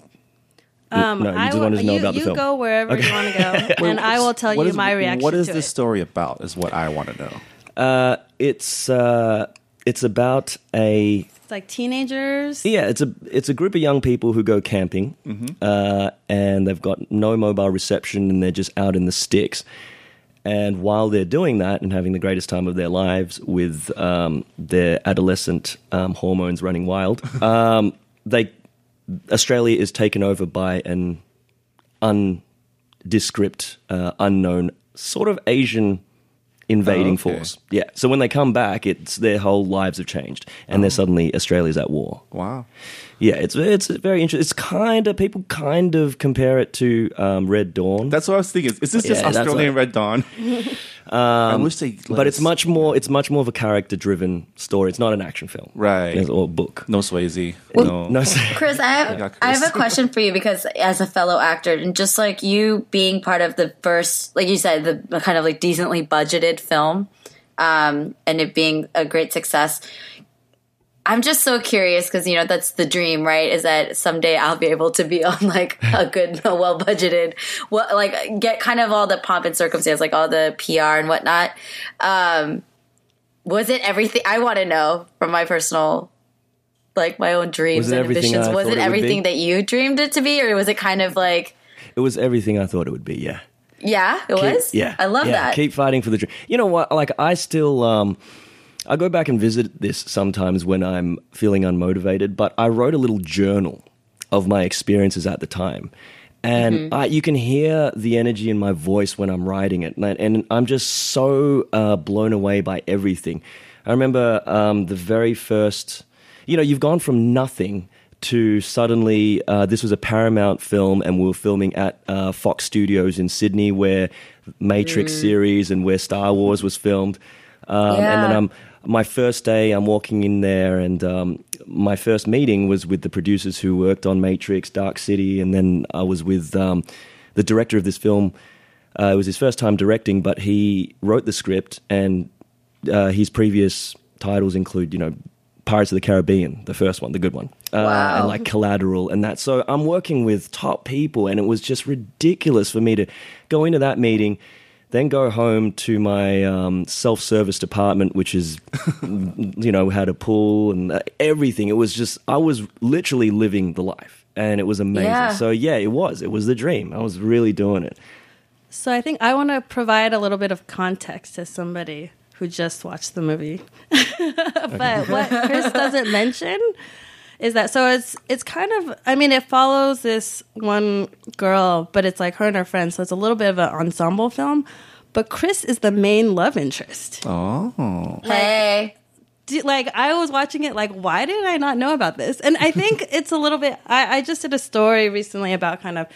Um, 0.89 1.21
no, 1.21 1.31
you 1.31 1.37
I 1.37 1.45
just 1.47 1.53
will- 1.55 1.63
wanted 1.63 1.77
to 1.77 1.83
know 1.83 1.93
you, 1.93 1.99
about 1.99 2.13
the 2.13 2.19
you 2.19 2.25
film. 2.25 2.37
go 2.37 2.55
wherever 2.55 2.97
you 2.97 3.11
want 3.13 3.33
to 3.35 3.75
go, 3.77 3.85
and 3.85 3.99
I 3.99 4.19
will 4.19 4.33
tell 4.33 4.55
What 4.55 4.63
you 4.63 4.69
is- 4.69 4.75
my 4.75 4.93
reaction. 4.93 5.21
What 5.21 5.33
is 5.33 5.47
this 5.47 5.65
it. 5.65 5.69
story 5.69 5.99
about? 6.01 6.41
Is 6.41 6.55
what 6.57 6.73
I 6.73 6.89
want 6.89 7.09
to 7.09 7.17
know. 7.17 7.37
Uh, 7.75 8.17
it's 8.39 8.87
uh, 8.89 9.47
it's 9.85 10.01
about 10.03 10.55
a 10.73 11.27
It's 11.43 11.51
like 11.51 11.67
teenagers. 11.67 12.65
Yeah, 12.65 12.87
it's 12.87 13.01
a 13.01 13.13
it's 13.29 13.49
a 13.49 13.53
group 13.53 13.75
of 13.75 13.81
young 13.81 13.99
people 14.01 14.31
who 14.33 14.41
go 14.43 14.61
camping, 14.61 15.15
uh, 15.61 16.11
and 16.29 16.65
they've 16.65 16.81
got 16.81 17.11
no 17.11 17.35
mobile 17.37 17.69
reception, 17.69 18.29
and 18.31 18.41
they're 18.41 18.49
just 18.51 18.71
out 18.77 18.95
in 18.95 19.05
the 19.05 19.11
sticks. 19.11 19.63
And 20.47 20.81
while 20.81 21.09
they're 21.09 21.25
doing 21.25 21.57
that 21.57 21.81
and 21.81 21.91
having 21.91 22.13
the 22.13 22.19
greatest 22.19 22.47
time 22.47 22.67
of 22.67 22.75
their 22.75 22.87
lives 22.87 23.39
with 23.41 23.91
um, 23.97 24.45
their 24.57 24.99
adolescent 25.05 25.75
um, 25.91 26.13
hormones 26.13 26.61
running 26.63 26.85
wild, 26.85 27.21
um, 27.43 27.93
they 28.25 28.51
Australia 29.31 29.77
is 29.77 29.91
taken 29.91 30.23
over 30.23 30.45
by 30.45 30.81
an 30.85 31.21
undescript, 32.01 33.77
uh, 33.89 34.11
unknown 34.19 34.71
sort 34.95 35.27
of 35.29 35.39
Asian 35.47 35.99
invading 36.69 37.07
Oh, 37.07 37.29
okay. 37.29 37.37
force. 37.37 37.57
Yeah. 37.71 37.83
So 37.93 38.09
when 38.09 38.19
they 38.19 38.27
come 38.27 38.51
back, 38.53 38.85
it's 38.85 39.17
their 39.17 39.37
whole 39.39 39.65
lives 39.65 39.97
have 39.97 40.07
changed, 40.07 40.49
and 40.67 40.83
they're 40.83 40.89
suddenly 40.89 41.33
Australia's 41.33 41.77
at 41.77 41.89
war. 41.89 42.21
Wow. 42.31 42.65
Yeah, 43.19 43.35
it's 43.35 43.55
it's 43.55 43.87
very 43.87 44.21
interesting. 44.21 44.41
It's 44.41 44.53
kind 44.53 45.07
of 45.07 45.17
people 45.17 45.43
kind 45.47 45.95
of 45.95 46.19
compare 46.19 46.59
it 46.59 46.73
to 46.73 47.09
um, 47.17 47.47
Red 47.47 47.73
Dawn, 47.73 48.09
That's 48.09 48.27
what 48.27 48.35
I 48.35 48.37
was 48.37 48.51
thinking. 48.51 48.73
Is 48.81 48.91
this 48.91 49.03
just 49.03 49.07
Yeah, 49.23 49.31
that's 49.31 49.37
Australian 49.37 49.73
what- 49.73 49.79
Red 49.79 49.91
Dawn? 49.91 50.23
I 51.09 51.55
wish 51.55 51.77
they. 51.77 51.91
let 52.09 52.17
but 52.17 52.27
it's 52.27 52.37
us- 52.37 52.43
much 52.43 52.65
more. 52.65 52.95
It's 52.95 53.09
much 53.09 53.31
more 53.31 53.41
of 53.41 53.47
a 53.47 53.51
character 53.51 53.95
driven 53.95 54.45
story. 54.55 54.89
It's 54.89 54.99
not 54.99 55.13
an 55.13 55.21
action 55.21 55.47
film, 55.47 55.71
Right. 55.73 56.09
It's- 56.09 56.29
Or 56.29 56.47
book. 56.47 56.85
no 56.87 56.99
Swayze. 56.99 57.55
no. 57.75 58.07
No, 58.09 58.23
Chris, 58.55 58.79
I 58.79 58.87
have, 58.87 59.17
got 59.17 59.33
I 59.41 59.53
have 59.53 59.63
a 59.67 59.71
question 59.71 60.09
for 60.09 60.19
you 60.19 60.33
because 60.33 60.65
as 60.79 61.01
a 61.01 61.05
fellow 61.07 61.39
actor 61.39 61.73
and 61.73 61.95
just 61.95 62.17
like 62.17 62.43
you 62.43 62.85
being 62.91 63.21
part 63.21 63.41
of 63.41 63.55
the 63.55 63.73
first, 63.81 64.35
like 64.35 64.47
you 64.47 64.57
said, 64.57 64.83
the, 64.83 65.01
the 65.09 65.19
kind 65.21 65.37
of 65.37 65.43
like 65.45 65.59
decently 65.59 66.05
budgeted 66.05 66.59
film, 66.59 67.07
um, 67.57 68.13
and 68.27 68.41
it 68.41 68.53
being 68.53 68.87
a 68.93 69.05
great 69.05 69.33
success. 69.33 69.81
I'm 71.07 71.21
just 71.21 71.41
so 71.41 71.59
curious 71.61 72.07
because 72.07 72.27
you 72.27 72.35
know 72.35 72.45
that's 72.45 72.71
the 72.71 72.85
dream, 72.85 73.23
right? 73.23 73.49
Is 73.49 73.63
that 73.63 73.95
someday 73.95 74.35
I'll 74.35 74.57
be 74.57 74.67
able 74.67 74.91
to 74.91 75.05
be 75.05 75.23
on 75.25 75.37
like 75.41 75.79
a 75.81 76.05
good, 76.05 76.41
well 76.43 76.77
budgeted, 76.77 77.39
what 77.69 77.95
like 77.95 78.39
get 78.39 78.59
kind 78.59 78.79
of 78.79 78.91
all 78.91 79.07
the 79.07 79.17
pomp 79.17 79.45
and 79.45 79.55
circumstance, 79.55 80.01
like 80.01 80.13
all 80.13 80.27
the 80.27 80.53
PR 80.59 80.99
and 80.99 81.07
whatnot. 81.07 81.51
Um, 82.01 82.61
was 83.45 83.69
it 83.69 83.81
everything? 83.87 84.21
I 84.25 84.39
want 84.39 84.57
to 84.57 84.65
know 84.65 85.05
from 85.17 85.31
my 85.31 85.45
personal, 85.45 86.11
like 86.97 87.17
my 87.19 87.33
own 87.33 87.51
dreams 87.51 87.89
and 87.89 88.05
ambitions. 88.05 88.49
Was 88.49 88.67
it 88.67 88.77
everything 88.77 89.23
that 89.23 89.37
you 89.37 89.63
dreamed 89.63 90.01
it 90.01 90.11
to 90.13 90.21
be, 90.21 90.41
or 90.41 90.53
was 90.55 90.67
it 90.67 90.77
kind 90.77 91.01
of 91.01 91.15
like, 91.15 91.55
it 91.95 92.01
was 92.01 92.17
everything 92.17 92.59
I 92.59 92.65
thought 92.65 92.85
it 92.87 92.91
would 92.91 93.05
be. 93.05 93.15
Yeah. 93.15 93.39
yeah, 93.79 94.19
it 94.27 94.33
was. 94.35 94.73
yeah, 94.73 94.95
I 94.99 95.05
love 95.05 95.27
yeah, 95.27 95.33
that. 95.33 95.55
Keep 95.55 95.71
fighting 95.71 96.01
for 96.01 96.09
the 96.09 96.17
dream. 96.17 96.31
You 96.49 96.57
know 96.57 96.65
what? 96.65 96.91
Like 96.91 97.11
I 97.17 97.35
still, 97.35 97.83
um, 97.83 98.17
I 98.87 98.95
go 98.95 99.09
back 99.09 99.27
and 99.27 99.39
visit 99.39 99.81
this 99.81 99.97
sometimes 99.97 100.65
when 100.65 100.83
I'm 100.83 101.17
feeling 101.31 101.63
unmotivated. 101.63 102.35
But 102.35 102.53
I 102.57 102.67
wrote 102.67 102.93
a 102.93 102.97
little 102.97 103.19
journal 103.19 103.83
of 104.31 104.47
my 104.47 104.63
experiences 104.63 105.25
at 105.27 105.39
the 105.39 105.47
time, 105.47 105.91
and 106.43 106.75
Mm-hmm. 106.75 106.93
I, 106.93 107.05
you 107.05 107.21
can 107.21 107.35
hear 107.35 107.91
the 107.95 108.17
energy 108.17 108.49
in 108.49 108.57
my 108.57 108.71
voice 108.71 109.17
when 109.17 109.29
I'm 109.29 109.47
writing 109.47 109.83
it, 109.83 109.95
and, 109.97 110.05
I, 110.05 110.11
and 110.11 110.45
I'm 110.49 110.65
just 110.65 110.87
so 110.87 111.67
uh, 111.73 111.95
blown 111.95 112.33
away 112.33 112.61
by 112.61 112.81
everything. 112.87 113.41
I 113.85 113.91
remember 113.91 114.41
um, 114.45 114.85
the 114.87 114.95
very 114.95 115.33
first. 115.33 116.03
You 116.45 116.55
know, 116.57 116.63
you've 116.63 116.79
gone 116.79 116.99
from 116.99 117.33
nothing 117.33 117.89
to 118.19 118.61
suddenly 118.61 119.41
uh, 119.47 119.65
this 119.65 119.83
was 119.83 119.91
a 119.91 119.97
Paramount 119.97 120.61
film, 120.61 121.01
and 121.01 121.19
we 121.19 121.27
were 121.27 121.33
filming 121.33 121.75
at 121.75 121.99
uh, 122.07 122.31
Fox 122.31 122.63
Studios 122.65 123.19
in 123.19 123.29
Sydney, 123.29 123.71
where 123.71 124.09
Matrix 124.59 125.13
series 125.13 125.71
and 125.71 125.83
where 125.85 125.97
Star 125.97 126.33
Wars 126.33 126.63
was 126.63 126.75
filmed. 126.77 127.19
Um, 127.67 127.95
And 127.95 128.23
then 128.23 128.31
I'm 128.37 128.49
my 128.85 129.03
first 129.03 129.43
day. 129.45 129.71
I'm 129.71 129.85
walking 129.85 130.23
in 130.23 130.41
there, 130.41 130.79
and 130.79 131.03
um, 131.03 131.43
my 131.65 131.95
first 131.95 132.27
meeting 132.27 132.67
was 132.67 132.85
with 132.85 133.01
the 133.01 133.09
producers 133.09 133.59
who 133.59 133.75
worked 133.77 134.05
on 134.05 134.21
Matrix, 134.21 134.69
Dark 134.69 134.97
City, 134.99 135.39
and 135.41 135.53
then 135.53 135.85
I 135.93 136.03
was 136.03 136.23
with 136.23 136.55
um, 136.55 136.83
the 137.33 137.43
director 137.43 137.77
of 137.77 137.83
this 137.83 137.97
film. 137.97 138.33
Uh, 138.99 139.07
it 139.07 139.15
was 139.15 139.25
his 139.25 139.37
first 139.37 139.59
time 139.59 139.75
directing, 139.77 140.21
but 140.21 140.39
he 140.39 140.95
wrote 141.01 141.25
the 141.25 141.33
script, 141.33 141.79
and 141.89 142.29
uh, 142.91 143.07
his 143.09 143.29
previous 143.29 143.95
titles 144.19 144.55
include, 144.55 144.93
you 144.93 144.99
know, 144.99 145.13
Pirates 145.65 145.91
of 145.91 145.95
the 145.97 146.01
Caribbean, 146.01 146.63
the 146.63 146.73
first 146.73 147.01
one, 147.01 147.11
the 147.11 147.19
good 147.19 147.33
one, 147.33 147.49
uh, 147.73 147.83
Wow. 147.83 148.19
and 148.19 148.27
like 148.29 148.45
Collateral 148.45 149.09
and 149.09 149.21
that. 149.25 149.37
So 149.37 149.65
I'm 149.67 149.83
working 149.85 150.23
with 150.23 150.49
top 150.51 150.85
people, 150.85 151.27
and 151.27 151.39
it 151.41 151.43
was 151.43 151.59
just 151.59 151.85
ridiculous 151.85 152.71
for 152.71 152.79
me 152.79 152.95
to 152.95 153.05
go 153.49 153.65
into 153.65 153.77
that 153.79 153.99
meeting, 153.99 154.37
then 154.91 155.09
go 155.09 155.29
home 155.29 155.73
to 155.73 155.99
my 155.99 156.43
um, 156.43 156.85
self-service 156.85 157.59
department, 157.59 158.15
which 158.15 158.33
is, 158.33 158.57
you 159.01 159.71
know, 159.71 159.89
had 159.89 160.07
a 160.07 160.13
pool 160.13 160.71
and 160.71 160.91
uh, 160.91 160.99
everything. 161.19 161.67
It 161.67 161.73
was 161.73 161.93
just 161.93 162.17
I 162.27 162.37
was 162.37 162.63
literally 162.81 163.31
living 163.31 163.73
the 163.73 163.83
life, 163.83 164.25
and 164.35 164.59
it 164.59 164.63
was 164.63 164.79
amazing. 164.79 165.09
Yeah. 165.09 165.33
So 165.33 165.49
yeah, 165.49 165.75
it 165.75 165.91
was. 165.91 166.21
It 166.21 166.31
was 166.31 166.45
the 166.45 166.55
dream. 166.55 166.93
I 166.93 166.99
was 166.99 167.19
really 167.19 167.53
doing 167.53 167.83
it. 167.83 167.97
So 168.69 168.91
I 168.91 169.01
think 169.01 169.21
I 169.21 169.33
want 169.33 169.49
to 169.49 169.61
provide 169.61 170.13
a 170.13 170.19
little 170.19 170.37
bit 170.37 170.51
of 170.51 170.67
context 170.67 171.35
to 171.35 171.45
somebody 171.45 172.11
who 172.35 172.47
just 172.47 172.85
watched 172.85 173.15
the 173.15 173.21
movie. 173.21 173.61
but 173.89 175.09
what 175.09 175.29
Chris 175.47 175.71
doesn't 175.71 176.11
mention 176.11 176.59
is 177.39 177.53
that 177.53 177.69
so 177.69 177.87
it's 177.89 178.15
it's 178.27 178.43
kind 178.43 178.71
of 178.71 178.99
I 179.05 179.15
mean 179.15 179.31
it 179.31 179.43
follows 179.43 180.01
this 180.01 180.43
one 180.55 181.07
girl, 181.37 181.89
but 181.91 182.05
it's 182.05 182.19
like 182.19 182.35
her 182.35 182.47
and 182.47 182.55
her 182.55 182.65
friends, 182.65 182.95
so 182.95 183.03
it's 183.03 183.11
a 183.11 183.15
little 183.15 183.35
bit 183.37 183.49
of 183.49 183.59
an 183.59 183.69
ensemble 183.69 184.29
film. 184.29 184.65
But 185.13 185.29
Chris 185.29 185.63
is 185.63 185.79
the 185.79 185.91
main 185.91 186.35
love 186.35 186.57
interest. 186.57 187.23
Oh. 187.25 188.19
hey, 188.23 188.95
do- 189.47 189.61
like 189.61 189.87
I 189.95 190.13
was 190.13 190.31
watching 190.31 190.63
it 190.63 190.75
like 190.75 190.91
why 190.91 191.25
did 191.25 191.45
I 191.45 191.57
not 191.57 191.77
know 191.77 191.93
about 191.93 192.17
this? 192.17 192.39
And 192.39 192.57
I 192.57 192.71
think 192.71 193.05
it's 193.11 193.31
a 193.31 193.37
little 193.37 193.57
bit 193.57 193.79
I, 193.87 194.17
I 194.17 194.21
just 194.21 194.41
did 194.41 194.53
a 194.53 194.59
story 194.59 195.09
recently 195.09 195.53
about 195.53 195.81
kind 195.81 195.97
of 195.97 196.07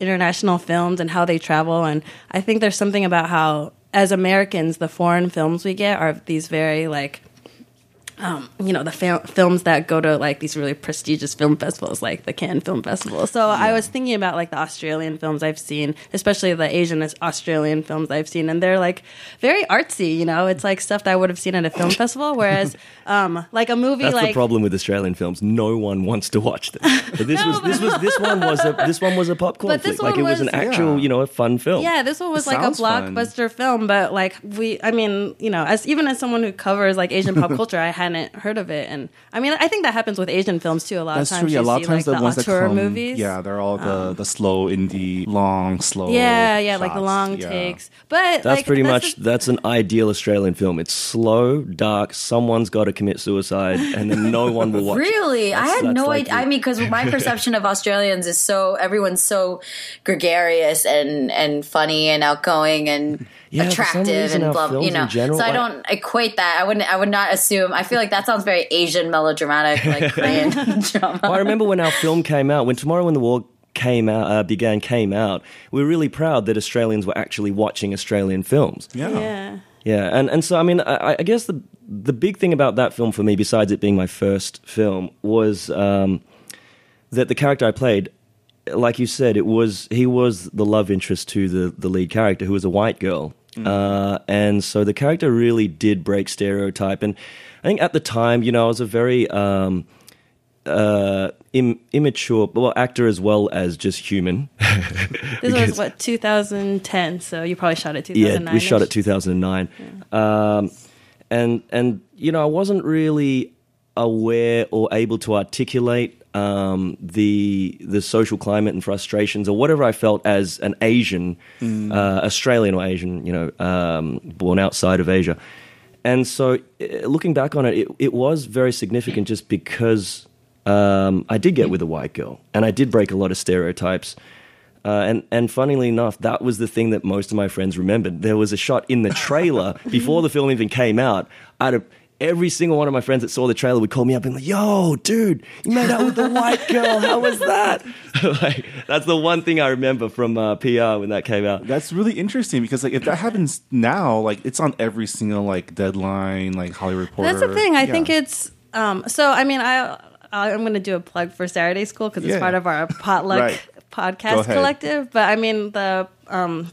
international 0.00 0.58
films 0.58 1.00
and 1.00 1.10
how 1.10 1.24
they 1.24 1.38
travel 1.38 1.84
and 1.84 2.02
I 2.30 2.40
think 2.40 2.60
there's 2.60 2.76
something 2.76 3.04
about 3.04 3.28
how 3.28 3.72
as 3.92 4.12
Americans 4.12 4.76
the 4.76 4.88
foreign 4.88 5.28
films 5.28 5.64
we 5.64 5.74
get 5.74 5.98
are 5.98 6.12
these 6.26 6.46
very 6.46 6.86
like 6.88 7.20
um, 8.20 8.48
you 8.58 8.72
know 8.72 8.82
the 8.82 8.90
fil- 8.92 9.20
films 9.20 9.62
that 9.62 9.86
go 9.86 10.00
to 10.00 10.16
like 10.16 10.40
these 10.40 10.56
really 10.56 10.74
prestigious 10.74 11.34
film 11.34 11.56
festivals 11.56 12.02
like 12.02 12.24
the 12.24 12.32
Cannes 12.32 12.60
Film 12.62 12.82
Festival. 12.82 13.26
So 13.26 13.48
I 13.48 13.72
was 13.72 13.86
thinking 13.86 14.14
about 14.14 14.34
like 14.34 14.50
the 14.50 14.58
Australian 14.58 15.18
films 15.18 15.42
I've 15.42 15.58
seen, 15.58 15.94
especially 16.12 16.54
the 16.54 16.74
Asian 16.74 17.02
Australian 17.22 17.82
films 17.82 18.10
I've 18.10 18.28
seen, 18.28 18.48
and 18.50 18.62
they're 18.62 18.78
like 18.78 19.02
very 19.40 19.64
artsy. 19.66 20.16
You 20.18 20.24
know, 20.24 20.46
it's 20.46 20.64
like 20.64 20.80
stuff 20.80 21.04
that 21.04 21.12
I 21.12 21.16
would 21.16 21.30
have 21.30 21.38
seen 21.38 21.54
at 21.54 21.64
a 21.64 21.70
film 21.70 21.90
festival. 21.90 22.34
Whereas, 22.34 22.76
um, 23.06 23.44
like 23.52 23.70
a 23.70 23.76
movie 23.76 24.02
That's 24.04 24.14
like 24.14 24.28
the 24.28 24.32
problem 24.34 24.62
with 24.62 24.74
Australian 24.74 25.14
films. 25.14 25.40
No 25.42 25.76
one 25.76 26.04
wants 26.04 26.28
to 26.30 26.40
watch 26.40 26.72
them. 26.72 26.82
But 27.18 27.26
this 27.26 27.40
No, 27.40 27.48
was 27.48 27.60
but- 27.60 27.66
this 27.68 27.80
was 27.80 28.00
this 28.00 28.18
one 28.18 28.40
was 28.40 28.64
a 28.64 28.72
this 28.86 29.00
one 29.00 29.16
was 29.16 29.28
a 29.28 29.36
popcorn 29.36 29.72
But 29.74 29.82
this 29.82 29.96
flick. 29.96 30.10
Like 30.12 30.18
it 30.18 30.22
was, 30.22 30.40
was- 30.40 30.48
an 30.48 30.54
actual, 30.54 30.96
Yeah. 30.96 31.02
you 31.02 31.08
know, 31.08 31.20
a 31.20 31.26
fun 31.26 31.58
film. 31.58 31.82
Yeah, 31.82 32.02
this 32.02 32.20
one 32.20 32.30
was 32.32 32.46
It 32.46 32.50
like 32.50 32.58
a 32.60 32.62
sounds 32.64 32.80
fun. 32.80 33.14
blockbuster 33.14 33.50
film, 33.50 33.86
but 33.86 34.12
like 34.12 34.36
we, 34.42 34.78
I 34.82 34.90
mean, 34.90 35.34
you 35.38 35.50
know, 35.50 35.64
as 35.64 35.86
even 35.86 36.06
as 36.08 36.18
someone 36.18 36.42
who 36.42 36.52
covers 36.52 36.96
like 36.96 37.12
Asian 37.12 37.34
pop 37.34 37.50
culture, 37.56 37.78
I 37.78 37.88
hadn't 38.16 38.34
heard 38.36 38.58
of 38.58 38.70
it, 38.70 38.88
and 38.90 39.08
I 39.32 39.40
mean, 39.40 39.52
I 39.58 39.68
think 39.68 39.84
that 39.84 39.94
happens 39.94 40.18
with 40.18 40.28
Asian 40.28 40.60
films 40.60 40.84
too. 40.84 41.00
A 41.00 41.02
lot 41.02 41.16
That's 41.18 41.30
of 41.32 41.38
true. 41.38 41.42
times, 41.48 41.52
Yeah, 41.52 41.58
a 41.58 41.62
you 41.62 41.66
lot 41.68 41.80
of 41.82 41.86
times 41.86 42.06
like, 42.06 42.16
the 42.18 42.22
ones 42.22 42.36
that 42.36 42.44
come, 42.46 42.74
movies. 42.74 43.14
Um, 43.14 43.20
yeah, 43.20 43.40
they're 43.42 43.60
all 43.60 43.78
the 43.78 44.14
the 44.14 44.24
slow 44.24 44.68
indie, 44.68 45.26
long, 45.26 45.80
slow. 45.80 46.08
yeah, 46.10 46.58
yeah, 46.58 46.76
like 46.76 46.94
the 46.94 47.00
long 47.00 47.38
Yeah. 47.38 47.48
takes. 47.48 47.90
But 48.08 48.42
That's 48.42 48.46
like, 48.46 48.66
pretty 48.66 48.82
that's 48.82 49.04
much 49.04 49.14
the- 49.16 49.22
that's 49.22 49.48
an 49.48 49.58
ideal 49.64 50.08
Australian 50.08 50.54
film. 50.54 50.78
It's 50.78 50.92
slow, 50.92 51.62
dark. 51.62 52.14
Someone's 52.14 52.70
got 52.70 52.84
to 52.84 52.92
commit 52.92 53.20
suicide, 53.20 53.80
and 53.80 54.10
then 54.10 54.30
no 54.30 54.50
one 54.50 54.72
will 54.72 54.84
watch. 54.84 54.98
it. 54.98 55.00
Really? 55.00 55.54
I 55.54 55.66
had 55.66 55.84
no 55.94 56.06
like 56.06 56.22
idea. 56.22 56.34
the- 56.34 56.40
I 56.40 56.44
mean, 56.46 56.58
because 56.58 56.80
my 56.80 57.08
perception 57.14 57.54
of 57.54 57.64
Australians 57.64 58.26
is 58.26 58.38
so 58.38 58.74
everyone's 58.74 59.22
so 59.22 59.60
gregarious 60.04 60.84
and 60.86 61.30
and 61.30 61.64
funny 61.66 62.08
and 62.08 62.22
outgoing 62.22 62.88
and 62.88 63.26
Yeah, 63.50 63.64
attractive 63.64 64.34
and 64.34 64.44
our 64.44 64.52
blah. 64.52 64.68
films 64.68 64.86
You 64.86 64.92
know, 64.92 65.06
general, 65.06 65.38
so 65.38 65.44
I 65.44 65.48
like- 65.48 65.54
don't 65.54 65.86
equate 65.90 66.36
that. 66.36 66.58
I 66.60 66.64
wouldn't. 66.64 66.92
I 66.92 66.96
would 66.96 67.08
not 67.08 67.32
assume. 67.32 67.72
I 67.72 67.82
feel 67.82 67.98
like 67.98 68.10
that 68.10 68.26
sounds 68.26 68.44
very 68.44 68.66
Asian 68.70 69.10
melodramatic, 69.10 69.84
like 69.84 70.12
Korean 70.12 70.50
drama. 70.80 71.20
I 71.22 71.38
remember 71.38 71.64
when 71.64 71.80
our 71.80 71.90
film 71.90 72.22
came 72.22 72.50
out, 72.50 72.66
when 72.66 72.76
Tomorrow 72.76 73.04
When 73.04 73.14
the 73.14 73.20
War 73.20 73.44
came 73.74 74.08
out, 74.08 74.30
uh, 74.30 74.42
began, 74.42 74.80
came 74.80 75.12
out. 75.12 75.42
We 75.70 75.80
were 75.82 75.88
really 75.88 76.08
proud 76.08 76.46
that 76.46 76.56
Australians 76.56 77.06
were 77.06 77.16
actually 77.16 77.50
watching 77.52 77.92
Australian 77.92 78.42
films. 78.42 78.88
Yeah. 78.92 79.08
yeah. 79.10 79.58
Yeah, 79.84 80.10
and, 80.12 80.28
and 80.28 80.44
so 80.44 80.58
I 80.58 80.62
mean, 80.64 80.80
I, 80.82 81.16
I 81.18 81.22
guess 81.22 81.46
the 81.46 81.62
the 81.88 82.12
big 82.12 82.36
thing 82.36 82.52
about 82.52 82.76
that 82.76 82.92
film 82.92 83.12
for 83.12 83.22
me, 83.22 83.36
besides 83.36 83.72
it 83.72 83.80
being 83.80 83.96
my 83.96 84.06
first 84.08 84.60
film, 84.66 85.08
was 85.22 85.70
um, 85.70 86.20
that 87.10 87.28
the 87.28 87.34
character 87.34 87.64
I 87.66 87.70
played, 87.70 88.10
like 88.74 88.98
you 88.98 89.06
said, 89.06 89.36
it 89.38 89.46
was 89.46 89.88
he 89.90 90.04
was 90.04 90.50
the 90.50 90.66
love 90.66 90.90
interest 90.90 91.28
to 91.28 91.48
the 91.48 91.74
the 91.78 91.88
lead 91.88 92.10
character, 92.10 92.44
who 92.44 92.52
was 92.52 92.64
a 92.64 92.68
white 92.68 92.98
girl, 92.98 93.32
uh, 93.66 94.18
and 94.28 94.62
so 94.62 94.84
the 94.84 94.94
character 94.94 95.30
really 95.32 95.68
did 95.68 96.04
break 96.04 96.28
stereotype. 96.28 97.02
And 97.02 97.14
I 97.64 97.66
think 97.68 97.80
at 97.82 97.92
the 97.92 98.00
time, 98.00 98.42
you 98.42 98.52
know, 98.52 98.64
I 98.64 98.68
was 98.68 98.80
a 98.80 98.86
very 98.86 99.28
um, 99.30 99.86
uh, 100.66 101.30
Im- 101.52 101.80
immature, 101.92 102.48
well, 102.52 102.72
actor 102.76 103.06
as 103.06 103.20
well 103.20 103.48
as 103.52 103.76
just 103.76 104.10
human. 104.10 104.48
This 105.40 105.52
Because- 105.52 105.68
was 105.70 105.78
what 105.78 105.98
2010, 105.98 107.20
so 107.20 107.42
you 107.42 107.54
probably 107.56 107.76
shot 107.76 107.94
it 107.96 108.08
Yeah, 108.10 108.38
2009. 108.38 108.54
we 108.54 108.60
shot 108.60 108.82
it 108.82 108.90
2009. 108.90 109.68
Um, 110.12 110.70
and 111.30 111.62
and 111.70 112.00
you 112.16 112.32
know, 112.32 112.42
I 112.42 112.46
wasn't 112.46 112.84
really 112.84 113.52
aware 113.96 114.66
or 114.70 114.88
able 114.92 115.18
to 115.18 115.34
articulate 115.36 116.17
um, 116.34 116.96
the 117.00 117.76
the 117.80 118.02
social 118.02 118.38
climate 118.38 118.74
and 118.74 118.84
frustrations 118.84 119.48
or 119.48 119.56
whatever 119.56 119.84
I 119.84 119.92
felt 119.92 120.24
as 120.26 120.58
an 120.60 120.74
Asian, 120.80 121.36
uh, 121.62 122.20
Australian 122.24 122.74
or 122.74 122.84
Asian, 122.84 123.24
you 123.24 123.32
know, 123.32 123.50
um, 123.58 124.20
born 124.24 124.58
outside 124.58 125.00
of 125.00 125.08
Asia. 125.08 125.36
And 126.04 126.26
so, 126.26 126.58
uh, 126.80 127.06
looking 127.06 127.34
back 127.34 127.56
on 127.56 127.66
it, 127.66 127.76
it, 127.78 127.88
it 127.98 128.12
was 128.12 128.44
very 128.44 128.72
significant 128.72 129.26
just 129.28 129.48
because 129.48 130.26
um, 130.64 131.24
I 131.28 131.38
did 131.38 131.54
get 131.54 131.70
with 131.70 131.82
a 131.82 131.86
white 131.86 132.12
girl, 132.12 132.40
and 132.54 132.64
I 132.64 132.70
did 132.70 132.90
break 132.90 133.10
a 133.10 133.16
lot 133.16 133.30
of 133.30 133.36
stereotypes. 133.36 134.16
Uh, 134.84 135.02
and 135.02 135.22
and 135.30 135.50
funnily 135.50 135.88
enough, 135.88 136.18
that 136.18 136.40
was 136.40 136.58
the 136.58 136.68
thing 136.68 136.90
that 136.90 137.04
most 137.04 137.30
of 137.30 137.36
my 137.36 137.48
friends 137.48 137.76
remembered. 137.76 138.22
There 138.22 138.36
was 138.36 138.52
a 138.52 138.56
shot 138.56 138.84
in 138.88 139.02
the 139.02 139.10
trailer 139.10 139.74
before 139.90 140.22
the 140.22 140.30
film 140.30 140.50
even 140.50 140.68
came 140.68 140.98
out. 140.98 141.28
Of 141.60 141.84
every 142.20 142.48
single 142.48 142.76
one 142.76 142.88
of 142.88 142.92
my 142.94 143.00
friends 143.00 143.22
that 143.22 143.28
saw 143.28 143.46
the 143.46 143.54
trailer 143.54 143.78
would 143.80 143.90
call 143.90 144.04
me 144.04 144.14
up 144.14 144.24
and 144.24 144.34
like, 144.34 144.46
"Yo, 144.46 144.96
dude, 144.96 145.44
you 145.64 145.72
made 145.72 145.90
out 145.90 146.04
with 146.04 146.16
the 146.16 146.28
white 146.28 146.66
girl. 146.68 146.98
How 147.00 147.18
was 147.20 147.38
that?" 147.38 147.84
like 148.42 148.64
that's 148.86 149.06
the 149.06 149.16
one 149.16 149.42
thing 149.42 149.60
I 149.60 149.68
remember 149.68 150.08
from 150.08 150.36
uh, 150.36 150.56
PR 150.56 150.98
when 150.98 151.10
that 151.10 151.24
came 151.24 151.44
out. 151.44 151.66
That's 151.66 151.92
really 151.92 152.12
interesting 152.12 152.62
because 152.62 152.82
like 152.84 152.92
if 152.92 153.04
that 153.04 153.16
happens 153.16 153.60
now, 153.70 154.18
like 154.18 154.44
it's 154.44 154.60
on 154.60 154.74
every 154.78 155.06
single 155.06 155.44
like 155.44 155.74
deadline, 155.74 156.52
like 156.54 156.72
Hollywood 156.72 157.08
Reporter. 157.08 157.32
That's 157.32 157.46
the 157.46 157.54
thing. 157.54 157.76
I 157.76 157.82
Yeah. 157.82 157.92
think 157.92 158.10
it's 158.10 158.50
um, 158.74 159.04
so. 159.06 159.30
I 159.30 159.44
mean, 159.44 159.60
I 159.60 159.98
I'm 160.32 160.60
going 160.60 160.74
to 160.74 160.80
do 160.80 160.94
a 160.94 161.00
plug 161.00 161.32
for 161.32 161.48
Saturday 161.48 161.84
School 161.86 162.10
because 162.10 162.24
it's 162.24 162.34
Yeah. 162.34 162.38
part 162.40 162.54
of 162.54 162.66
our 162.66 162.86
potluck 162.86 163.40
Right. 163.40 163.62
Podcast 163.90 164.44
collective. 164.44 165.10
But 165.10 165.28
I 165.28 165.36
mean 165.36 165.70
the 165.72 166.06
um, 166.28 166.70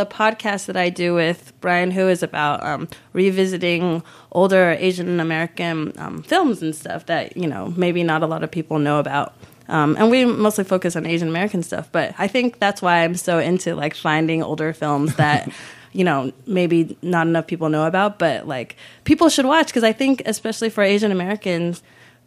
the 0.00 0.06
podcast 0.06 0.64
that 0.66 0.78
I 0.78 0.88
do 0.88 1.14
with 1.14 1.52
Brian, 1.60 1.90
who 1.90 2.08
is 2.08 2.22
about 2.22 2.64
um, 2.64 2.88
revisiting 3.12 4.02
older 4.32 4.74
Asian 4.78 5.20
American 5.20 5.92
um, 5.98 6.22
films 6.22 6.62
and 6.62 6.74
stuff 6.74 7.04
that 7.06 7.36
you 7.36 7.46
know 7.46 7.72
maybe 7.76 8.02
not 8.02 8.22
a 8.22 8.26
lot 8.26 8.42
of 8.42 8.50
people 8.50 8.78
know 8.78 8.98
about. 8.98 9.34
Um, 9.68 9.94
and 9.98 10.10
we 10.10 10.24
mostly 10.24 10.64
focus 10.64 10.96
on 10.96 11.06
Asian 11.06 11.28
American 11.28 11.62
stuff, 11.62 11.90
but 11.92 12.14
I 12.18 12.26
think 12.26 12.58
that's 12.58 12.82
why 12.82 13.04
I'm 13.04 13.14
so 13.14 13.38
into 13.38 13.76
like 13.76 13.94
finding 13.94 14.42
older 14.42 14.72
films 14.72 15.14
that 15.16 15.52
you 15.92 16.02
know 16.02 16.32
maybe 16.46 16.96
not 17.02 17.26
enough 17.26 17.46
people 17.46 17.68
know 17.68 17.86
about, 17.86 18.18
but 18.18 18.48
like 18.48 18.76
people 19.04 19.28
should 19.28 19.44
watch 19.44 19.66
because 19.66 19.84
I 19.84 19.92
think 19.92 20.22
especially 20.24 20.70
for 20.70 20.82
Asian 20.82 21.12
Americans, 21.12 21.82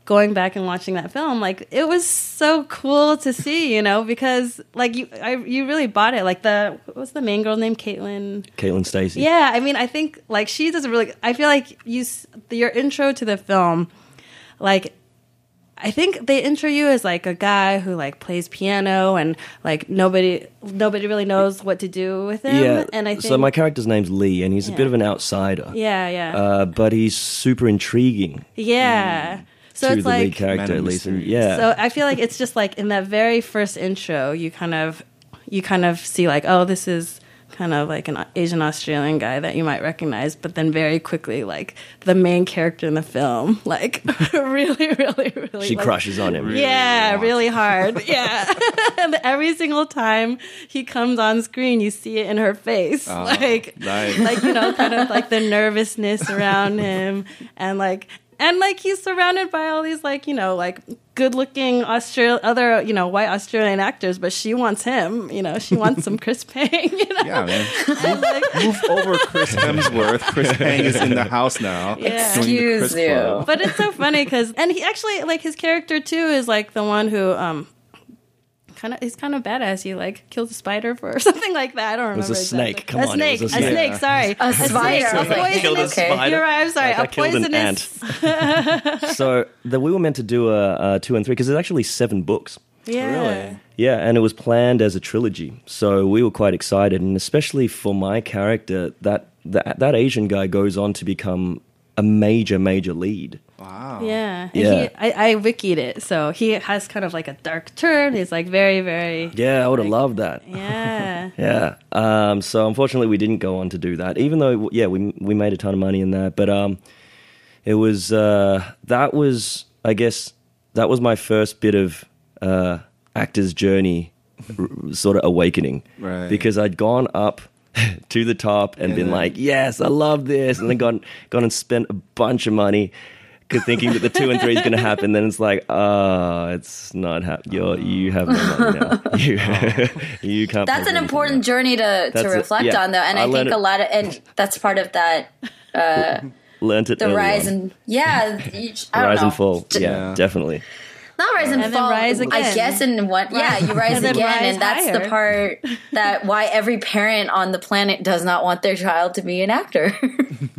going 0.06 0.34
back 0.34 0.56
and 0.56 0.66
watching 0.66 0.96
that 0.96 1.12
film, 1.12 1.40
like 1.40 1.68
it 1.72 1.88
was 1.88 2.06
so 2.06 2.66
cool 2.66 3.16
to 3.18 3.32
see, 3.32 3.74
you 3.74 3.82
know, 3.82 4.04
because 4.04 4.60
like 4.74 4.96
you, 4.96 5.08
I, 5.22 5.36
you 5.36 5.66
really 5.68 5.88
bought 5.88 6.14
it. 6.14 6.24
Like 6.24 6.42
the 6.42 6.80
what 6.86 6.98
was 6.98 7.12
the 7.12 7.22
main 7.22 7.44
girl 7.44 7.56
named 7.56 7.78
Caitlin? 7.78 8.46
Caitlin 8.58 8.82
Stasey. 8.84 9.22
Yeah, 9.22 9.52
I 9.54 9.60
mean, 9.60 9.76
I 9.76 9.88
think 9.88 10.22
like 10.28 10.48
she 10.48 10.72
does 10.72 10.86
a 10.86 10.90
really. 10.90 11.14
I 11.24 11.34
feel 11.34 11.48
like 11.48 11.80
you 11.86 12.06
your 12.50 12.70
intro 12.70 13.12
to 13.14 13.26
the 13.26 13.38
film, 13.38 13.90
like. 14.60 14.94
I 15.76 15.92
think 15.92 16.28
they 16.28 16.42
intro 16.42 16.70
you 16.70 16.88
as 16.88 17.04
like 17.04 17.26
a 17.26 17.34
guy 17.34 17.80
who 17.80 17.96
like 17.96 18.22
plays 18.22 18.48
piano 18.48 19.16
and 19.16 19.36
like 19.66 19.90
nobody 19.90 20.48
nobody 20.62 21.08
really 21.08 21.26
knows 21.26 21.62
what 21.62 21.80
to 21.80 21.90
do 21.90 22.26
with 22.26 22.44
him. 22.44 22.64
Yeah, 22.64 22.86
and 22.94 23.10
I 23.10 23.16
think 23.16 23.24
so 23.24 23.38
my 23.38 23.52
character's 23.52 23.86
name's 23.86 24.10
Lee, 24.10 24.44
and 24.44 24.54
he's 24.54 24.70
a 24.70 24.72
bit 24.72 24.88
of 24.88 24.94
an 24.94 25.02
outsider. 25.02 25.70
yeah 25.74 26.08
yeah 26.08 26.38
Uh, 26.38 26.66
but 26.66 26.94
he's 26.94 27.18
super 27.18 27.68
intriguing 27.68 28.46
yeah. 28.56 29.42
So 29.74 29.88
to 29.90 29.94
it's 29.94 30.04
the 30.04 30.10
like 30.10 30.22
lead 30.22 30.36
character, 30.36 30.76
at 30.76 30.84
least. 30.84 31.06
And 31.06 31.22
yeah. 31.22 31.58
So 31.58 31.76
I 31.78 31.90
feel 31.90 32.06
like 32.06 32.20
it's 32.20 32.38
just 32.38 32.56
like 32.56 32.78
in 32.78 32.90
that 32.90 33.08
very 33.08 33.42
first 33.42 33.78
intro, 33.78 34.32
you 34.32 34.52
kind 34.52 34.74
of 34.74 35.04
you 35.50 35.62
kind 35.62 35.86
of 35.86 36.00
see 36.00 36.28
like, 36.28 36.46
oh, 36.48 36.66
this 36.66 36.88
is 36.88 37.20
kind 37.54 37.74
of 37.74 37.88
like 37.88 38.08
an 38.08 38.26
Asian 38.36 38.62
Australian 38.62 39.20
guy 39.20 39.40
that 39.40 39.56
you 39.56 39.64
might 39.64 39.82
recognize, 39.82 40.36
but 40.36 40.56
then 40.56 40.72
very 40.72 41.00
quickly, 41.00 41.44
like 41.44 41.76
the 42.02 42.16
main 42.16 42.46
character 42.46 42.88
in 42.88 42.96
the 42.96 43.02
film, 43.04 43.62
like 43.66 44.04
really, 44.34 44.90
really, 44.96 45.32
really, 45.36 45.68
she 45.68 45.76
like, 45.76 45.86
crushes 45.86 46.20
on 46.20 46.36
him. 46.36 46.50
yeah, 46.56 47.12
wants 47.12 47.24
really 47.24 47.48
hard. 47.48 48.02
Yeah. 48.14 48.52
and 48.98 49.16
every 49.24 49.56
single 49.56 49.86
time 49.86 50.38
he 50.68 50.84
comes 50.84 51.20
on 51.20 51.42
screen, 51.42 51.80
you 51.80 51.90
see 51.90 52.20
it 52.20 52.30
in 52.30 52.38
her 52.38 52.54
face. 52.54 53.08
Oh, 53.08 53.24
like, 53.24 53.80
nice. 53.80 54.20
like, 54.20 54.44
you 54.44 54.54
know, 54.54 54.74
kind 54.74 54.94
of 54.94 55.10
like 55.10 55.30
the 55.30 55.40
nervousness 55.40 56.30
around 56.30 56.80
him. 56.80 57.26
And 57.56 57.78
like, 57.78 58.08
and 58.44 58.60
like 58.60 58.80
he's 58.80 59.02
surrounded 59.02 59.50
by 59.52 59.70
all 59.70 59.82
these 59.82 60.04
like, 60.04 60.28
you 60.28 60.34
know, 60.34 60.56
like 60.56 60.82
good 61.16 61.34
looking 61.34 61.84
Australian, 61.84 62.40
other, 62.44 62.82
you 62.82 62.94
know, 62.94 63.08
white 63.08 63.30
Australian 63.30 63.80
actors, 63.80 64.20
but 64.20 64.34
she 64.34 64.54
wants 64.54 64.84
him, 64.84 65.32
you 65.32 65.42
know, 65.42 65.60
she 65.60 65.76
wants 65.76 66.04
some 66.04 66.18
Chris 66.18 66.44
Pang. 66.54 66.70
you 66.72 67.08
know? 67.08 67.22
Yeah, 67.24 67.46
man. 67.46 67.66
And, 68.04 68.22
like, 68.22 68.44
Move 68.56 68.80
over, 68.90 69.18
Chris 69.18 69.56
Hemsworth. 69.56 70.22
Chris 70.34 70.52
Pang 70.58 70.82
is 70.82 70.96
in 70.98 71.12
the 71.12 71.24
house 71.24 71.62
now. 71.62 71.96
Yeah. 71.98 72.36
Excuse 72.36 72.94
you. 72.96 73.08
Club. 73.08 73.46
but 73.46 73.62
it's 73.62 73.76
so 73.78 73.92
funny 73.94 74.26
because 74.26 74.52
and 74.58 74.72
he 74.72 74.84
actually 74.84 75.24
like 75.24 75.42
his 75.42 75.56
character 75.56 76.00
too 76.02 76.16
is 76.16 76.48
like 76.48 76.74
the 76.74 76.84
one 76.84 77.08
who 77.08 77.32
um 77.32 77.68
kind 78.84 78.94
of 78.94 79.00
he's 79.02 79.16
kind 79.16 79.34
of 79.34 79.42
badass 79.44 79.82
he 79.82 79.96
like 79.96 80.30
killed 80.30 80.52
a 80.52 80.54
spider 80.54 80.94
for 80.94 81.16
or 81.16 81.20
something 81.28 81.54
like 81.54 81.74
that 81.76 81.94
i 81.94 81.96
don't 81.96 82.10
remember 82.10 82.26
It 82.26 82.30
was 82.30 82.38
a 82.54 82.58
exactly. 82.58 82.74
snake. 82.74 82.88
Come 82.88 83.00
a 83.00 83.04
on, 83.08 83.10
it 83.10 83.14
snake 83.16 83.42
was 83.42 83.54
a 83.54 83.58
a 83.58 83.60
snake, 83.60 83.94
snake. 83.96 84.00
sorry 84.00 84.36
A 84.40 84.54
spider. 84.54 84.68
snake, 84.70 85.14
I 85.14 85.20
was 85.20 85.30
a 85.30 85.34
Killed 85.62 85.78
a 85.78 85.82
poisonous 85.82 85.94
okay. 85.98 86.10
spider. 86.14 86.32
you're 86.36 86.42
right 86.42 86.62
i'm 86.66 86.70
sorry 86.72 86.90
Like 86.90 87.00
I 87.00 87.04
a 87.04 87.08
killed 87.08 87.36
an 87.46 87.54
ant. 87.56 87.80
so 89.16 89.46
that 89.66 89.80
we 89.80 89.92
were 89.92 90.00
meant 90.00 90.16
to 90.18 90.24
do 90.24 90.50
a, 90.50 90.96
a 90.96 91.00
two 91.00 91.16
and 91.16 91.26
three 91.26 91.34
because 91.34 91.48
there's 91.48 91.58
actually 91.60 91.84
seven 91.84 92.22
books. 92.24 92.60
yeah 92.86 93.08
oh, 93.08 93.22
Really? 93.30 93.60
Yeah, 93.76 93.98
and 94.08 94.18
it 94.18 94.22
was 94.22 94.34
planned 94.34 94.84
as 94.84 94.96
a 94.96 95.00
trilogy, 95.00 95.60
so 95.66 96.06
we 96.06 96.22
were 96.22 96.30
quite 96.30 96.54
excited, 96.54 97.02
and 97.02 97.18
especially 97.18 97.68
for 97.68 97.96
my 97.96 98.22
character, 98.22 98.92
that 99.02 99.30
that, 99.46 99.80
that 99.80 99.96
Asian 99.96 100.28
guy 100.28 100.46
goes 100.46 100.78
on 100.78 100.94
to 100.94 101.04
become 101.06 101.60
a 101.98 102.04
major, 102.04 102.60
major 102.60 102.94
lead. 102.94 103.40
Wow. 103.64 104.00
yeah, 104.04 104.50
And 104.54 104.64
Yeah. 104.64 104.82
He, 104.82 104.90
I, 104.98 105.30
I 105.32 105.36
wikied 105.36 105.78
it 105.78 106.04
so 106.04 106.32
he 106.32 106.52
has 106.52 106.88
kind 106.88 107.06
of 107.06 107.14
like 107.14 107.28
a 107.28 107.34
dark 107.44 107.74
turn 107.76 108.14
he's 108.14 108.32
like 108.32 108.48
very 108.48 108.82
very 108.82 109.32
Yeah, 109.36 109.64
I 109.64 109.68
would 109.70 109.80
have 109.80 109.88
Like- 109.88 110.00
loved 110.02 110.18
that. 110.18 110.44
yeah 110.48 111.30
Yeah. 111.38 111.76
Um, 111.92 112.42
so 112.42 112.68
unfortunately, 112.68 113.08
we 113.08 113.18
didn't 113.18 113.38
go 113.38 113.58
on 113.60 113.70
to 113.70 113.78
do 113.78 113.96
that, 113.98 114.18
even 114.18 114.40
though 114.40 114.70
yeah, 114.72 114.88
we 114.88 115.14
we 115.20 115.34
made 115.34 115.54
a 115.54 115.58
ton 115.58 115.74
of 115.74 115.80
money 115.80 116.02
in 116.02 116.12
that. 116.12 116.36
But 116.36 116.50
um, 116.50 116.78
it 117.66 117.76
was 117.76 118.12
uh, 118.12 118.64
that 118.86 119.14
was 119.14 119.66
I 119.86 119.94
guess 119.94 120.34
that 120.74 120.90
was 120.90 121.00
my 121.00 121.16
first 121.16 121.62
bit 121.62 121.76
of 121.76 122.04
uh, 122.42 122.80
actor's 123.16 123.54
journey, 123.54 124.12
r- 124.60 124.68
sort 124.94 125.16
of 125.18 125.24
awakening, 125.24 125.84
Right. 126.00 126.28
Because 126.28 126.58
I'd 126.58 126.76
gone 126.78 127.08
up 127.14 127.42
to 128.10 128.26
the 128.26 128.36
top 128.36 128.76
and 128.80 128.96
been 128.96 129.10
like, 129.12 129.34
yes, 129.38 129.80
I 129.82 129.88
love 129.88 130.26
this, 130.26 130.60
and 130.60 130.70
then 130.70 130.78
gone 130.78 131.02
gone 131.30 131.44
and 131.44 131.54
spent 131.54 131.88
a 131.90 131.94
bunch 131.94 132.48
of 132.48 132.54
money. 132.54 132.92
'Cause 133.54 133.64
Thinking 133.64 133.94
that 133.94 134.00
the 134.02 134.10
two 134.10 134.30
and 134.32 134.42
three 134.42 134.56
is 134.56 134.60
going 134.62 134.72
to 134.74 134.78
happen, 134.78 135.12
then 135.14 135.26
it's 135.26 135.40
like, 135.40 135.66
oh, 135.70 136.48
it's 136.50 136.94
not 136.94 137.24
happening. 137.24 137.54
You're 137.56 137.80
You 137.80 138.12
have 138.12 138.28
no 138.28 138.58
money 138.58 138.80
now. 138.80 139.02
You, 139.18 139.40
oh. 139.40 139.88
you 140.22 140.48
can't. 140.48 140.66
That's 140.68 140.88
an 140.90 140.98
important 140.98 141.36
anything 141.36 141.44
journey 141.44 141.76
to, 141.78 141.84
to 141.84 142.12
That's 142.14 142.34
it. 142.34 142.38
reflect 142.38 142.66
Yeah. 142.66 142.84
on, 142.84 142.92
though, 142.92 143.00
and 143.00 143.18
I 143.18 143.24
I, 143.24 143.26
learned 143.26 143.50
think 143.50 143.56
a 143.56 143.62
lot 143.62 143.80
of, 143.82 143.88
and 143.92 144.20
that's 144.36 144.58
part 144.58 144.78
of 144.78 144.92
that 144.94 145.32
now. 145.74 146.22
Learned 146.62 146.90
it 146.92 147.00
to 147.00 147.06
the 147.06 147.06
early 147.06 147.16
rise 147.16 147.48
on. 147.48 147.54
and 147.54 147.74
yeah, 147.86 148.38
you, 148.54 148.74
I 148.94 149.02
don't 149.02 149.10
rise 149.10 149.20
know. 149.22 149.28
and 149.28 149.34
fall. 149.34 149.60
D- 149.70 149.80
Yeah, 149.82 150.10
Yeah. 150.10 150.16
definitely. 150.16 150.62
not 151.20 151.34
rise 151.36 151.52
and, 151.52 151.62
And 151.64 151.74
then 151.74 151.80
fall. 151.82 151.90
rise 151.92 152.22
I 152.22 152.26
guess 152.56 152.80
in 152.82 153.08
what? 153.08 153.32
yeah, 153.32 153.60
you 153.60 153.74
rise 153.74 153.98
And 153.98 154.06
again, 154.06 154.26
rise 154.26 154.54
and 154.54 154.62
that's 154.62 154.90
the 154.98 155.10
part 155.10 155.60
that 155.92 156.26
why 156.26 156.46
every 156.46 156.78
parent 156.80 157.30
on 157.30 157.52
the 157.52 157.60
planet 157.60 158.02
does 158.02 158.24
not 158.24 158.44
want 158.44 158.62
their 158.62 158.76
child 158.76 159.14
to 159.16 159.22
be 159.22 159.42
an 159.42 159.50
actor. 159.52 159.94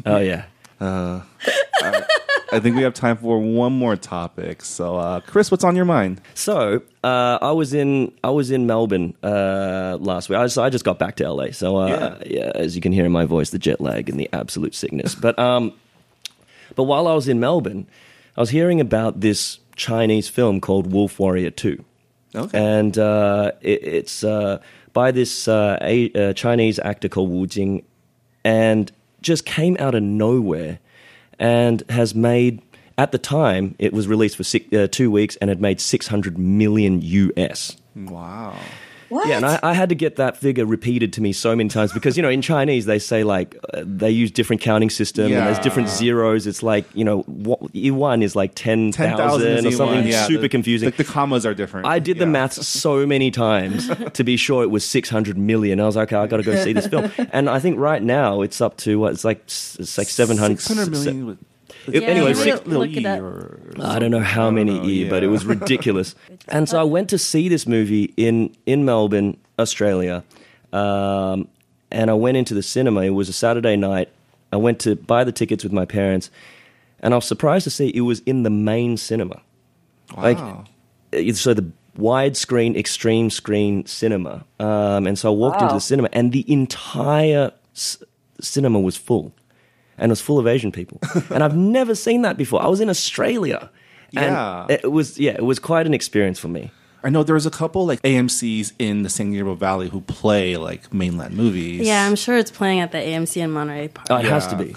Oh 0.06 0.18
yeah. 0.18 0.44
I 0.80 2.60
think 2.60 2.76
we 2.76 2.82
have 2.82 2.94
time 2.94 3.16
for 3.16 3.40
one 3.40 3.72
more 3.72 3.96
topic. 3.96 4.62
So, 4.62 4.96
uh, 4.96 5.20
Chris, 5.20 5.50
what's 5.50 5.64
on 5.64 5.74
your 5.74 5.84
mind? 5.84 6.20
So 6.34 6.82
uh, 7.02 7.38
I 7.42 7.50
was 7.50 7.74
in 7.74 8.12
I 8.22 8.30
was 8.30 8.50
in 8.50 8.66
Melbourne 8.66 9.14
uh, 9.22 9.96
last 10.00 10.28
week. 10.28 10.38
I, 10.38 10.46
so 10.46 10.62
I 10.62 10.70
just 10.70 10.84
got 10.84 10.98
back 10.98 11.16
to 11.16 11.28
LA. 11.30 11.50
So 11.50 11.76
uh, 11.76 12.20
yeah. 12.24 12.52
as 12.54 12.76
you 12.76 12.82
can 12.82 12.92
hear 12.92 13.04
in 13.04 13.12
my 13.12 13.24
voice, 13.24 13.50
the 13.50 13.58
jet 13.58 13.80
lag 13.80 14.08
and 14.08 14.18
the 14.20 14.28
absolute 14.32 14.74
sickness. 14.74 15.14
But 15.14 15.38
um, 15.38 15.72
but 16.76 16.84
while 16.84 17.08
I 17.08 17.14
was 17.14 17.28
in 17.28 17.40
Melbourne, 17.40 17.86
I 18.36 18.40
was 18.40 18.50
hearing 18.50 18.80
about 18.80 19.20
this 19.20 19.58
Chinese 19.76 20.28
film 20.28 20.60
called 20.60 20.92
Wolf 20.92 21.18
Warrior 21.18 21.50
Two, 21.50 21.84
Okay. 22.36 22.56
and 22.56 22.96
uh, 22.96 23.50
it, 23.62 23.82
it's 23.82 24.22
uh, 24.22 24.60
by 24.92 25.10
this 25.10 25.48
uh, 25.48 25.78
a, 25.80 26.12
uh, 26.12 26.32
Chinese 26.34 26.78
actor 26.78 27.08
called 27.08 27.30
Wu 27.30 27.46
Jing, 27.48 27.84
and 28.44 28.92
just 29.24 29.44
came 29.44 29.76
out 29.80 29.94
of 29.94 30.02
nowhere, 30.02 30.78
and 31.38 31.82
has 31.88 32.14
made. 32.14 32.62
At 32.96 33.10
the 33.10 33.18
time, 33.18 33.74
it 33.80 33.92
was 33.92 34.06
released 34.06 34.36
for 34.36 34.44
six, 34.44 34.72
uh, 34.72 34.86
two 34.88 35.10
weeks 35.10 35.34
and 35.40 35.50
had 35.50 35.60
made 35.60 35.80
600 35.80 36.38
million 36.38 37.00
US. 37.02 37.76
wow. 37.96 38.56
What? 39.08 39.28
Yeah, 39.28 39.36
and 39.36 39.46
I, 39.46 39.58
I 39.62 39.72
had 39.74 39.88
to 39.90 39.94
get 39.94 40.16
that 40.16 40.36
figure 40.36 40.66
repeated 40.66 41.12
to 41.14 41.20
me 41.20 41.32
so 41.32 41.54
many 41.54 41.68
times 41.68 41.92
because 41.92 42.16
you 42.16 42.22
know 42.22 42.28
in 42.28 42.42
Chinese 42.42 42.86
they 42.86 42.98
say 42.98 43.24
like 43.24 43.56
uh, 43.72 43.82
they 43.84 44.10
use 44.10 44.30
different 44.30 44.62
counting 44.62 44.90
system 44.90 45.24
and 45.32 45.46
there's 45.46 45.58
different 45.60 45.88
zeros. 45.88 46.46
It's 46.46 46.62
like 46.62 46.84
you 46.94 47.04
know 47.04 47.20
what, 47.22 47.60
one 47.74 48.22
is 48.22 48.34
like 48.36 48.52
ten 48.54 48.92
10,000 48.92 49.16
thousand 49.16 49.66
or 49.66 49.70
something 49.72 50.06
yeah, 50.06 50.26
super 50.26 50.42
the- 50.42 50.48
confusing. 50.48 50.90
The, 50.90 50.96
the 50.98 51.04
commas 51.04 51.44
are 51.46 51.54
different. 51.54 51.86
I 51.86 51.98
did 51.98 52.18
the 52.18 52.24
Yeah. 52.24 52.30
maths 52.30 52.66
so 52.66 53.06
many 53.06 53.30
times 53.30 53.88
to 54.14 54.24
be 54.24 54.36
sure 54.36 54.62
it 54.62 54.70
was 54.70 54.84
600 54.84 55.36
million. 55.38 55.80
I 55.80 55.86
was 55.86 55.96
like, 55.96 56.08
okay, 56.12 56.16
I 56.16 56.26
got 56.26 56.38
to 56.38 56.42
go 56.42 56.54
see 56.62 56.72
this 56.72 56.86
film. 56.86 57.10
And 57.32 57.48
I 57.50 57.58
think 57.58 57.78
right 57.78 58.02
now 58.02 58.42
it's 58.42 58.60
up 58.60 58.76
to 58.78 58.98
what? 59.00 59.12
It's 59.12 59.24
like 59.24 59.38
it's 59.46 59.98
like 59.98 60.08
700 60.08 60.60
600 60.60 60.90
million. 60.90 61.38
With- 61.86 61.94
It- 61.96 62.02
Yeah, 62.02 62.08
anyway, 62.08 62.34
six, 62.34 62.66
look 62.66 62.90
it 62.96 63.06
up. 63.06 63.20
or- 63.20 63.60
I 63.82 63.98
don't 63.98 64.10
know 64.10 64.20
how 64.20 64.50
many 64.50 64.78
know, 64.78 64.84
E, 64.86 65.08
but 65.08 65.22
it 65.22 65.28
was 65.28 65.44
ridiculous. 65.54 66.14
and 66.48 66.68
so 66.68 66.80
I 66.80 66.84
went 66.84 67.08
to 67.10 67.18
see 67.18 67.48
this 67.48 67.66
movie 67.66 68.12
in 68.16 68.50
in 68.66 68.84
Melbourne, 68.84 69.36
Australia, 69.58 70.22
um, 70.72 71.48
and 71.90 72.10
I 72.10 72.14
went 72.14 72.36
into 72.36 72.54
the 72.54 72.62
cinema. 72.62 73.02
It 73.02 73.10
was 73.10 73.28
a 73.28 73.32
Saturday 73.32 73.76
night. 73.76 74.08
I 74.52 74.56
went 74.56 74.78
to 74.80 74.94
buy 74.96 75.24
the 75.24 75.32
tickets 75.32 75.64
with 75.64 75.72
my 75.72 75.84
parents, 75.84 76.30
and 77.00 77.12
I 77.14 77.16
was 77.16 77.24
surprised 77.26 77.64
to 77.64 77.70
see 77.70 77.88
it 77.88 78.02
was 78.02 78.20
in 78.20 78.42
the 78.44 78.50
main 78.50 78.96
cinema. 78.96 79.40
Like, 80.16 80.38
Wow. 80.38 80.64
uh, 81.12 81.32
so 81.32 81.54
the 81.54 81.64
widescreen, 81.98 82.76
extreme 82.76 83.30
screen 83.30 83.86
cinema. 83.86 84.44
Um, 84.60 85.06
and 85.06 85.18
so 85.18 85.32
I 85.32 85.34
walked 85.36 85.62
into 85.62 85.74
the 85.74 85.80
cinema, 85.80 86.08
and 86.12 86.32
the 86.32 86.44
entire 86.52 87.52
s- 87.74 87.98
cinema 88.40 88.80
was 88.80 88.96
full, 88.96 89.32
and 89.98 90.10
it 90.10 90.12
was 90.12 90.20
full 90.20 90.38
of 90.38 90.46
Asian 90.46 90.72
people. 90.72 90.98
and 91.30 91.42
I've 91.42 91.56
never 91.56 91.94
seen 91.94 92.22
that 92.22 92.36
before. 92.36 92.62
I 92.62 92.66
was 92.68 92.80
in 92.80 92.88
Australia. 92.88 93.70
And 94.16 94.26
Yeah. 94.32 94.66
it 94.68 94.90
was 94.92 95.18
yeah, 95.18 95.32
it 95.32 95.44
was 95.44 95.58
quite 95.58 95.86
an 95.86 95.94
experience 95.94 96.38
for 96.38 96.48
me. 96.48 96.70
I 97.02 97.10
know 97.10 97.22
there's 97.22 97.44
a 97.46 97.50
couple 97.50 97.84
like 97.84 98.00
AMC's 98.02 98.72
in 98.78 99.02
the 99.02 99.10
San 99.10 99.32
Gabriel 99.32 99.56
Valley 99.56 99.88
who 99.88 100.00
play 100.02 100.56
like 100.56 100.92
mainland 100.94 101.36
movies. 101.36 101.86
Yeah, 101.86 102.06
I'm 102.06 102.16
sure 102.16 102.38
it's 102.38 102.50
playing 102.50 102.80
at 102.80 102.92
the 102.92 102.98
AMC 102.98 103.42
in 103.42 103.50
Monterey 103.50 103.88
Park. 103.88 104.06
Oh, 104.10 104.16
it 104.16 104.24
has 104.24 104.46
to 104.48 104.56
be. 104.56 104.70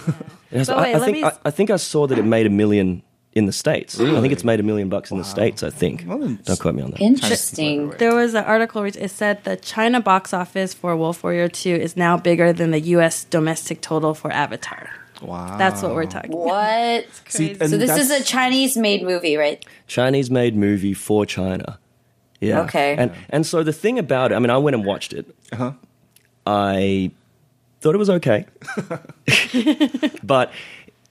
It 0.51 0.57
has 0.57 0.67
to- 0.67 0.75
wait, 0.75 0.93
I, 0.95 0.97
I 0.97 0.99
think 0.99 1.17
me 1.17 1.23
I, 1.23 1.27
s- 1.29 1.39
I 1.45 1.51
think 1.51 1.69
I 1.69 1.77
saw 1.77 2.05
that 2.07 2.17
it 2.17 2.25
made 2.25 2.45
a 2.45 2.49
million 2.49 3.01
in 3.33 3.45
the 3.45 3.53
states. 3.53 3.99
I 3.99 4.19
think 4.19 4.33
it's 4.33 4.43
made 4.43 4.59
a 4.59 4.63
million 4.63 4.89
bucks 4.89 5.11
in 5.11 5.17
the 5.19 5.23
states. 5.23 5.61
I 5.63 5.69
think. 5.69 6.03
Well, 6.07 6.17
Don't 6.43 6.59
quote 6.59 6.73
me 6.75 6.81
on 6.81 6.91
that. 6.91 6.99
Interesting. 6.99 7.91
There 7.91 8.15
was 8.15 8.33
an 8.33 8.43
article 8.43 8.81
which 8.81 8.95
it 8.97 9.11
said 9.11 9.43
the 9.43 9.55
China 9.55 10.01
box 10.01 10.33
office 10.33 10.73
for 10.73 10.97
Wolf 10.97 11.23
Warrior 11.23 11.47
2 11.47 11.69
is 11.69 11.95
now 11.95 12.17
bigger 12.17 12.51
than 12.51 12.71
the 12.71 12.79
US 12.97 13.23
domestic 13.25 13.79
total 13.81 14.13
for 14.15 14.31
Avatar. 14.31 14.89
Wow. 15.21 15.57
That's 15.57 15.81
what 15.81 15.95
we're 15.95 16.05
talking 16.05 16.31
about. 16.31 16.45
What? 16.45 17.05
See, 17.27 17.53
So 17.67 17.77
this 17.77 17.97
is 17.97 18.11
a 18.11 18.23
Chinese 18.23 18.77
made 18.77 19.03
movie, 19.03 19.35
right? 19.35 19.65
Chinese 19.87 20.29
made 20.29 20.55
movie 20.55 20.93
for 20.93 21.25
China. 21.25 21.79
Yeah. 22.39 22.61
Okay. 22.61 22.95
And 22.97 23.11
and 23.29 23.45
so 23.45 23.63
the 23.63 23.73
thing 23.73 23.97
about 23.97 24.31
it, 24.31 24.35
I 24.35 24.39
mean, 24.39 24.51
I 24.51 24.57
went 24.57 24.75
and 24.75 24.85
watched 24.85 25.13
it. 25.13 25.25
Uh-huh. 25.51 25.71
I 26.45 27.11
thought 27.81 27.95
it 27.95 27.97
was 27.97 28.09
okay, 28.09 28.45
but 30.23 30.51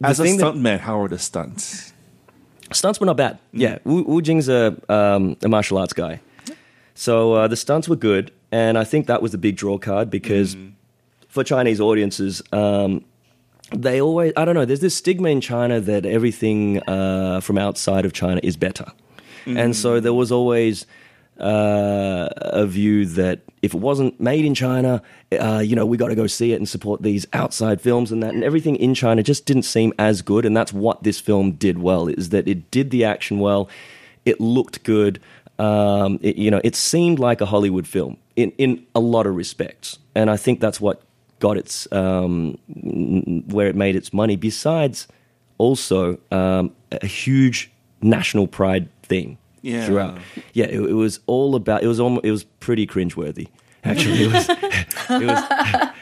As 0.02 0.18
a 0.20 0.22
thing 0.24 0.36
that- 0.38 0.54
stuntman, 0.54 0.80
how 0.80 1.00
are 1.02 1.08
the 1.08 1.18
stunts? 1.18 1.92
stunts 2.72 2.98
were 3.00 3.06
not 3.06 3.16
bad. 3.16 3.38
Yeah, 3.52 3.78
Wu, 3.84 4.02
Wu 4.02 4.22
Jing's 4.22 4.48
a 4.48 4.76
um, 4.88 5.36
a 5.42 5.48
martial 5.48 5.78
arts 5.78 5.92
guy, 5.92 6.20
so 6.94 7.34
uh, 7.34 7.48
the 7.48 7.56
stunts 7.56 7.88
were 7.88 7.96
good, 7.96 8.32
and 8.50 8.76
I 8.78 8.84
think 8.84 9.06
that 9.06 9.22
was 9.22 9.32
the 9.32 9.38
big 9.38 9.56
draw 9.56 9.78
card 9.78 10.10
because 10.10 10.56
for 11.28 11.44
Chinese 11.44 11.80
audiences. 11.80 12.42
Um, 12.52 13.04
they 13.74 14.00
always, 14.00 14.32
I 14.36 14.44
don't 14.44 14.54
know, 14.54 14.64
there's 14.64 14.80
this 14.80 14.94
stigma 14.94 15.28
in 15.30 15.40
China 15.40 15.80
that 15.80 16.06
everything 16.06 16.80
uh, 16.88 17.40
from 17.40 17.58
outside 17.58 18.04
of 18.04 18.12
China 18.12 18.40
is 18.42 18.56
better. 18.56 18.92
And 19.46 19.76
so 19.76 20.00
there 20.00 20.12
was 20.12 20.32
always 20.32 20.86
uh, 21.38 22.28
a 22.36 22.66
view 22.66 23.06
that 23.06 23.42
if 23.62 23.74
it 23.74 23.80
wasn't 23.80 24.20
made 24.20 24.44
in 24.44 24.56
China, 24.56 25.02
uh, 25.38 25.62
you 25.64 25.76
know, 25.76 25.86
we 25.86 25.96
got 25.96 26.08
to 26.08 26.16
go 26.16 26.26
see 26.26 26.52
it 26.52 26.56
and 26.56 26.68
support 26.68 27.02
these 27.02 27.26
outside 27.32 27.80
films 27.80 28.10
and 28.10 28.22
that. 28.24 28.34
And 28.34 28.42
everything 28.42 28.74
in 28.74 28.94
China 28.94 29.22
just 29.22 29.46
didn't 29.46 29.62
seem 29.62 29.92
as 30.00 30.20
good. 30.20 30.44
And 30.44 30.56
that's 30.56 30.72
what 30.72 31.04
this 31.04 31.20
film 31.20 31.52
did 31.52 31.78
well, 31.78 32.08
is 32.08 32.30
that 32.30 32.48
it 32.48 32.72
did 32.72 32.90
the 32.90 33.04
action 33.04 33.38
well, 33.38 33.68
it 34.24 34.40
looked 34.40 34.82
good. 34.82 35.20
Um, 35.60 36.18
it, 36.22 36.36
you 36.36 36.50
know, 36.50 36.60
it 36.64 36.74
seemed 36.74 37.20
like 37.20 37.40
a 37.40 37.46
Hollywood 37.46 37.86
film 37.86 38.16
in, 38.34 38.50
in 38.58 38.84
a 38.96 39.00
lot 39.00 39.26
of 39.26 39.36
respects. 39.36 39.98
And 40.16 40.28
I 40.28 40.36
think 40.36 40.58
that's 40.58 40.80
what 40.80 41.02
got 41.40 41.56
its 41.56 41.90
um, 41.92 42.56
where 43.48 43.66
it 43.68 43.76
made 43.76 43.96
its 43.96 44.12
money. 44.12 44.36
Besides, 44.36 45.06
also 45.58 46.18
um, 46.30 46.72
a 46.92 47.06
huge 47.06 47.70
national 48.02 48.46
pride 48.46 48.88
theme 49.02 49.38
Yeah. 49.62 49.86
throughout. 49.86 50.18
Yeah, 50.52 50.66
it, 50.66 50.80
it 50.80 50.92
was 50.94 51.20
all 51.26 51.54
about. 51.54 51.82
It 51.82 51.86
was 51.88 52.00
almost, 52.00 52.24
It 52.24 52.30
was 52.30 52.44
pretty 52.44 52.86
cringeworthy. 52.86 53.48
Actually, 53.84 54.24
it 54.24 54.32
was. 54.32 54.48
It 55.08 55.24
was. 55.26 55.44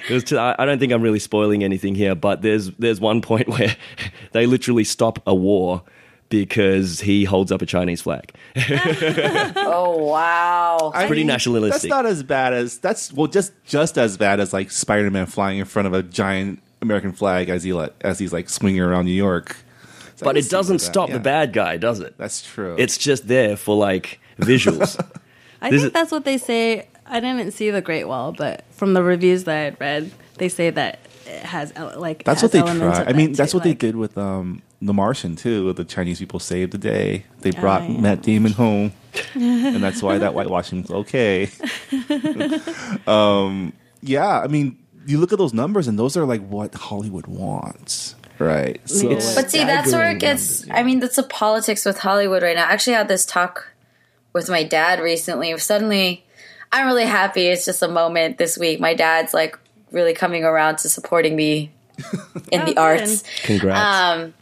It 0.09 0.15
was 0.15 0.33
I 0.33 0.65
don't 0.65 0.79
think 0.79 0.93
I'm 0.93 1.03
really 1.03 1.19
spoiling 1.19 1.63
anything 1.63 1.95
here, 1.95 2.15
but 2.15 2.41
there's 2.41 2.71
there's 2.79 3.01
one 3.01 3.21
point 3.21 3.49
where 3.55 3.77
they 4.33 4.47
literally 4.47 4.85
stop 4.85 5.19
a 5.27 5.35
war 5.35 5.83
because 6.29 7.01
he 7.01 7.25
holds 7.25 7.53
up 7.53 7.63
a 7.63 7.67
Chinese 7.67 8.03
flag. 8.03 8.33
Oh 9.57 9.99
wow! 10.07 10.93
I 10.95 11.07
pretty 11.07 11.25
nationalistic. 11.25 11.83
That's 11.83 11.91
not 11.91 12.07
as 12.07 12.23
bad 12.23 12.53
as 12.53 12.79
that's 12.79 13.13
well, 13.13 13.27
just 13.27 13.53
just 13.65 13.99
as 13.99 14.17
bad 14.17 14.41
as 14.41 14.53
like 14.53 14.71
Spider-Man 14.71 15.27
flying 15.27 15.59
in 15.59 15.65
front 15.65 15.87
of 15.87 15.95
a 15.95 16.03
giant 16.03 16.61
American 16.83 17.13
flag 17.13 17.49
as 17.49 17.63
he 17.63 17.73
like 17.73 17.95
as 18.01 18.19
he's 18.19 18.33
like 18.33 18.49
swinging 18.49 18.81
around 18.81 19.07
New 19.07 19.13
York. 19.13 19.57
So 20.17 20.25
But 20.25 20.37
it 20.37 20.49
doesn't 20.49 20.77
that, 20.79 20.85
stop 20.85 21.09
yeah. 21.09 21.15
the 21.17 21.21
bad 21.21 21.53
guy, 21.53 21.77
does 21.77 22.01
it? 22.01 22.17
That's 22.19 22.43
true. 22.43 22.77
It's 22.79 22.97
just 22.97 23.27
there 23.27 23.57
for 23.57 23.77
like 23.77 24.21
visuals. 24.39 24.99
I 25.61 25.71
This 25.71 25.81
think 25.81 25.87
is- 25.89 25.93
that's 25.93 26.13
what 26.13 26.25
they 26.25 26.39
say. 26.39 26.89
I 27.07 27.21
didn't 27.21 27.51
see 27.53 27.71
the 27.71 27.83
Great 27.83 28.05
Wall, 28.05 28.33
but 28.33 28.65
from 28.71 28.95
the 28.95 29.03
reviews 29.03 29.45
that 29.45 29.67
I'd 29.67 29.81
read, 29.81 30.11
they 30.39 30.49
say 30.49 30.71
that 30.71 31.01
it 31.27 31.43
has 31.43 31.73
like 31.97 32.25
that's 32.25 32.41
has 32.41 32.53
what 32.53 32.53
they 32.53 32.79
try. 32.79 33.05
I 33.05 33.13
mean, 33.13 33.33
that's 33.33 33.53
too, 33.53 33.59
what 33.59 33.65
they 33.65 33.75
did 33.75 33.97
with 33.97 34.17
um 34.17 34.63
The 34.85 34.93
Martian 34.93 35.35
too. 35.37 35.73
The 35.73 35.85
Chinese 35.85 36.19
people 36.19 36.39
saved 36.41 36.73
the 36.73 36.79
day. 36.79 37.25
They 37.41 37.51
brought 37.53 37.83
Oh, 37.83 37.87
yeah. 37.87 38.01
Matt 38.01 38.23
Damon 38.23 38.53
home, 38.53 38.93
and 39.35 39.83
that's 39.83 40.03
why 40.03 40.19
that 40.19 40.33
whitewashing 40.35 40.83
was 40.83 40.91
okay. 40.91 41.49
um, 43.07 43.73
yeah, 44.03 44.41
I 44.41 44.47
mean, 44.47 44.79
you 45.07 45.19
look 45.19 45.33
at 45.33 45.39
those 45.39 45.55
numbers, 45.55 45.89
and 45.89 45.99
those 45.99 46.17
are 46.17 46.25
like 46.25 46.47
what 46.47 46.75
Hollywood 46.75 47.27
wants, 47.27 48.15
right? 48.39 48.81
So 48.89 49.07
It's- 49.11 49.35
But 49.35 49.51
see, 49.51 49.65
that's 49.65 49.93
where 49.93 50.11
it 50.11 50.19
gets. 50.21 50.69
I 50.71 50.83
mean, 50.83 51.01
that's 51.01 51.17
the 51.17 51.23
politics 51.23 51.85
with 51.85 51.99
Hollywood 51.99 52.43
right 52.43 52.57
now. 52.57 52.67
I 52.69 52.73
actually 52.73 52.95
had 52.95 53.09
this 53.09 53.25
talk 53.27 53.69
with 54.33 54.49
my 54.51 54.63
dad 54.65 55.01
recently. 55.01 55.57
Suddenly, 55.59 56.25
I'm 56.73 56.87
really 56.87 57.07
happy. 57.07 57.47
It's 57.47 57.65
just 57.65 57.83
a 57.83 57.89
moment 57.89 58.39
this 58.39 58.59
week. 58.59 58.81
My 58.81 58.95
dad's 58.95 59.33
like 59.35 59.59
really 59.93 60.13
coming 60.15 60.45
around 60.45 60.79
to 60.79 60.89
supporting 60.89 61.37
me 61.37 61.71
in 62.51 62.63
Oh, 62.63 62.65
the 62.67 62.75
good. 62.75 62.79
arts. 62.79 63.23
Congrats. 63.45 63.81
Um, 64.25 64.35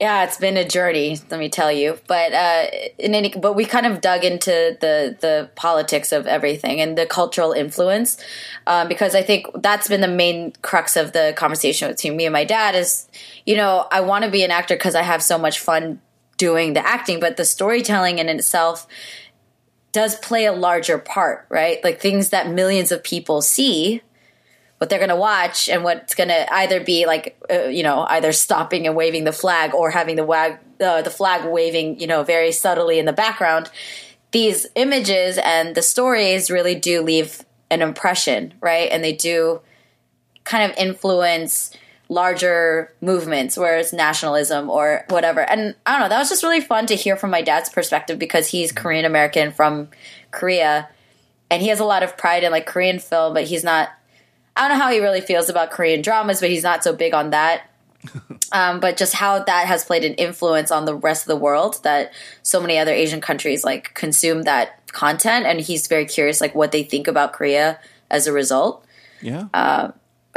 Yeah, 0.00 0.22
it's 0.22 0.36
been 0.36 0.56
a 0.56 0.66
journey, 0.66 1.18
let 1.28 1.40
me 1.40 1.48
tell 1.48 1.72
you. 1.72 1.98
But 2.06 2.32
uh, 2.32 2.66
in 2.98 3.16
any, 3.16 3.30
but 3.30 3.54
we 3.54 3.64
kind 3.64 3.84
of 3.84 4.00
dug 4.00 4.24
into 4.24 4.76
the 4.80 5.16
the 5.20 5.50
politics 5.56 6.12
of 6.12 6.28
everything 6.28 6.80
and 6.80 6.96
the 6.96 7.04
cultural 7.04 7.50
influence, 7.50 8.16
um, 8.68 8.86
because 8.86 9.16
I 9.16 9.22
think 9.22 9.46
that's 9.56 9.88
been 9.88 10.00
the 10.00 10.06
main 10.06 10.52
crux 10.62 10.94
of 10.94 11.12
the 11.12 11.34
conversation 11.36 11.90
between 11.90 12.16
me 12.16 12.26
and 12.26 12.32
my 12.32 12.44
dad. 12.44 12.76
Is 12.76 13.08
you 13.44 13.56
know 13.56 13.88
I 13.90 14.00
want 14.00 14.24
to 14.24 14.30
be 14.30 14.44
an 14.44 14.52
actor 14.52 14.76
because 14.76 14.94
I 14.94 15.02
have 15.02 15.20
so 15.20 15.36
much 15.36 15.58
fun 15.58 16.00
doing 16.36 16.74
the 16.74 16.86
acting, 16.86 17.18
but 17.18 17.36
the 17.36 17.44
storytelling 17.44 18.20
in 18.20 18.28
itself 18.28 18.86
does 19.90 20.14
play 20.16 20.44
a 20.44 20.52
larger 20.52 20.98
part, 20.98 21.44
right? 21.48 21.82
Like 21.82 22.00
things 22.00 22.30
that 22.30 22.48
millions 22.48 22.92
of 22.92 23.02
people 23.02 23.42
see 23.42 24.02
what 24.78 24.88
they're 24.88 24.98
going 24.98 25.08
to 25.08 25.16
watch 25.16 25.68
and 25.68 25.84
what's 25.84 26.14
going 26.14 26.28
to 26.28 26.52
either 26.54 26.82
be 26.82 27.04
like 27.04 27.38
uh, 27.50 27.64
you 27.64 27.82
know 27.82 28.06
either 28.08 28.32
stopping 28.32 28.86
and 28.86 28.96
waving 28.96 29.24
the 29.24 29.32
flag 29.32 29.74
or 29.74 29.90
having 29.90 30.16
the 30.16 30.24
wag 30.24 30.58
uh, 30.80 31.02
the 31.02 31.10
flag 31.10 31.48
waving 31.50 32.00
you 32.00 32.06
know 32.06 32.22
very 32.22 32.52
subtly 32.52 32.98
in 32.98 33.04
the 33.04 33.12
background. 33.12 33.70
These 34.30 34.66
images 34.74 35.38
and 35.38 35.74
the 35.74 35.82
stories 35.82 36.50
really 36.50 36.74
do 36.74 37.02
leave 37.02 37.44
an 37.70 37.82
impression 37.82 38.54
right? 38.60 38.88
And 38.90 39.04
they 39.04 39.12
do 39.12 39.60
kind 40.44 40.70
of 40.70 40.76
influence 40.78 41.76
larger 42.10 42.94
movements 43.02 43.56
whereas 43.58 43.92
nationalism 43.92 44.70
or 44.70 45.04
whatever. 45.08 45.40
And 45.40 45.74
i 45.84 45.92
don't 45.92 46.00
know 46.00 46.08
that 46.08 46.18
was 46.18 46.30
just 46.30 46.42
really 46.42 46.60
fun 46.62 46.86
to 46.86 46.94
hear 46.94 47.16
from 47.16 47.30
my 47.30 47.42
dad's 47.42 47.68
perspective 47.68 48.18
because 48.18 48.48
he's 48.48 48.72
korean 48.72 49.04
american 49.04 49.52
from 49.52 49.88
korea. 50.30 50.88
And 51.50 51.62
he 51.62 51.68
has 51.68 51.80
a 51.80 51.84
lot 51.84 52.02
of 52.02 52.16
pride 52.16 52.44
in 52.44 52.52
like 52.52 52.64
korean 52.64 52.98
film 52.98 53.34
but 53.34 53.44
he's 53.44 53.64
not 53.64 53.90
I 54.58 54.68
don't 54.68 54.76
know 54.76 54.84
how 54.84 54.90
he 54.90 55.00
really 55.00 55.20
feels 55.20 55.48
about 55.48 55.70
Korean 55.70 56.02
dramas, 56.02 56.40
but 56.40 56.50
he's 56.50 56.62
not 56.62 56.84
so 56.84 56.92
big 56.92 57.14
on 57.14 57.30
that. 57.30 57.70
um, 58.52 58.80
but 58.80 58.96
just 58.96 59.14
how 59.14 59.42
that 59.42 59.66
has 59.66 59.84
played 59.84 60.04
an 60.04 60.14
influence 60.14 60.70
on 60.70 60.84
the 60.84 60.94
rest 60.94 61.22
of 61.22 61.28
the 61.28 61.36
world 61.36 61.82
that 61.82 62.12
so 62.42 62.60
many 62.60 62.78
other 62.78 62.92
Asian 62.92 63.20
countries 63.20 63.64
like 63.64 63.92
consume 63.94 64.42
that 64.42 64.86
content, 64.92 65.46
and 65.46 65.60
he's 65.60 65.86
very 65.86 66.04
curious 66.04 66.40
like 66.40 66.54
what 66.54 66.72
they 66.72 66.82
think 66.82 67.08
about 67.08 67.32
Korea 67.32 67.78
as 68.10 68.26
a 68.26 68.32
result. 68.32 68.84
Yeah. 69.20 69.48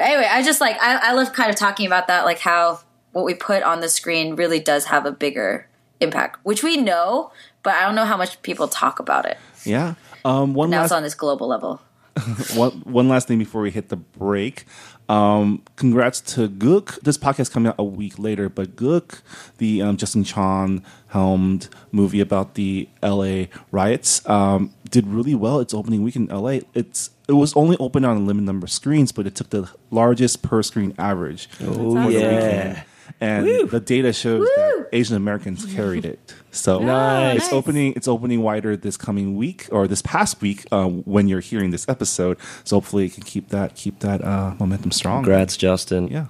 But 0.01 0.05
anyway, 0.05 0.27
I 0.29 0.41
just 0.41 0.62
like 0.62 0.77
I, 0.81 1.10
I 1.10 1.13
love 1.13 1.34
kind 1.34 1.49
of 1.49 1.55
talking 1.55 1.86
about 1.86 2.07
that, 2.07 2.25
like 2.25 2.39
how 2.39 2.79
what 3.12 3.25
we 3.25 3.34
put 3.34 3.62
on 3.63 3.81
the 3.81 3.89
screen 3.89 4.36
really 4.36 4.60
does 4.60 4.86
have 4.86 5.05
a 5.05 5.12
bigger 5.12 5.67
impact, 5.99 6.39
which 6.43 6.63
we 6.63 6.77
know, 6.77 7.31
but 7.62 7.75
I 7.75 7.84
don't 7.84 7.95
know 7.95 8.05
how 8.05 8.17
much 8.17 8.41
people 8.41 8.67
talk 8.67 8.99
about 8.99 9.25
it. 9.25 9.38
yeah. 9.63 9.95
Um, 10.23 10.53
one 10.53 10.69
Now 10.69 10.77
last 10.77 10.88
it's 10.88 10.91
on 10.93 11.03
this 11.03 11.15
global 11.15 11.47
level. 11.47 11.81
one, 12.56 12.71
one 12.82 13.10
last 13.10 13.28
thing 13.28 13.39
before 13.39 13.62
we 13.62 13.71
hit 13.71 13.89
the 13.89 13.95
break. 13.95 14.65
Um, 15.10 15.63
congrats 15.76 16.21
to 16.36 16.47
Gook. 16.47 17.00
This 17.02 17.17
podcast 17.17 17.52
coming 17.52 17.69
out 17.69 17.76
a 17.78 17.84
week 17.84 18.17
later, 18.17 18.50
but 18.50 18.76
Gook, 18.76 19.21
the 19.58 19.82
um, 19.82 19.97
Justin 19.97 20.24
Chon 20.24 20.84
helmed 21.08 21.67
movie 21.91 22.21
about 22.21 22.56
the 22.56 22.88
LA 23.04 23.45
riots, 23.71 24.28
um, 24.30 24.74
did 24.89 25.08
really 25.08 25.36
well. 25.36 25.60
Its 25.60 25.74
opening 25.74 26.04
week 26.04 26.15
in 26.15 26.28
LA. 26.28 26.60
It's 26.74 27.10
it 27.28 27.34
was 27.34 27.56
only 27.56 27.78
open 27.78 28.04
on 28.06 28.17
a 28.17 28.19
limited 28.19 28.45
number 28.45 28.65
of 28.65 28.71
screens, 28.71 29.12
but 29.12 29.26
it 29.28 29.36
took 29.36 29.50
the 29.50 29.69
largest 29.89 30.41
per 30.41 30.63
screen 30.63 30.93
average. 30.97 31.50
Oh 31.62 32.10
yeah. 32.10 32.84
Weekend. 33.21 33.47
And 33.62 33.69
the 33.69 33.79
data 33.79 34.13
shows 34.13 34.47
that 34.55 34.89
Asian 34.91 35.15
Americans 35.15 35.65
carried 35.73 36.05
it. 36.05 36.34
So 36.51 36.79
Nice. 36.84 37.38
it's 37.38 37.53
opening. 37.53 37.93
It's 37.95 38.07
opening 38.07 38.41
wider 38.41 38.75
this 38.75 38.97
coming 38.97 39.36
week 39.36 39.67
or 39.71 39.88
this 39.88 40.01
past 40.01 40.41
week 40.41 40.65
uh, 40.71 40.88
when 40.88 41.27
you're 41.27 41.39
hearing 41.39 41.71
this 41.71 41.88
episode. 41.88 42.38
So 42.63 42.77
hopefully, 42.77 43.05
it 43.05 43.13
can 43.13 43.23
keep 43.23 43.49
that 43.49 43.75
keep 43.75 43.99
that 43.99 44.23
uh, 44.23 44.55
momentum 44.60 44.91
strong. 44.91 45.23
Congrats, 45.23 45.55
Justin. 45.57 46.07
Yeah. 46.07 46.25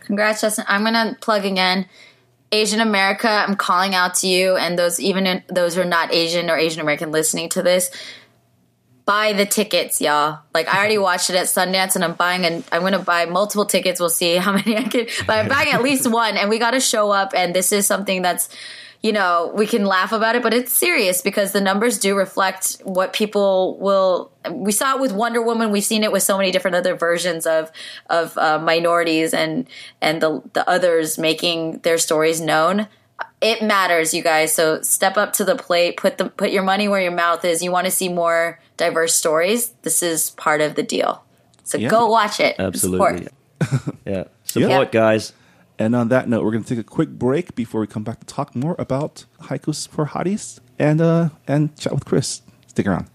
Congrats, 0.00 0.40
Justin. 0.40 0.64
I'm 0.68 0.82
gonna 0.84 1.16
plug 1.20 1.44
again. 1.44 1.86
Asian 2.54 2.80
America, 2.80 3.30
I'm 3.30 3.56
calling 3.56 3.94
out 3.94 4.14
to 4.16 4.26
you, 4.26 4.56
and 4.56 4.78
those 4.78 5.00
even 5.00 5.26
in, 5.26 5.42
those 5.48 5.74
who 5.74 5.80
are 5.80 5.86
not 5.86 6.12
Asian 6.12 6.50
or 6.50 6.58
Asian 6.58 6.82
American 6.82 7.10
listening 7.10 7.48
to 7.50 7.62
this, 7.62 7.90
buy 9.04 9.32
the 9.32 9.46
tickets, 9.46 10.00
y'all. 10.00 10.40
Like 10.54 10.68
I 10.68 10.78
already 10.78 10.98
watched 11.08 11.30
it 11.30 11.36
at 11.36 11.46
Sundance, 11.46 11.94
and 11.94 12.04
I'm 12.04 12.14
buying 12.14 12.44
and 12.44 12.64
I'm 12.72 12.82
gonna 12.82 12.98
buy 12.98 13.26
multiple 13.26 13.64
tickets. 13.64 14.00
We'll 14.00 14.10
see 14.10 14.36
how 14.36 14.52
many 14.56 14.76
I 14.76 14.84
can, 14.84 15.06
but 15.26 15.38
I'm 15.38 15.48
buying 15.48 15.72
at 15.72 15.82
least 15.88 16.10
one, 16.10 16.36
and 16.36 16.48
we 16.48 16.58
got 16.58 16.72
to 16.72 16.80
show 16.80 17.10
up. 17.10 17.32
And 17.34 17.54
this 17.54 17.72
is 17.72 17.86
something 17.86 18.22
that's, 18.22 18.48
you 19.02 19.12
know, 19.12 19.52
we 19.54 19.66
can 19.66 19.84
laugh 19.84 20.12
about 20.12 20.36
it, 20.36 20.42
but 20.42 20.54
it's 20.54 20.72
serious 20.72 21.22
because 21.22 21.52
the 21.52 21.60
numbers 21.60 21.98
do 21.98 22.16
reflect 22.16 22.80
what 22.84 23.12
people 23.12 23.76
will. 23.78 24.30
We 24.50 24.72
saw 24.72 24.96
it 24.96 25.00
with 25.00 25.12
Wonder 25.12 25.42
Woman. 25.42 25.70
We've 25.70 25.84
seen 25.84 26.04
it 26.04 26.12
with 26.12 26.22
so 26.22 26.36
many 26.36 26.50
different 26.50 26.76
other 26.76 26.94
versions 26.94 27.46
of 27.46 27.70
of 28.08 28.36
uh, 28.38 28.58
minorities 28.58 29.34
and 29.34 29.68
and 30.00 30.20
the 30.22 30.42
the 30.52 30.68
others 30.68 31.18
making 31.18 31.78
their 31.78 31.98
stories 31.98 32.40
known. 32.40 32.88
It 33.40 33.60
matters, 33.60 34.14
you 34.14 34.22
guys. 34.22 34.52
So 34.52 34.82
step 34.82 35.16
up 35.16 35.32
to 35.34 35.44
the 35.44 35.56
plate. 35.56 35.96
Put 35.96 36.18
the 36.18 36.26
put 36.26 36.50
your 36.50 36.62
money 36.62 36.86
where 36.86 37.00
your 37.00 37.12
mouth 37.12 37.44
is. 37.44 37.60
You 37.60 37.72
want 37.72 37.86
to 37.86 37.90
see 37.90 38.08
more 38.08 38.60
diverse 38.86 39.14
stories. 39.14 39.62
This 39.82 40.02
is 40.02 40.30
part 40.30 40.60
of 40.60 40.74
the 40.74 40.82
deal. 40.82 41.22
So 41.64 41.78
Yeah. 41.78 41.88
go 41.88 42.00
watch 42.08 42.40
it. 42.40 42.56
and 42.58 42.66
Absolutely. 42.68 43.28
support. 43.62 43.94
Yeah. 44.04 44.24
Support, 44.44 44.90
guys. 44.92 45.32
And 45.78 45.94
on 45.96 46.08
that 46.08 46.28
note, 46.28 46.42
we're 46.44 46.50
going 46.56 46.64
to 46.64 46.68
take 46.74 46.84
a 46.86 46.90
quick 46.96 47.10
break 47.10 47.54
before 47.54 47.80
we 47.80 47.86
come 47.86 48.04
back 48.04 48.18
to 48.20 48.26
talk 48.26 48.54
more 48.54 48.76
about 48.78 49.24
haikus 49.48 49.88
for 49.88 50.06
hotties 50.14 50.60
and 50.78 51.00
uh, 51.00 51.28
and 51.48 51.74
chat 51.78 51.92
with 51.94 52.04
Chris. 52.04 52.42
Stick 52.66 52.86
around. 52.86 53.06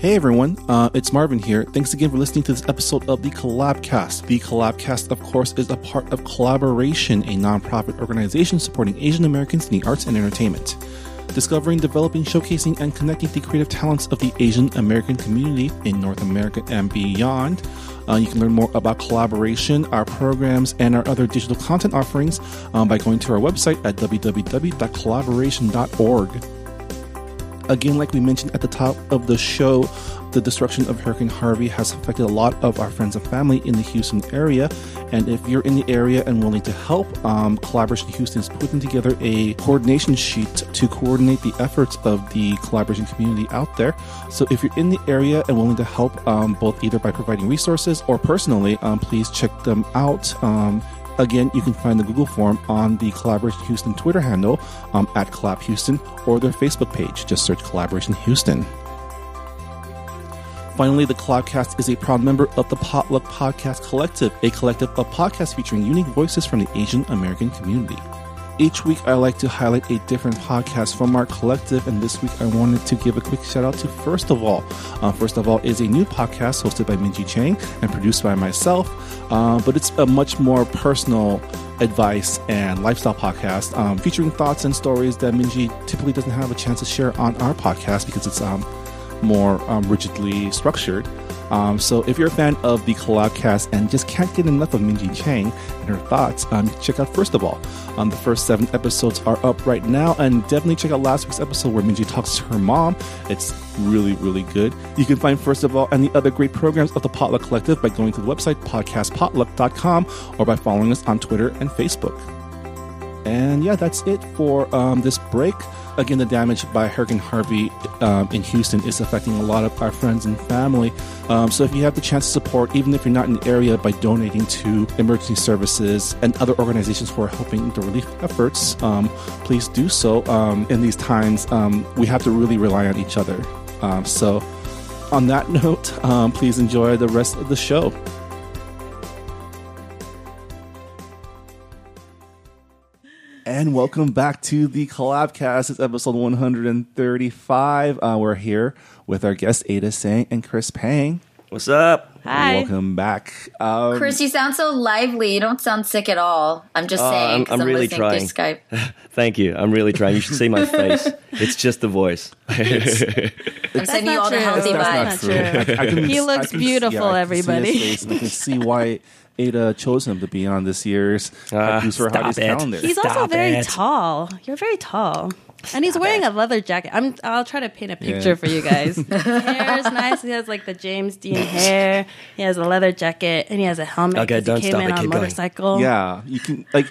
Hey 0.00 0.16
everyone, 0.16 0.56
uh, 0.66 0.88
it's 0.94 1.12
Marvin 1.12 1.38
here. 1.38 1.62
Thanks 1.62 1.92
again 1.92 2.10
for 2.10 2.16
listening 2.16 2.42
to 2.44 2.54
this 2.54 2.66
episode 2.70 3.06
of 3.06 3.20
the 3.20 3.28
Collabcast. 3.28 4.26
The 4.28 4.38
Collabcast, 4.38 5.10
of 5.10 5.20
course, 5.20 5.52
is 5.58 5.68
a 5.68 5.76
part 5.76 6.10
of 6.10 6.24
Collaboration, 6.24 7.22
a 7.24 7.36
nonprofit 7.36 8.00
organization 8.00 8.58
supporting 8.58 8.98
Asian 8.98 9.26
Americans 9.26 9.68
in 9.68 9.78
the 9.78 9.86
arts 9.86 10.06
and 10.06 10.16
entertainment. 10.16 10.78
Discovering, 11.34 11.80
developing, 11.80 12.24
showcasing, 12.24 12.80
and 12.80 12.96
connecting 12.96 13.28
the 13.32 13.42
creative 13.42 13.68
talents 13.68 14.06
of 14.06 14.18
the 14.20 14.32
Asian 14.38 14.70
American 14.78 15.16
community 15.16 15.70
in 15.84 16.00
North 16.00 16.22
America 16.22 16.62
and 16.70 16.90
beyond. 16.90 17.60
Uh, 18.08 18.14
you 18.14 18.26
can 18.26 18.40
learn 18.40 18.52
more 18.52 18.70
about 18.72 18.98
collaboration, 18.98 19.84
our 19.92 20.06
programs, 20.06 20.74
and 20.78 20.96
our 20.96 21.06
other 21.08 21.26
digital 21.26 21.56
content 21.56 21.92
offerings 21.92 22.40
um, 22.72 22.88
by 22.88 22.96
going 22.96 23.18
to 23.18 23.34
our 23.34 23.38
website 23.38 23.76
at 23.84 23.96
www.collaboration.org. 23.96 26.59
Again, 27.70 27.98
like 27.98 28.12
we 28.12 28.18
mentioned 28.18 28.52
at 28.52 28.60
the 28.60 28.66
top 28.66 28.96
of 29.12 29.28
the 29.28 29.38
show, 29.38 29.84
the 30.32 30.40
destruction 30.40 30.88
of 30.88 30.98
Hurricane 30.98 31.28
Harvey 31.28 31.68
has 31.68 31.92
affected 31.92 32.24
a 32.24 32.28
lot 32.28 32.52
of 32.64 32.80
our 32.80 32.90
friends 32.90 33.14
and 33.14 33.24
family 33.24 33.58
in 33.64 33.74
the 33.74 33.80
Houston 33.80 34.22
area. 34.34 34.68
And 35.12 35.28
if 35.28 35.48
you're 35.48 35.60
in 35.60 35.76
the 35.76 35.84
area 35.86 36.24
and 36.26 36.42
willing 36.42 36.62
to 36.62 36.72
help, 36.72 37.24
um, 37.24 37.58
Collaboration 37.58 38.08
Houston 38.08 38.40
is 38.40 38.48
putting 38.48 38.80
together 38.80 39.16
a 39.20 39.54
coordination 39.54 40.16
sheet 40.16 40.52
to 40.72 40.88
coordinate 40.88 41.42
the 41.42 41.54
efforts 41.60 41.96
of 42.02 42.28
the 42.32 42.56
collaboration 42.56 43.06
community 43.06 43.46
out 43.50 43.76
there. 43.76 43.94
So 44.30 44.48
if 44.50 44.64
you're 44.64 44.76
in 44.76 44.90
the 44.90 44.98
area 45.06 45.44
and 45.46 45.56
willing 45.56 45.76
to 45.76 45.84
help, 45.84 46.26
um, 46.26 46.54
both 46.54 46.82
either 46.82 46.98
by 46.98 47.12
providing 47.12 47.48
resources 47.48 48.02
or 48.08 48.18
personally, 48.18 48.78
um, 48.82 48.98
please 48.98 49.30
check 49.30 49.62
them 49.62 49.84
out. 49.94 50.34
Again, 51.18 51.50
you 51.54 51.60
can 51.60 51.74
find 51.74 51.98
the 51.98 52.04
Google 52.04 52.26
form 52.26 52.58
on 52.68 52.96
the 52.98 53.10
Collaboration 53.10 53.64
Houston 53.66 53.94
Twitter 53.94 54.20
handle 54.20 54.60
um, 54.94 55.08
at 55.14 55.30
Collab 55.30 55.60
Houston 55.62 56.00
or 56.26 56.40
their 56.40 56.52
Facebook 56.52 56.92
page. 56.92 57.26
Just 57.26 57.44
search 57.44 57.62
Collaboration 57.62 58.14
Houston. 58.14 58.64
Finally, 60.76 61.04
the 61.04 61.14
Collabcast 61.14 61.78
is 61.78 61.90
a 61.90 61.96
proud 61.96 62.22
member 62.22 62.48
of 62.56 62.66
the 62.70 62.76
Potluck 62.76 63.24
Podcast 63.24 63.82
Collective, 63.86 64.32
a 64.42 64.48
collective 64.50 64.88
of 64.98 65.06
podcasts 65.08 65.54
featuring 65.54 65.84
unique 65.84 66.06
voices 66.06 66.46
from 66.46 66.60
the 66.60 66.68
Asian 66.74 67.04
American 67.10 67.50
community. 67.50 67.98
Each 68.60 68.84
week, 68.84 68.98
I 69.06 69.14
like 69.14 69.38
to 69.38 69.48
highlight 69.48 69.90
a 69.90 69.98
different 70.00 70.36
podcast 70.36 70.94
from 70.94 71.16
our 71.16 71.24
collective, 71.24 71.88
and 71.88 72.02
this 72.02 72.20
week 72.20 72.30
I 72.42 72.44
wanted 72.44 72.84
to 72.88 72.94
give 72.96 73.16
a 73.16 73.20
quick 73.22 73.42
shout 73.42 73.64
out 73.64 73.72
to 73.78 73.88
First 73.88 74.28
of 74.28 74.42
All. 74.42 74.62
Uh, 75.00 75.12
First 75.12 75.38
of 75.38 75.48
All 75.48 75.60
is 75.60 75.80
a 75.80 75.84
new 75.84 76.04
podcast 76.04 76.62
hosted 76.62 76.86
by 76.86 76.96
Minji 76.96 77.26
Chang 77.26 77.56
and 77.80 77.90
produced 77.90 78.22
by 78.22 78.34
myself, 78.34 78.86
uh, 79.32 79.58
but 79.64 79.76
it's 79.76 79.88
a 79.92 80.04
much 80.04 80.38
more 80.38 80.66
personal 80.66 81.40
advice 81.80 82.38
and 82.50 82.82
lifestyle 82.82 83.14
podcast 83.14 83.74
um, 83.78 83.96
featuring 83.96 84.30
thoughts 84.30 84.66
and 84.66 84.76
stories 84.76 85.16
that 85.16 85.32
Minji 85.32 85.70
typically 85.86 86.12
doesn't 86.12 86.30
have 86.30 86.50
a 86.50 86.54
chance 86.54 86.80
to 86.80 86.84
share 86.84 87.18
on 87.18 87.34
our 87.36 87.54
podcast 87.54 88.04
because 88.04 88.26
it's 88.26 88.42
um, 88.42 88.62
more 89.22 89.58
um, 89.70 89.84
rigidly 89.84 90.50
structured. 90.50 91.08
Um, 91.50 91.78
so 91.78 92.02
if 92.04 92.18
you're 92.18 92.28
a 92.28 92.30
fan 92.30 92.56
of 92.62 92.84
the 92.86 92.94
Collabcast 92.94 93.72
and 93.72 93.90
just 93.90 94.06
can't 94.06 94.32
get 94.34 94.46
enough 94.46 94.74
of 94.74 94.80
Minji 94.80 95.14
Chang 95.14 95.52
and 95.80 95.88
her 95.88 95.96
thoughts, 95.96 96.46
um, 96.50 96.70
check 96.80 97.00
out 97.00 97.12
First 97.14 97.34
of 97.34 97.42
All. 97.42 97.60
Um, 97.96 98.10
the 98.10 98.16
first 98.16 98.46
seven 98.46 98.68
episodes 98.72 99.20
are 99.22 99.44
up 99.44 99.66
right 99.66 99.84
now, 99.84 100.14
and 100.18 100.42
definitely 100.42 100.76
check 100.76 100.92
out 100.92 101.02
last 101.02 101.26
week's 101.26 101.40
episode 101.40 101.72
where 101.72 101.82
Minji 101.82 102.08
talks 102.08 102.36
to 102.36 102.44
her 102.44 102.58
mom. 102.58 102.96
It's 103.28 103.52
really, 103.80 104.14
really 104.14 104.42
good. 104.44 104.74
You 104.96 105.04
can 105.04 105.16
find 105.16 105.38
First 105.38 105.64
of 105.64 105.74
All 105.76 105.88
and 105.90 106.04
the 106.04 106.16
other 106.16 106.30
great 106.30 106.52
programs 106.52 106.92
of 106.92 107.02
the 107.02 107.08
Potluck 107.08 107.42
Collective 107.42 107.82
by 107.82 107.88
going 107.88 108.12
to 108.12 108.20
the 108.20 108.26
website 108.26 108.56
podcastpotluck.com 108.64 110.06
or 110.38 110.46
by 110.46 110.56
following 110.56 110.92
us 110.92 111.04
on 111.06 111.18
Twitter 111.18 111.48
and 111.60 111.68
Facebook. 111.70 112.18
And 113.26 113.62
yeah, 113.62 113.76
that's 113.76 114.02
it 114.02 114.22
for 114.34 114.72
um, 114.74 115.02
this 115.02 115.18
break. 115.30 115.54
Again, 115.96 116.18
the 116.18 116.26
damage 116.26 116.70
by 116.72 116.88
Hurricane 116.88 117.18
Harvey 117.18 117.70
um, 118.00 118.28
in 118.32 118.42
Houston 118.42 118.82
is 118.84 119.00
affecting 119.00 119.34
a 119.34 119.42
lot 119.42 119.64
of 119.64 119.80
our 119.82 119.90
friends 119.90 120.26
and 120.26 120.38
family. 120.42 120.92
Um, 121.28 121.50
so 121.50 121.64
if 121.64 121.74
you 121.74 121.82
have 121.84 121.94
the 121.94 122.00
chance 122.00 122.26
to 122.26 122.32
support, 122.32 122.74
even 122.74 122.94
if 122.94 123.04
you're 123.04 123.14
not 123.14 123.26
in 123.26 123.34
the 123.34 123.46
area, 123.46 123.76
by 123.78 123.92
donating 123.92 124.46
to 124.46 124.86
emergency 124.98 125.34
services 125.34 126.16
and 126.22 126.36
other 126.38 126.54
organizations 126.58 127.10
who 127.10 127.22
are 127.22 127.28
helping 127.28 127.70
the 127.70 127.80
relief 127.80 128.06
efforts, 128.22 128.80
um, 128.82 129.08
please 129.44 129.68
do 129.68 129.88
so. 129.88 130.24
Um, 130.26 130.66
in 130.70 130.82
these 130.82 130.96
times, 130.96 131.50
um, 131.52 131.86
we 131.96 132.06
have 132.06 132.22
to 132.24 132.30
really 132.30 132.58
rely 132.58 132.86
on 132.86 132.96
each 132.96 133.16
other. 133.16 133.42
Um, 133.82 134.04
so, 134.04 134.42
on 135.12 135.26
that 135.28 135.50
note, 135.62 135.84
please 136.34 136.58
enjoy 136.58 136.96
the 136.96 137.08
rest 137.08 137.36
of 137.36 137.48
the 137.48 137.56
show. 137.56 137.92
And 143.60 143.74
welcome 143.74 144.12
back 144.12 144.40
to 144.44 144.66
the 144.68 144.86
Collabcast. 144.86 145.68
It's 145.68 145.80
episode 145.80 146.14
135. 146.14 147.98
Uh, 148.02 148.16
we're 148.18 148.36
here 148.36 148.74
with 149.06 149.22
our 149.22 149.34
guests 149.34 149.62
Ada 149.68 149.88
Tseng 149.88 150.26
and 150.30 150.42
Chris 150.42 150.70
Pang. 150.70 151.20
What's 151.50 151.68
up? 151.68 152.20
Hi. 152.24 152.54
Welcome 152.60 152.96
back. 152.96 153.34
Um, 153.60 153.98
Chris, 153.98 154.18
you 154.18 154.28
sound 154.28 154.54
so 154.54 154.70
lively. 154.70 155.34
You 155.34 155.40
don't 155.40 155.60
sound 155.60 155.84
sick 155.84 156.08
at 156.08 156.16
all. 156.16 156.64
I'm 156.74 156.86
just 156.86 157.02
Oh, 157.04 157.10
saying 157.10 157.42
I'm- 157.42 157.46
I'm 157.50 157.60
I'm, 157.60 157.66
really 157.66 157.86
trying. 157.86 158.22
Skype. 158.22 158.60
Thank 159.10 159.36
you. 159.36 159.54
I'm 159.54 159.72
really 159.72 159.92
trying. 159.92 160.14
You 160.14 160.22
should 160.22 160.36
see 160.36 160.48
my 160.48 160.64
face. 160.64 161.06
It's 161.32 161.54
just 161.54 161.82
the 161.82 161.88
voice. 161.88 162.30
I'm 162.48 163.84
sending 163.84 164.06
you 164.06 164.14
not 164.14 164.24
all 164.24 164.30
the 164.30 164.36
true. 164.36 164.44
healthy 164.46 164.72
That's 164.72 165.22
not 165.22 165.68
vibes. 165.68 165.90
true. 165.90 166.02
He 166.04 166.22
looks 166.22 166.46
can- 166.50 166.60
beautiful, 166.60 167.02
I 167.04 167.26
can 167.26 167.28
see 167.28 167.36
his 167.36 167.48
everybody. 167.48 167.92
I 167.92 168.18
can 168.20 168.28
see 168.28 168.58
why 168.58 169.00
Ada 169.40 169.74
chose 169.74 170.06
him 170.06 170.20
to 170.20 170.26
be 170.28 170.46
on 170.46 170.64
this 170.64 170.84
year's 170.84 171.30
Haikus 171.48 171.96
for 171.96 172.08
Hotties 172.10 172.38
it. 172.38 172.42
calendar. 172.42 172.78
He's 172.78 172.98
also 172.98 173.26
very 173.26 173.52
it. 173.56 173.66
tall. 173.66 174.28
You're 174.44 174.56
very 174.56 174.76
tall. 174.76 175.30
And 175.74 175.84
he's 175.84 175.98
wearing 175.98 176.24
a 176.24 176.30
leather 176.30 176.60
jacket. 176.62 176.90
I'm. 176.94 177.14
I'll 177.22 177.44
try 177.44 177.60
to 177.60 177.68
paint 177.68 177.92
a 177.92 177.96
picture 177.96 178.30
Yeah. 178.30 178.34
for 178.34 178.46
you 178.46 178.62
guys. 178.62 178.96
His 178.96 179.06
hair 179.06 179.78
is 179.78 179.84
nice. 179.84 180.22
He 180.22 180.30
has 180.30 180.48
like 180.48 180.64
the 180.64 180.72
James 180.72 181.16
Dean 181.18 181.34
hair. 181.58 182.06
He 182.36 182.42
has 182.42 182.56
a 182.56 182.64
leather 182.64 182.92
jacket 182.92 183.48
and 183.50 183.58
he 183.60 183.66
has 183.66 183.78
a 183.78 183.84
helmet. 183.84 184.18
Okay, 184.20 184.36
'cause 184.36 184.44
don't 184.44 184.56
he 184.56 184.62
came 184.62 184.70
stop 184.72 184.80
in 184.82 184.88
it. 184.88 184.92
on 184.92 184.98
a 184.98 185.02
Keep 185.02 185.10
going. 185.10 185.22
motorcycle. 185.22 185.80
Yeah, 185.80 186.22
you 186.26 186.40
can 186.40 186.64
like. 186.72 186.86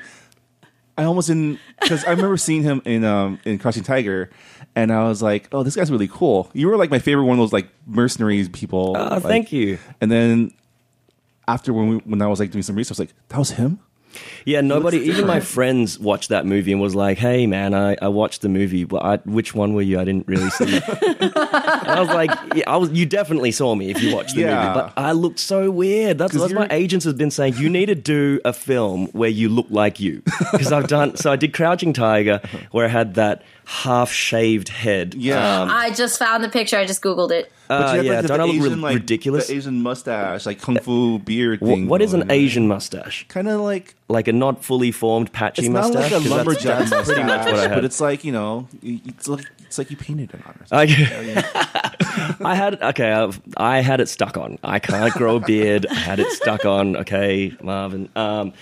I 1.00 1.06
almost 1.06 1.30
didn't 1.30 1.60
because 1.82 2.04
I 2.04 2.12
remember 2.12 2.36
seeing 2.38 2.62
him 2.62 2.82
in 2.86 3.06
um 3.06 3.40
in 3.46 3.58
Crouching 3.58 3.84
Tiger, 3.84 4.30
and 4.76 4.92
I 4.92 5.08
was 5.08 5.22
like, 5.24 5.48
oh, 5.52 5.64
this 5.64 5.76
guy's 5.76 5.90
really 5.92 6.10
cool. 6.10 6.52
You 6.54 6.68
were 6.68 6.78
like 6.78 6.92
my 6.92 7.00
favorite 7.00 7.24
one 7.24 7.40
of 7.40 7.42
those 7.44 7.54
like 7.54 7.70
mercenaries 7.88 8.50
people. 8.50 8.96
Oh, 8.98 9.04
like- 9.16 9.24
thank 9.24 9.52
you. 9.52 9.80
And 10.02 10.12
then 10.12 10.52
after 11.54 11.74
when 11.74 11.88
we 11.90 11.96
when 11.98 12.22
I 12.22 12.28
was 12.28 12.40
like 12.40 12.52
doing 12.52 12.64
some 12.64 12.76
research, 12.76 12.92
I 13.00 13.02
was 13.02 13.08
like, 13.08 13.14
that 13.30 13.38
was 13.40 13.52
him. 13.52 13.80
Yeah, 14.44 14.62
nobody, 14.62 14.98
even 15.02 15.28
my 15.28 15.40
friends 15.56 16.00
watched 16.00 16.30
that 16.30 16.44
movie 16.44 16.72
and 16.72 16.82
was 16.82 16.96
like, 16.96 17.20
hey, 17.20 17.46
man, 17.46 17.76
I, 17.76 17.96
I 18.02 18.08
watched 18.08 18.42
the 18.42 18.50
movie, 18.50 18.84
but 18.84 19.04
I, 19.06 19.18
which 19.18 19.54
one 19.54 19.76
were 19.76 19.84
you? 19.84 20.00
I 20.00 20.04
didn't 20.04 20.28
really 20.28 20.50
see. 20.50 20.66
and 21.22 21.32
I 21.36 22.00
was 22.00 22.10
like, 22.10 22.32
yeah, 22.56 22.64
I 22.68 22.78
was, 22.78 22.90
you 22.92 23.06
definitely 23.06 23.52
saw 23.52 23.76
me 23.76 23.92
if 23.92 24.02
you 24.02 24.14
watched 24.16 24.34
the 24.34 24.42
Yeah. 24.42 24.56
movie, 24.56 24.74
but 24.74 24.94
I 24.98 25.12
looked 25.12 25.38
so 25.38 25.70
weird. 25.70 26.18
That's 26.18 26.36
what 26.36 26.52
my 26.52 26.68
agents 26.72 27.06
have 27.06 27.18
been 27.20 27.30
saying. 27.30 27.58
You 27.58 27.70
need 27.70 27.86
to 27.86 27.96
do 27.96 28.42
a 28.44 28.52
film 28.52 29.08
where 29.08 29.30
you 29.30 29.48
look 29.48 29.68
like 29.70 30.00
you. 30.00 30.24
Because 30.52 30.72
I've 30.72 30.88
done, 30.88 31.16
so 31.16 31.32
I 31.32 31.36
did 31.36 31.54
Crouching 31.54 31.94
Tiger, 31.94 32.42
where 32.72 32.86
I 32.86 32.90
had 32.90 33.14
that 33.14 33.44
half 33.70 34.12
shaved 34.12 34.68
head. 34.70 35.14
Yeah. 35.14 35.62
Um, 35.62 35.70
I 35.72 35.92
just 35.92 36.18
found 36.18 36.44
the 36.44 36.50
picture. 36.50 36.78
I 36.78 36.86
just 36.86 37.02
Googled 37.04 37.30
it. 37.32 37.52
uh, 37.70 37.92
you 37.92 37.98
had, 37.98 38.06
yeah, 38.06 38.12
like, 38.14 38.22
the, 38.24 38.28
don't 38.30 38.40
I 38.42 38.44
look 38.46 38.54
re- 38.56 38.66
Asian, 38.68 38.82
like, 38.82 38.94
ridiculous? 38.96 39.48
The 39.48 39.54
Asian 39.54 39.82
mustache, 39.84 40.46
like 40.48 40.60
kung 40.60 40.80
fu 40.80 41.20
beard 41.20 41.60
Wh- 41.60 41.66
thing. 41.66 41.88
what 41.88 42.02
is 42.02 42.14
an 42.14 42.22
going 42.22 42.32
on. 42.32 42.36
Asian 42.38 42.68
mustache? 42.68 43.26
Kind 43.28 43.48
of 43.48 43.62
like 43.62 43.94
Like 44.08 44.28
a 44.28 44.34
not 44.34 44.66
fully 44.66 44.92
formed 44.92 45.32
patchy 45.32 45.62
it's 45.66 45.70
not 45.70 45.94
mustache? 45.94 46.02
like 46.02 46.12
a 46.12 46.16
'Cause 46.16 46.24
that's- 46.24 46.38
lumberjack 46.48 46.80
that's 46.80 46.90
mustache, 46.92 47.06
pretty 47.16 47.24
much 47.24 47.46
what 47.46 47.56
I 47.56 47.62
had. 47.62 47.76
but 47.76 47.86
it's 47.86 48.02
like 48.02 48.24
you 48.24 48.32
know, 48.32 48.68
it's 48.82 49.28
like 49.28 49.46
it's 49.60 49.78
like 49.78 49.92
you 49.92 49.98
painted 49.98 50.34
it 50.34 50.42
on. 50.48 50.56
Or. 50.56 50.66
I, 50.72 52.36
I 52.44 52.56
had 52.56 52.82
okay. 52.82 53.12
I've, 53.12 53.40
I 53.56 53.82
had 53.82 54.02
it 54.02 54.10
stuck 54.10 54.36
on. 54.36 54.58
I 54.64 54.80
can't 54.80 55.14
grow 55.14 55.36
a 55.36 55.40
beard. 55.40 55.86
I 55.86 55.94
had 55.94 56.20
it 56.20 56.32
stuck 56.32 56.66
on. 56.66 56.98
Okay, 56.98 57.56
Marvin. 57.62 58.10
Um, 58.16 58.54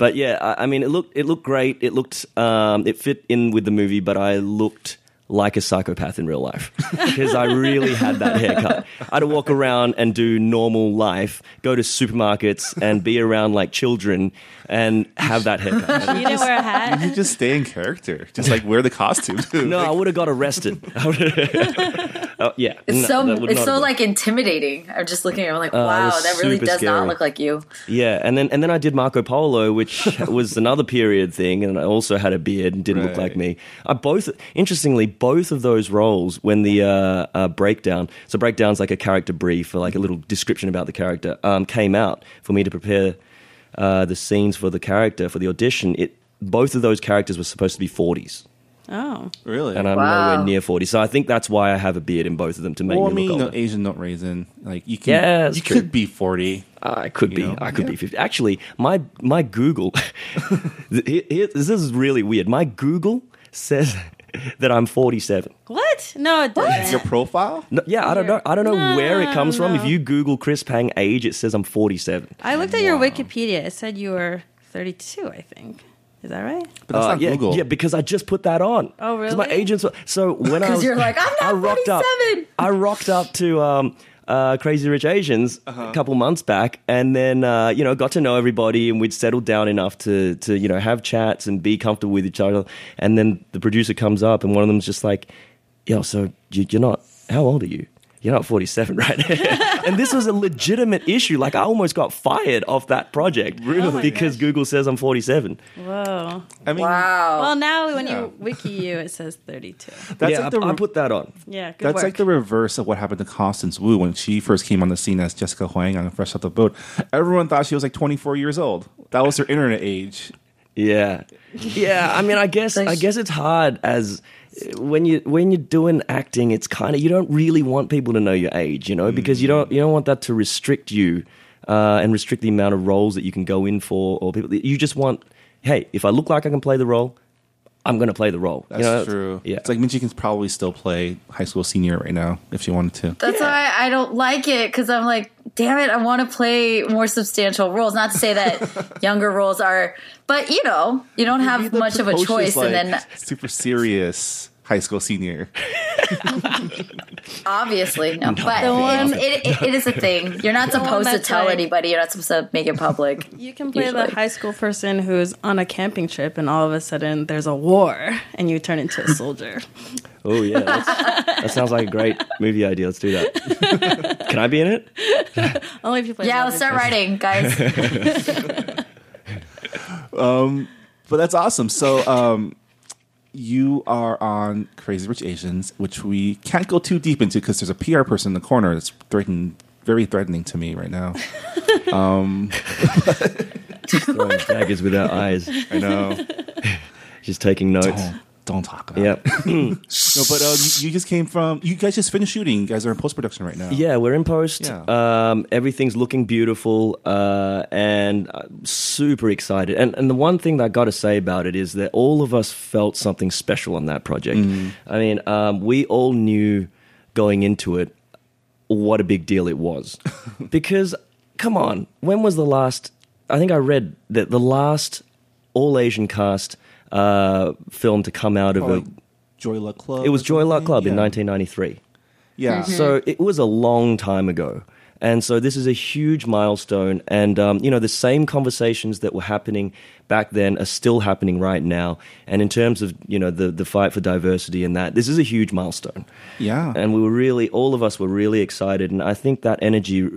but 0.00 0.16
yeah, 0.16 0.38
I, 0.40 0.62
I 0.62 0.66
mean, 0.66 0.82
it 0.82 0.88
looked 0.88 1.14
it 1.14 1.26
looked 1.26 1.42
great. 1.42 1.76
It 1.82 1.92
looked 1.92 2.24
um, 2.36 2.86
it 2.86 2.96
fit 2.96 3.22
in 3.28 3.50
with 3.50 3.66
the 3.66 3.70
movie, 3.70 4.00
but 4.00 4.16
I 4.16 4.38
looked 4.38 4.96
like 5.28 5.58
a 5.58 5.60
psychopath 5.60 6.18
in 6.18 6.26
real 6.26 6.40
life 6.40 6.72
because 6.90 7.34
I 7.34 7.44
really 7.44 7.94
had 7.94 8.16
that 8.16 8.40
haircut. 8.40 8.86
I 9.00 9.16
had 9.16 9.20
to 9.20 9.26
walk 9.26 9.50
around 9.50 9.94
and 9.98 10.14
do 10.14 10.38
normal 10.38 10.94
life, 10.94 11.42
go 11.62 11.76
to 11.76 11.82
supermarkets 11.82 12.80
and 12.80 13.04
be 13.04 13.20
around 13.20 13.52
like 13.52 13.72
children 13.72 14.32
and 14.68 15.06
have 15.18 15.44
that 15.44 15.60
haircut. 15.60 16.00
You 16.18 16.26
didn't 16.26 16.40
wear 16.40 16.58
a 16.58 16.62
hat. 16.62 17.00
You 17.02 17.14
just 17.14 17.34
stay 17.34 17.56
in 17.56 17.64
character, 17.64 18.26
just 18.32 18.48
like 18.48 18.64
wear 18.64 18.80
the 18.80 18.90
costume. 18.90 19.36
Too. 19.36 19.66
No, 19.66 19.78
I 19.78 19.90
would 19.90 20.06
have 20.06 20.16
got 20.16 20.28
arrested. 20.30 20.82
I 22.40 22.44
would've- 22.44 22.54
oh, 22.58 22.62
yeah, 22.62 22.74
It's 22.86 23.02
No, 23.02 23.06
so 23.08 23.26
that 23.26 23.50
it's 23.50 23.64
so 23.64 23.72
have- 23.74 23.82
like 23.82 24.00
intimidating. 24.00 24.86
I'm 24.96 25.06
just 25.06 25.24
looking 25.24 25.44
at 25.44 25.48
it. 25.50 25.52
I'm 25.52 25.58
like, 25.58 25.74
Uh, 25.74 25.78
wow, 25.78 26.06
was 26.06 26.22
that 26.24 26.42
really 26.42 26.58
does 26.58 26.78
scary. 26.78 26.92
not 27.00 27.06
look 27.08 27.20
like 27.20 27.38
you. 27.38 27.62
Yeah, 27.86 28.20
and 28.24 28.36
then 28.38 28.48
and 28.52 28.62
then 28.62 28.70
I 28.70 28.78
did 28.78 28.94
Marco 28.94 29.22
Polo, 29.22 29.72
which 29.72 30.06
was 30.28 30.56
another 30.56 30.84
period 30.84 31.34
thing, 31.34 31.62
and 31.64 31.78
I 31.78 31.84
also 31.84 32.16
had 32.16 32.32
a 32.32 32.38
beard 32.38 32.74
and 32.74 32.84
didn't 32.84 33.02
look 33.04 33.16
like 33.16 33.36
me. 33.36 33.56
I 33.86 33.92
both, 33.92 34.28
interestingly, 34.54 35.06
both 35.06 35.52
of 35.52 35.62
those 35.62 35.90
roles 35.90 36.36
when 36.42 36.62
the 36.62 36.82
uh, 36.82 37.26
uh, 37.34 37.48
breakdown, 37.48 38.08
so 38.26 38.38
breakdown's 38.38 38.80
like 38.80 38.90
a 38.90 38.96
character 38.96 39.32
brief 39.32 39.74
or 39.74 39.78
like 39.78 39.94
a 39.94 39.98
little 39.98 40.22
description 40.28 40.68
about 40.68 40.86
the 40.86 40.92
character, 40.92 41.38
um, 41.44 41.66
came 41.66 41.94
out 41.94 42.24
for 42.42 42.52
me 42.52 42.64
to 42.64 42.70
prepare 42.70 43.14
uh, 43.78 44.04
the 44.04 44.16
scenes 44.16 44.56
for 44.56 44.70
the 44.70 44.80
character 44.80 45.28
for 45.28 45.38
the 45.38 45.46
audition. 45.48 45.94
It 45.98 46.16
both 46.42 46.74
of 46.74 46.80
those 46.82 47.00
characters 47.00 47.36
were 47.36 47.44
supposed 47.44 47.74
to 47.74 47.80
be 47.80 47.86
forties, 47.86 48.44
Oh. 48.90 49.30
really. 49.44 49.76
and 49.76 49.88
I'm 49.88 49.96
Wow. 49.96 50.32
nowhere 50.32 50.44
near 50.46 50.60
forty. 50.60 50.84
So 50.86 51.00
I 51.00 51.06
think 51.06 51.26
that's 51.28 51.48
why 51.48 51.72
I 51.72 51.76
have 51.76 51.96
a 51.96 52.00
beard 52.00 52.26
in 52.26 52.36
both 52.36 52.56
of 52.56 52.64
them 52.64 52.74
to 52.74 52.84
make 52.84 52.98
well, 52.98 53.06
I 53.06 53.10
me 53.10 53.14
mean, 53.14 53.26
look 53.28 53.34
you 53.34 53.38
know, 53.38 53.44
older. 53.46 53.56
Asian 53.56 53.82
don't 53.84 53.98
raisin. 53.98 54.46
Like 54.62 54.82
you 54.86 54.98
can, 54.98 55.12
Yeah, 55.14 55.38
that's 55.44 55.56
you 55.56 55.62
true. 55.62 55.76
could 55.76 55.92
be 55.92 56.06
forty. 56.06 56.64
I 56.82 57.08
could 57.08 57.34
be. 57.34 57.42
know? 57.42 57.56
I 57.60 57.70
could 57.70 57.84
Yeah. 57.84 57.90
be 57.90 57.96
50. 57.96 58.16
Actually, 58.16 58.58
my 58.78 59.00
my 59.22 59.42
Google. 59.42 59.92
here- 60.90 61.22
here- 61.28 61.48
this 61.54 61.68
is 61.70 61.92
really 61.92 62.22
weird. 62.22 62.48
My 62.48 62.64
Google 62.64 63.22
says 63.52 63.94
that 64.60 64.70
I'm 64.72 64.86
47. 64.86 65.52
What? 65.66 66.14
No, 66.16 66.42
it 66.44 66.54
doesn't. 66.54 66.90
Your 66.90 67.00
profile? 67.00 67.64
No, 67.70 67.82
yeah, 67.86 68.08
I 68.08 68.14
don't 68.14 68.26
know. 68.26 68.40
I 68.46 68.54
don't 68.54 68.64
know 68.64 68.74
No, 68.76 68.96
where 68.96 69.20
it 69.20 69.32
comes 69.34 69.56
from. 69.56 69.74
no. 69.74 69.80
If 69.82 69.86
you 69.88 69.98
Google 69.98 70.36
Chris 70.36 70.62
Pang 70.62 70.90
age, 70.96 71.26
it 71.26 71.34
says 71.34 71.52
I'm 71.54 71.64
47. 71.64 72.28
I 72.42 72.54
looked 72.56 72.74
at 72.74 72.82
your 72.82 72.98
Wikipedia. 72.98 73.64
It 73.66 73.72
said 73.72 73.98
you 73.98 74.10
were 74.12 74.42
32. 74.72 75.28
I 75.28 75.42
think. 75.42 75.84
Is 76.22 76.30
that 76.30 76.42
right? 76.42 76.62
But 76.86 76.94
that's 76.94 77.06
Uh, 77.06 77.08
not 77.12 77.20
yeah, 77.20 77.30
Google. 77.30 77.56
yeah, 77.56 77.62
because 77.62 77.94
I 77.94 78.02
just 78.02 78.26
put 78.26 78.42
that 78.42 78.60
on. 78.60 78.92
Oh, 78.98 79.16
'Cause 79.16 79.36
My 79.36 79.46
agents. 79.46 79.84
were- 79.84 79.92
So 80.04 80.34
when 80.34 80.62
I 80.62 80.70
was, 80.74 80.84
you're 80.84 80.96
like, 80.96 81.16
I'm 81.18 81.32
not 81.40 81.42
I 81.42 81.52
rocked 81.52 81.88
up. 81.88 82.04
I 82.58 82.68
rocked 82.70 83.08
up 83.08 83.32
to 83.34 83.62
um, 83.62 83.96
uh, 84.28 84.58
Crazy 84.58 84.88
Rich 84.88 85.04
Asians 85.06 85.60
Uh-huh. 85.66 85.84
a 85.84 85.92
couple 85.92 86.14
months 86.14 86.42
back, 86.42 86.80
and 86.86 87.16
then 87.16 87.42
uh, 87.42 87.68
you 87.68 87.82
know 87.84 87.94
got 87.94 88.12
to 88.12 88.20
know 88.20 88.36
everybody, 88.36 88.90
and 88.90 89.00
we'd 89.00 89.14
settled 89.14 89.44
down 89.46 89.66
enough 89.66 89.96
to 89.98 90.34
to 90.36 90.58
you 90.58 90.68
know 90.68 90.78
have 90.78 91.02
chats 91.02 91.46
and 91.46 91.62
be 91.62 91.78
comfortable 91.78 92.12
with 92.12 92.26
each 92.26 92.38
other. 92.40 92.64
And 92.98 93.16
then 93.16 93.42
the 93.52 93.60
producer 93.60 93.94
comes 93.94 94.22
up, 94.22 94.44
and 94.44 94.54
one 94.54 94.62
of 94.62 94.68
them's 94.68 94.84
just 94.86 95.02
like, 95.02 95.26
"Yo, 95.86 96.02
so 96.02 96.30
you, 96.52 96.66
you're 96.70 96.80
not? 96.82 97.00
How 97.30 97.40
old 97.42 97.62
are 97.62 97.66
you?" 97.66 97.86
You're 98.22 98.34
not 98.34 98.44
47, 98.44 98.96
right? 99.04 99.30
and 99.86 99.96
this 99.96 100.12
was 100.12 100.26
a 100.26 100.32
legitimate 100.32 101.08
issue. 101.08 101.38
Like, 101.38 101.54
I 101.54 101.60
almost 101.60 101.94
got 101.94 102.12
fired 102.12 102.64
off 102.68 102.88
that 102.88 103.12
project 103.14 103.60
oh 103.64 103.90
my 103.92 104.02
because 104.02 104.36
Google 104.36 104.66
says 104.66 104.86
I'm 104.86 104.98
47. 104.98 105.58
Whoa. 105.76 106.42
I 106.66 106.72
mean, 106.74 106.82
Wow. 106.82 107.40
Well, 107.40 107.56
now 107.56 107.94
when 107.94 108.06
Yeah. 108.06 108.20
you 108.20 108.32
wiki 108.38 108.68
you, 108.70 108.98
it 108.98 109.10
says 109.10 109.36
32. 109.46 109.90
that's 110.18 110.32
yeah, 110.32 110.40
like 110.40 110.50
the 110.50 110.60
I, 110.60 110.68
I 110.70 110.74
put 110.74 110.92
that 110.94 111.10
on. 111.10 111.32
Yeah, 111.46 111.72
good 111.72 111.78
That's 111.86 111.94
work. 111.94 112.04
like 112.04 112.16
the 112.18 112.26
reverse 112.26 112.76
of 112.76 112.86
what 112.86 112.98
happened 112.98 113.18
to 113.20 113.24
Constance 113.24 113.80
Wu 113.80 113.96
when 113.96 114.12
she 114.12 114.38
first 114.38 114.66
came 114.66 114.82
on 114.82 114.88
the 114.90 114.96
scene 114.98 115.18
as 115.18 115.32
Jessica 115.32 115.68
Huang 115.68 115.96
on 115.96 116.10
Fresh 116.10 116.34
Off 116.34 116.42
the 116.42 116.50
Boat. 116.50 116.74
Everyone 117.14 117.48
thought 117.48 117.64
she 117.64 117.74
was 117.74 117.82
like 117.82 117.94
24 117.94 118.36
years 118.36 118.58
old. 118.58 118.86
That 119.12 119.24
was 119.24 119.38
her 119.38 119.44
internet 119.46 119.80
age. 119.82 120.30
Yeah, 120.76 121.24
yeah. 121.54 122.12
I 122.14 122.22
mean, 122.22 122.38
I 122.38 122.46
guess 122.46 122.76
I 122.76 122.94
guess 122.94 123.16
it's 123.16 123.28
hard 123.30 123.80
as 123.82 124.22
when 124.76 125.04
you 125.04 125.20
when 125.24 125.50
you're 125.50 125.58
doing 125.58 126.02
acting. 126.08 126.50
It's 126.50 126.66
kind 126.66 126.94
of 126.94 127.00
you 127.00 127.08
don't 127.08 127.30
really 127.30 127.62
want 127.62 127.90
people 127.90 128.12
to 128.14 128.20
know 128.20 128.32
your 128.32 128.50
age, 128.54 128.88
you 128.88 128.96
know, 128.96 129.12
because 129.12 129.40
you 129.40 129.48
don't 129.48 129.70
you 129.70 129.80
don't 129.80 129.92
want 129.92 130.06
that 130.06 130.22
to 130.22 130.34
restrict 130.34 130.90
you 130.90 131.24
uh, 131.68 132.00
and 132.02 132.12
restrict 132.12 132.42
the 132.42 132.48
amount 132.48 132.74
of 132.74 132.86
roles 132.86 133.14
that 133.14 133.24
you 133.24 133.32
can 133.32 133.44
go 133.44 133.66
in 133.66 133.80
for, 133.80 134.18
or 134.20 134.32
people. 134.32 134.52
You 134.52 134.76
just 134.76 134.96
want, 134.96 135.24
hey, 135.62 135.88
if 135.92 136.04
I 136.04 136.10
look 136.10 136.30
like 136.30 136.46
I 136.46 136.50
can 136.50 136.60
play 136.60 136.76
the 136.76 136.86
role, 136.86 137.16
I'm 137.84 137.96
going 137.96 138.08
to 138.08 138.14
play 138.14 138.30
the 138.30 138.38
role. 138.38 138.66
That's 138.68 138.80
you 138.80 138.84
know? 138.84 139.04
true. 139.04 139.40
Yeah, 139.44 139.56
It's 139.56 139.68
like 139.68 139.78
Minji 139.78 140.00
can 140.00 140.10
probably 140.10 140.48
still 140.48 140.72
play 140.72 141.16
high 141.30 141.44
school 141.44 141.64
senior 141.64 141.98
right 141.98 142.12
now 142.12 142.38
if 142.50 142.62
she 142.62 142.70
wanted 142.70 142.94
to. 142.94 143.16
That's 143.18 143.40
why 143.40 143.72
I 143.76 143.88
don't 143.88 144.14
like 144.14 144.48
it 144.48 144.68
because 144.68 144.90
I'm 144.90 145.06
like, 145.06 145.32
damn 145.54 145.78
it, 145.78 145.88
I 145.88 145.96
want 145.96 146.28
to 146.28 146.36
play 146.36 146.82
more 146.82 147.06
substantial 147.06 147.72
roles. 147.72 147.94
Not 147.94 148.12
to 148.12 148.18
say 148.18 148.34
that 148.34 148.98
younger 149.02 149.30
roles 149.30 149.60
are, 149.60 149.94
but 150.26 150.50
you 150.50 150.62
know, 150.64 151.04
you 151.16 151.24
don't 151.24 151.40
have 151.40 151.72
much 151.72 151.98
of 151.98 152.06
a 152.06 152.12
precocious, 152.12 152.54
choice. 152.54 152.64
and 152.64 152.74
then 152.92 153.02
super 153.16 153.48
serious 153.48 154.49
high 154.70 154.78
school 154.78 155.00
senior. 155.00 155.48
Obviously, 157.44 158.16
no. 158.18 158.32
But 158.32 158.62
The 158.62 158.72
one- 158.72 159.12
it, 159.14 159.44
it, 159.46 159.62
it 159.62 159.74
is 159.74 159.86
a 159.86 159.92
thing. 159.92 160.40
You're 160.44 160.52
not 160.52 160.70
supposed 160.70 161.10
to 161.10 161.18
tell 161.18 161.44
like- 161.46 161.54
anybody. 161.54 161.88
You're 161.90 161.98
not 161.98 162.12
supposed 162.12 162.28
to 162.28 162.48
make 162.52 162.66
it 162.68 162.76
public. 162.78 163.26
You 163.36 163.52
can 163.52 163.72
play 163.72 163.86
Usually. 163.86 164.06
the 164.06 164.14
high 164.14 164.28
school 164.28 164.52
person 164.52 165.00
who's 165.00 165.34
on 165.42 165.58
a 165.58 165.66
camping 165.66 166.06
trip, 166.06 166.38
and 166.38 166.48
all 166.48 166.64
of 166.66 166.72
a 166.72 166.80
sudden 166.80 167.26
there's 167.26 167.48
a 167.48 167.54
war, 167.54 168.16
and 168.36 168.48
you 168.48 168.58
turn 168.60 168.78
into 168.78 169.02
a 169.02 169.08
soldier. 169.08 169.60
Oh 170.24 170.42
yeah, 170.42 170.60
that 170.60 171.50
sounds 171.50 171.70
like 171.72 171.88
a 171.88 171.90
great 171.90 172.22
movie 172.38 172.64
idea. 172.64 172.86
Let's 172.86 172.98
do 173.00 173.10
that. 173.12 174.26
Can 174.30 174.38
I 174.38 174.46
be 174.46 174.60
in 174.60 174.68
it? 174.68 175.62
Only 175.84 176.00
if 176.00 176.06
you 176.06 176.14
play. 176.14 176.26
Yeah, 176.28 176.44
let's 176.44 176.56
start 176.56 176.74
writing, 176.74 177.16
guys. 177.16 177.58
Um, 180.12 180.68
but 181.08 181.16
that's 181.18 181.34
awesome. 181.34 181.68
So, 181.68 182.06
um, 182.06 182.56
you 183.32 183.82
are 183.86 184.20
on 184.22 184.68
Crazy 184.76 185.06
Rich 185.08 185.22
Asians, 185.22 185.72
which 185.76 186.04
we 186.04 186.36
can't 186.36 186.66
go 186.66 186.78
too 186.78 186.98
deep 186.98 187.22
into 187.22 187.40
because 187.40 187.60
there's 187.60 187.70
a 187.70 187.74
PR 187.74 188.02
person 188.02 188.30
in 188.30 188.34
the 188.34 188.40
corner 188.40 188.74
that's 188.74 188.90
threatening, 189.10 189.56
very 189.84 190.06
threatening 190.06 190.44
to 190.44 190.58
me 190.58 190.74
right 190.74 190.90
now. 190.90 191.14
Just 191.66 191.92
um, 191.92 192.50
throwing 193.88 194.38
daggers 194.38 194.82
without 194.82 195.10
eyes. 195.10 195.48
I 195.70 195.78
know. 195.78 196.26
Just 197.22 197.40
taking 197.40 197.72
notes. 197.72 197.86
don't, 197.86 198.20
don't 198.50 198.62
talk 198.64 198.90
about 198.90 199.04
Yep. 199.04 199.22
it. 199.24 199.78
No, 200.16 200.22
but 200.28 200.42
uh, 200.42 200.56
you, 200.58 200.86
you 200.88 200.90
just 200.90 201.06
came 201.06 201.24
from. 201.26 201.60
You 201.62 201.76
guys 201.76 201.94
just 201.94 202.10
finished 202.10 202.32
shooting. 202.32 202.60
You 202.62 202.66
guys 202.66 202.84
are 202.84 202.90
in 202.90 202.96
post 202.96 203.14
production 203.14 203.46
right 203.46 203.56
now. 203.56 203.70
Yeah, 203.70 203.96
we're 203.96 204.14
in 204.14 204.24
post. 204.24 204.62
Yeah. 204.66 204.82
Um, 205.30 205.46
everything's 205.52 205.96
looking 205.96 206.24
beautiful, 206.24 206.98
uh, 207.04 207.64
and 207.70 208.28
I'm 208.34 208.64
super 208.64 209.30
excited. 209.30 209.76
And 209.76 209.94
and 209.94 210.10
the 210.10 210.14
one 210.16 210.38
thing 210.38 210.56
that 210.56 210.64
I 210.64 210.68
got 210.68 210.86
to 210.86 210.92
say 210.92 211.16
about 211.16 211.46
it 211.46 211.54
is 211.54 211.74
that 211.74 211.90
all 211.92 212.22
of 212.22 212.34
us 212.34 212.50
felt 212.52 212.96
something 212.96 213.30
special 213.30 213.76
on 213.76 213.86
that 213.86 214.02
project. 214.04 214.38
I 214.86 214.98
mean, 214.98 215.20
um, 215.26 215.60
we 215.60 215.84
all 215.86 216.12
knew 216.12 216.66
going 217.14 217.42
into 217.44 217.76
it 217.76 217.94
what 218.66 219.00
a 219.00 219.04
big 219.04 219.26
deal 219.26 219.46
it 219.48 219.58
was, 219.58 219.98
because 220.50 220.94
come 221.38 221.56
on, 221.56 221.86
when 222.00 222.22
was 222.22 222.34
the 222.36 222.44
last? 222.46 222.92
I 223.28 223.38
think 223.38 223.52
I 223.52 223.56
read 223.56 223.94
that 224.10 224.30
the 224.30 224.40
last 224.40 225.02
all 225.54 225.78
Asian 225.78 226.08
cast 226.08 226.56
uh, 226.92 227.52
film 227.70 228.02
to 228.02 228.10
come 228.10 228.36
out 228.36 228.56
of 228.56 228.64
Or 228.64 228.70
a. 228.70 228.74
like 228.76 228.84
Joy 229.38 229.58
Luck 229.60 229.78
Club. 229.78 230.04
It 230.04 230.10
was 230.10 230.22
Joy 230.22 230.44
Luck 230.44 230.58
something? 230.62 230.66
Club 230.66 230.86
in 230.86 230.94
Yeah. 230.94 231.00
1993. 231.02 231.80
Yeah. 232.36 232.62
So 232.62 233.00
it 233.06 233.18
was 233.20 233.38
a 233.38 233.44
long 233.44 233.96
time 233.96 234.28
ago. 234.28 234.62
And 235.02 235.24
so 235.24 235.40
this 235.40 235.56
is 235.56 235.66
a 235.66 235.72
huge 235.72 236.26
milestone. 236.26 237.00
And, 237.08 237.38
um, 237.38 237.58
you 237.62 237.70
know, 237.70 237.78
the 237.78 237.88
same 237.88 238.26
conversations 238.26 239.00
that 239.00 239.14
were 239.14 239.22
happening 239.22 239.72
back 240.10 240.30
then 240.30 240.58
are 240.58 240.66
still 240.66 241.00
happening 241.00 241.38
right 241.38 241.62
now. 241.62 241.96
And 242.26 242.42
in 242.42 242.48
terms 242.48 242.82
of, 242.82 242.92
you 243.06 243.16
know, 243.16 243.30
the, 243.30 243.52
the 243.52 243.64
fight 243.64 243.92
for 243.92 244.00
diversity 244.00 244.64
and 244.64 244.74
that, 244.74 244.96
this 244.96 245.08
is 245.08 245.18
a 245.18 245.22
huge 245.22 245.52
milestone. 245.52 246.04
Yeah. 246.40 246.72
And 246.74 246.92
we 246.92 247.00
were 247.00 247.12
really, 247.12 247.48
all 247.50 247.74
of 247.74 247.82
us 247.82 248.00
were 248.00 248.08
really 248.08 248.40
excited. 248.40 248.90
And 248.90 249.02
I 249.02 249.14
think 249.14 249.42
that 249.42 249.60
energy 249.62 250.10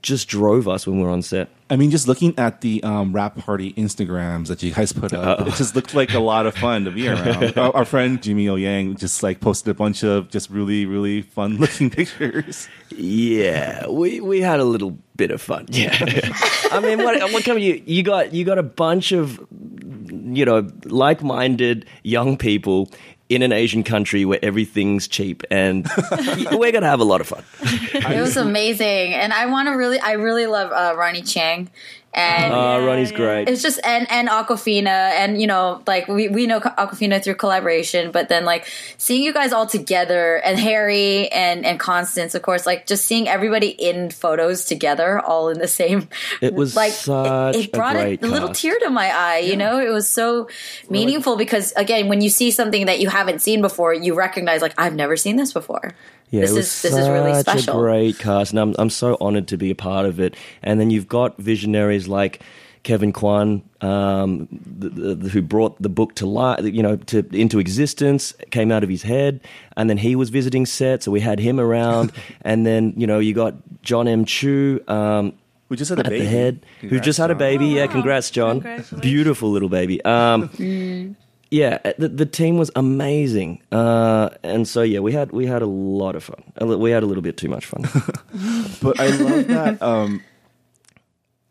just 0.00 0.28
drove 0.28 0.68
us 0.68 0.86
when 0.86 0.98
we 0.98 1.02
were 1.02 1.10
on 1.10 1.22
set. 1.22 1.48
I 1.68 1.76
mean, 1.76 1.90
just 1.90 2.06
looking 2.06 2.38
at 2.38 2.60
the 2.60 2.82
um, 2.84 3.12
wrap 3.12 3.36
party 3.36 3.72
Instagrams 3.72 4.46
that 4.46 4.62
you 4.62 4.72
guys 4.72 4.92
put 4.92 5.12
up, 5.12 5.40
it 5.40 5.54
just 5.54 5.74
looked 5.74 5.94
like 5.94 6.12
a 6.12 6.20
lot 6.20 6.46
of 6.46 6.54
fun 6.54 6.84
to 6.84 6.90
be 6.90 7.08
around. 7.08 7.56
our, 7.58 7.74
our 7.74 7.84
friend 7.84 8.22
Jimmy 8.22 8.48
O 8.48 8.54
Yang 8.54 8.96
just 8.96 9.22
like 9.22 9.40
posted 9.40 9.70
a 9.70 9.74
bunch 9.74 10.04
of 10.04 10.28
just 10.28 10.50
really, 10.50 10.86
really 10.86 11.22
fun 11.22 11.56
looking 11.56 11.90
pictures. 11.98 12.68
Yeah, 12.94 13.88
we, 13.88 14.20
we 14.20 14.40
had 14.40 14.60
a 14.60 14.64
little 14.64 14.98
bit 15.16 15.30
of 15.30 15.40
fun. 15.40 15.66
Yeah, 15.68 15.96
I 16.70 16.80
mean, 16.80 16.98
what 16.98 17.20
what 17.32 17.44
come 17.44 17.58
you 17.58 17.82
you 17.86 18.02
got 18.02 18.32
you 18.32 18.44
got 18.44 18.58
a 18.58 18.62
bunch 18.62 19.12
of 19.12 19.40
you 19.50 20.44
know 20.44 20.68
like 20.84 21.22
minded 21.22 21.86
young 22.02 22.36
people 22.36 22.90
in 23.28 23.40
an 23.40 23.52
Asian 23.52 23.82
country 23.82 24.24
where 24.24 24.38
everything's 24.42 25.08
cheap, 25.08 25.42
and 25.50 25.88
we're 26.52 26.72
gonna 26.72 26.86
have 26.86 27.00
a 27.00 27.04
lot 27.04 27.20
of 27.20 27.28
fun. 27.28 27.44
It 27.62 28.20
was 28.20 28.36
amazing, 28.36 29.14
and 29.14 29.32
I 29.32 29.46
want 29.46 29.68
to 29.68 29.72
really, 29.72 29.98
I 29.98 30.12
really 30.12 30.46
love 30.46 30.70
uh, 30.70 30.96
Ronny 30.96 31.22
Chieng, 31.22 31.68
and 32.14 32.52
Uh, 32.52 32.80
Ronny's 32.84 33.10
great. 33.12 33.48
it's 33.48 33.62
just 33.62 33.80
and 33.84 34.06
and 34.10 34.28
Awkwafina, 34.28 34.86
and 34.86 35.40
you 35.40 35.46
know, 35.46 35.82
like 35.86 36.08
we 36.08 36.28
we 36.28 36.46
know 36.46 36.60
Awkwafina 36.60 37.22
through 37.22 37.36
collaboration, 37.36 38.10
but 38.10 38.28
then 38.28 38.44
like 38.44 38.66
seeing 38.98 39.22
you 39.22 39.32
guys 39.32 39.52
all 39.52 39.66
together, 39.66 40.36
and 40.36 40.58
Harry 40.58 41.28
and 41.28 41.64
and 41.64 41.80
Constance, 41.80 42.34
of 42.34 42.42
course, 42.42 42.66
like 42.66 42.86
just 42.86 43.04
seeing 43.06 43.28
everybody 43.28 43.68
in 43.68 44.10
photos 44.10 44.64
together, 44.64 45.20
all 45.20 45.48
in 45.48 45.58
the 45.58 45.68
same. 45.68 46.08
It 46.40 46.54
was 46.54 46.76
like 46.82 46.92
it, 46.92 47.56
it 47.56 47.72
brought 47.72 47.96
a 47.96 48.18
a, 48.20 48.26
little 48.26 48.50
tear 48.50 48.78
to 48.80 48.90
my 48.90 49.10
eye. 49.10 49.38
You 49.38 49.56
know, 49.56 49.78
it 49.78 49.90
was 49.90 50.08
so 50.08 50.48
meaningful 50.90 51.36
because 51.36 51.72
again, 51.72 52.08
when 52.08 52.20
you 52.20 52.28
see 52.28 52.50
something 52.50 52.86
that 52.86 53.00
you 53.00 53.08
haven't 53.08 53.40
seen 53.40 53.62
before, 53.62 53.94
you 53.94 54.14
recognize 54.14 54.60
like 54.60 54.74
I've 54.76 54.94
never 54.94 55.16
seen 55.16 55.36
this 55.36 55.52
before. 55.52 55.94
Yeah, 56.32 56.40
this 56.40 56.50
it 56.50 56.54
was 56.54 56.66
is 56.66 56.82
this 56.82 56.92
is 56.96 57.08
really 57.08 57.34
such 57.34 57.42
special. 57.60 57.78
a 57.78 57.82
great 57.82 58.18
cast, 58.18 58.52
and 58.52 58.58
I'm 58.58 58.74
I'm 58.78 58.90
so 58.90 59.16
honored 59.20 59.46
to 59.48 59.56
be 59.56 59.70
a 59.70 59.74
part 59.74 60.06
of 60.06 60.18
it. 60.18 60.34
And 60.62 60.80
then 60.80 60.90
you've 60.90 61.06
got 61.06 61.36
visionaries 61.36 62.08
like 62.08 62.40
Kevin 62.84 63.12
Kwan, 63.12 63.62
um, 63.80 64.48
the, 64.50 65.14
the, 65.14 65.28
who 65.28 65.40
brought 65.42 65.80
the 65.80 65.88
book 65.88 66.14
to 66.16 66.26
life, 66.26 66.64
you 66.64 66.82
know, 66.82 66.96
to 66.96 67.18
into 67.32 67.58
existence, 67.60 68.32
came 68.50 68.72
out 68.72 68.82
of 68.82 68.88
his 68.88 69.02
head, 69.02 69.40
and 69.76 69.88
then 69.90 69.98
he 69.98 70.16
was 70.16 70.30
visiting 70.30 70.66
set, 70.66 71.02
so 71.02 71.10
we 71.12 71.20
had 71.20 71.38
him 71.38 71.60
around. 71.60 72.10
and 72.42 72.66
then 72.66 72.94
you 72.96 73.06
know 73.06 73.18
you 73.18 73.34
got 73.34 73.54
John 73.82 74.08
M. 74.08 74.24
Chu. 74.24 74.80
Um, 74.88 75.34
We 75.68 75.76
just 75.76 75.90
had 75.90 75.98
a 75.98 76.06
at 76.06 76.10
baby. 76.10 76.24
the 76.24 76.30
head, 76.30 76.66
who 76.80 76.98
just 76.98 77.18
had 77.18 77.30
a 77.30 77.34
John. 77.34 77.38
baby. 77.38 77.66
Yeah, 77.66 77.86
congrats, 77.88 78.30
John. 78.30 78.64
Beautiful 79.00 79.50
little 79.50 79.68
baby. 79.68 80.02
Um, 80.04 80.48
yeah, 81.52 81.92
the, 81.98 82.08
the 82.08 82.24
team 82.24 82.56
was 82.56 82.70
amazing, 82.74 83.60
uh, 83.70 84.30
and 84.42 84.66
so 84.66 84.80
yeah, 84.80 85.00
we 85.00 85.12
had 85.12 85.32
we 85.32 85.44
had 85.44 85.60
a 85.60 85.66
lot 85.66 86.16
of 86.16 86.24
fun. 86.24 86.42
We 86.80 86.90
had 86.90 87.02
a 87.02 87.06
little 87.06 87.22
bit 87.22 87.36
too 87.36 87.50
much 87.50 87.66
fun. 87.66 87.84
But 88.80 88.98
I 88.98 89.08
love 89.08 89.46
that. 89.48 89.82
Um, 89.82 90.22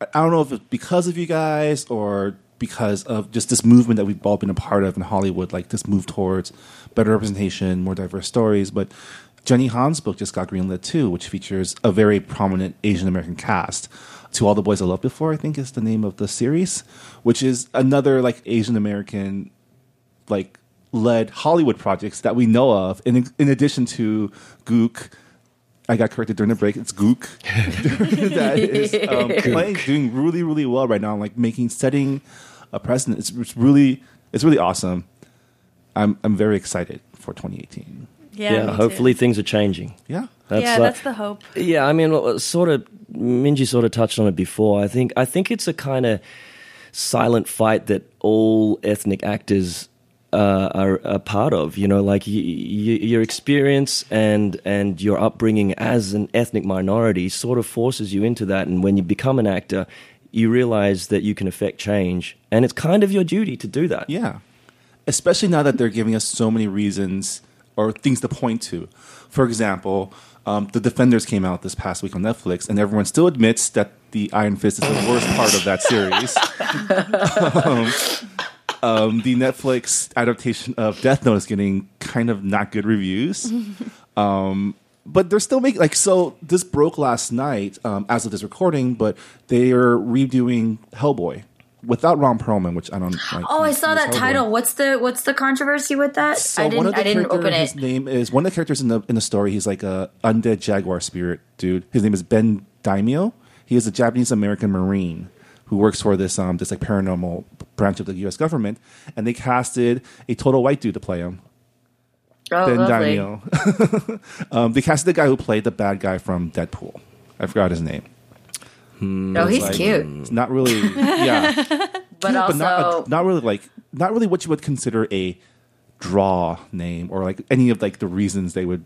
I 0.01 0.07
I 0.15 0.21
don't 0.23 0.31
know 0.31 0.41
if 0.41 0.51
it's 0.51 0.65
because 0.71 1.07
of 1.07 1.19
you 1.19 1.27
guys 1.27 1.85
or 1.85 2.35
because 2.57 3.03
of 3.03 3.29
just 3.29 3.49
this 3.49 3.63
movement 3.63 3.97
that 3.97 4.05
we've 4.05 4.25
all 4.25 4.37
been 4.37 4.49
a 4.49 4.55
part 4.55 4.83
of 4.83 4.97
in 4.97 5.03
Hollywood, 5.03 5.53
like 5.53 5.69
this 5.69 5.85
move 5.85 6.07
towards 6.07 6.51
better 6.95 7.11
representation, 7.11 7.83
more 7.83 7.93
diverse 7.93 8.27
stories. 8.27 8.71
But 8.71 8.91
Jenny 9.45 9.67
Han's 9.67 9.99
book 9.99 10.17
just 10.17 10.33
got 10.33 10.49
greenlit 10.49 10.81
too, 10.81 11.11
which 11.11 11.27
features 11.27 11.75
a 11.83 11.91
very 11.91 12.19
prominent 12.19 12.75
Asian 12.83 13.07
American 13.07 13.35
cast. 13.35 13.87
To 14.33 14.47
All 14.47 14.55
the 14.55 14.61
Boys 14.61 14.81
I 14.81 14.85
Loved 14.85 15.01
Before, 15.01 15.33
I 15.33 15.35
think 15.35 15.57
is 15.57 15.73
the 15.73 15.81
name 15.81 16.05
of 16.05 16.15
the 16.15 16.27
series, 16.27 16.85
which 17.21 17.43
is 17.43 17.67
another 17.73 18.21
like 18.21 18.41
Asian 18.45 18.77
American 18.77 19.51
like 20.31 20.59
led 20.91 21.29
Hollywood 21.29 21.77
projects 21.77 22.21
that 22.21 22.35
we 22.35 22.45
know 22.45 22.71
of. 22.71 23.01
In 23.05 23.27
in 23.37 23.49
addition 23.49 23.85
to 23.87 24.31
Gook, 24.65 25.09
I 25.87 25.95
got 25.95 26.11
corrected 26.11 26.37
during 26.37 26.49
the 26.49 26.55
break. 26.55 26.75
It's 26.77 26.91
Gook 26.91 27.27
that 28.33 28.57
is 28.57 28.93
um, 29.09 29.29
playing, 29.51 29.75
doing 29.85 30.13
really 30.13 30.43
really 30.43 30.65
well 30.65 30.87
right 30.87 31.01
now. 31.01 31.15
Like 31.15 31.37
making 31.37 31.69
setting 31.69 32.21
a 32.73 32.79
precedent. 32.79 33.19
It's, 33.19 33.29
it's 33.31 33.55
really 33.55 34.01
it's 34.31 34.43
really 34.43 34.57
awesome. 34.57 35.05
I'm 35.95 36.17
I'm 36.23 36.35
very 36.35 36.55
excited 36.55 37.01
for 37.13 37.33
2018. 37.33 38.07
Yeah, 38.33 38.53
yeah, 38.53 38.59
me 38.61 38.65
too. 38.67 38.73
hopefully 38.73 39.13
things 39.13 39.37
are 39.37 39.43
changing. 39.43 39.93
Yeah. 40.07 40.27
That's 40.47 40.63
yeah, 40.63 40.75
uh, 40.75 40.79
that's 40.79 41.01
the 41.01 41.13
hope. 41.13 41.43
Yeah, 41.55 41.85
I 41.85 41.93
mean, 41.93 42.39
sort 42.39 42.69
of. 42.69 42.87
Minji 43.13 43.67
sort 43.67 43.83
of 43.83 43.91
touched 43.91 44.19
on 44.19 44.27
it 44.27 44.37
before. 44.37 44.81
I 44.81 44.87
think 44.87 45.11
I 45.17 45.25
think 45.25 45.51
it's 45.51 45.67
a 45.67 45.73
kind 45.73 46.05
of 46.05 46.21
silent 46.93 47.47
fight 47.47 47.87
that 47.87 48.03
all 48.19 48.79
ethnic 48.83 49.23
actors 49.23 49.89
uh, 50.33 50.69
are 50.73 50.95
a 51.03 51.19
part 51.19 51.53
of. 51.53 51.77
You 51.77 51.87
know, 51.87 52.01
like 52.01 52.23
y- 52.27 52.33
y- 52.33 53.01
your 53.01 53.21
experience 53.21 54.05
and 54.11 54.59
and 54.65 55.01
your 55.01 55.19
upbringing 55.19 55.73
as 55.73 56.13
an 56.13 56.29
ethnic 56.33 56.65
minority 56.65 57.29
sort 57.29 57.57
of 57.59 57.65
forces 57.65 58.13
you 58.13 58.23
into 58.23 58.45
that. 58.45 58.67
And 58.67 58.83
when 58.83 58.97
you 58.97 59.03
become 59.03 59.39
an 59.39 59.47
actor, 59.47 59.87
you 60.31 60.49
realize 60.49 61.07
that 61.07 61.23
you 61.23 61.35
can 61.35 61.47
affect 61.47 61.77
change, 61.79 62.37
and 62.51 62.63
it's 62.63 62.73
kind 62.73 63.03
of 63.03 63.11
your 63.11 63.23
duty 63.23 63.57
to 63.57 63.67
do 63.67 63.87
that. 63.87 64.09
Yeah. 64.09 64.39
Especially 65.07 65.49
now 65.49 65.63
that 65.63 65.77
they're 65.77 65.89
giving 65.89 66.15
us 66.15 66.23
so 66.23 66.51
many 66.51 66.67
reasons 66.67 67.41
or 67.75 67.91
things 67.91 68.21
to 68.21 68.27
point 68.29 68.61
to. 68.61 68.87
For 69.29 69.45
example, 69.45 70.13
um, 70.45 70.67
The 70.71 70.79
Defenders 70.79 71.25
came 71.25 71.43
out 71.43 71.63
this 71.63 71.75
past 71.75 72.03
week 72.03 72.15
on 72.15 72.21
Netflix, 72.21 72.69
and 72.69 72.77
everyone 72.79 73.05
still 73.05 73.27
admits 73.27 73.69
that 73.69 73.91
the 74.11 74.31
Iron 74.31 74.55
Fist 74.57 74.83
is 74.83 74.87
the 74.87 75.09
worst 75.09 75.27
part 75.35 75.53
of 75.53 75.63
that 75.63 75.81
series. 75.81 76.37
um, 77.65 77.91
um, 78.83 79.21
the 79.21 79.35
Netflix 79.35 80.11
adaptation 80.15 80.73
of 80.77 80.99
Death 81.01 81.25
Note 81.25 81.35
is 81.35 81.45
getting 81.45 81.89
kind 81.99 82.29
of 82.29 82.43
not 82.43 82.71
good 82.71 82.85
reviews. 82.85 83.51
Um, 84.17 84.75
but 85.05 85.29
they're 85.29 85.39
still 85.39 85.59
making 85.59 85.79
like 85.81 85.95
so. 85.95 86.35
This 86.41 86.63
broke 86.63 86.97
last 86.97 87.31
night, 87.31 87.77
um, 87.83 88.05
as 88.09 88.25
of 88.25 88.31
this 88.31 88.43
recording, 88.43 88.93
but 88.93 89.17
they 89.47 89.71
are 89.71 89.97
redoing 89.97 90.77
Hellboy 90.93 91.43
without 91.83 92.19
Ron 92.19 92.37
Perlman, 92.37 92.75
which 92.75 92.91
I 92.93 92.99
don't. 92.99 93.11
like. 93.33 93.45
Oh, 93.49 93.63
I 93.63 93.71
saw 93.71 93.95
that 93.95 94.09
Hellboy. 94.09 94.17
title. 94.19 94.51
What's 94.51 94.73
the 94.73 94.97
what's 94.97 95.23
the 95.23 95.33
controversy 95.33 95.95
with 95.95 96.13
that? 96.15 96.37
So 96.37 96.63
I 96.63 96.65
one 96.67 96.71
didn't 96.71 96.87
of 96.87 96.93
the 96.93 96.99
I 96.99 97.03
didn't 97.03 97.25
open 97.31 97.53
His 97.53 97.73
it. 97.73 97.81
name 97.81 98.07
is 98.07 98.31
one 98.31 98.45
of 98.45 98.51
the 98.51 98.55
characters 98.55 98.81
in 98.81 98.89
the 98.89 99.01
in 99.09 99.15
the 99.15 99.21
story. 99.21 99.51
He's 99.51 99.65
like 99.65 99.81
a 99.83 100.11
undead 100.23 100.59
jaguar 100.59 100.99
spirit 100.99 101.39
dude. 101.57 101.85
His 101.91 102.03
name 102.03 102.13
is 102.13 102.21
Ben 102.23 102.65
Daimyo. 102.83 103.33
He 103.65 103.75
is 103.75 103.87
a 103.87 103.91
Japanese 103.91 104.31
American 104.31 104.69
Marine 104.71 105.29
who 105.71 105.77
works 105.77 106.01
for 106.01 106.17
this 106.17 106.37
um 106.37 106.57
this 106.57 106.69
like 106.69 106.81
paranormal 106.81 107.45
branch 107.77 108.01
of 108.01 108.05
the 108.05 108.13
U.S. 108.13 108.35
government, 108.35 108.77
and 109.15 109.25
they 109.25 109.33
casted 109.33 110.03
a 110.27 110.35
total 110.35 110.61
white 110.61 110.81
dude 110.81 110.93
to 110.95 110.99
play 110.99 111.19
him. 111.19 111.41
Oh, 112.51 112.65
Ben 112.65 112.77
lovely. 112.77 113.15
Daimyo. 113.15 114.19
um, 114.51 114.73
they 114.73 114.81
casted 114.81 115.07
the 115.07 115.13
guy 115.13 115.27
who 115.27 115.37
played 115.37 115.63
the 115.63 115.71
bad 115.71 116.01
guy 116.01 116.17
from 116.17 116.51
Deadpool. 116.51 116.99
I 117.39 117.47
forgot 117.47 117.71
his 117.71 117.81
name. 117.81 118.03
Oh, 119.01 119.47
he's 119.47 119.63
Like, 119.63 119.75
cute, 119.75 120.05
It's 120.19 120.29
not 120.29 120.51
really, 120.51 120.77
yeah, 120.95 121.53
but 121.55 122.27
cute, 122.27 122.35
also 122.35 122.51
but 122.51 122.55
not, 122.57 123.07
not 123.07 123.25
really 123.25 123.39
like 123.39 123.61
not 123.93 124.11
really 124.11 124.27
what 124.27 124.43
you 124.43 124.49
would 124.49 124.61
consider 124.61 125.07
a 125.09 125.39
draw 125.99 126.59
name 126.73 127.07
or 127.11 127.23
like 127.23 127.41
any 127.49 127.69
of 127.69 127.81
like 127.81 127.99
the 127.99 128.07
reasons 128.07 128.55
they 128.55 128.65
would 128.65 128.83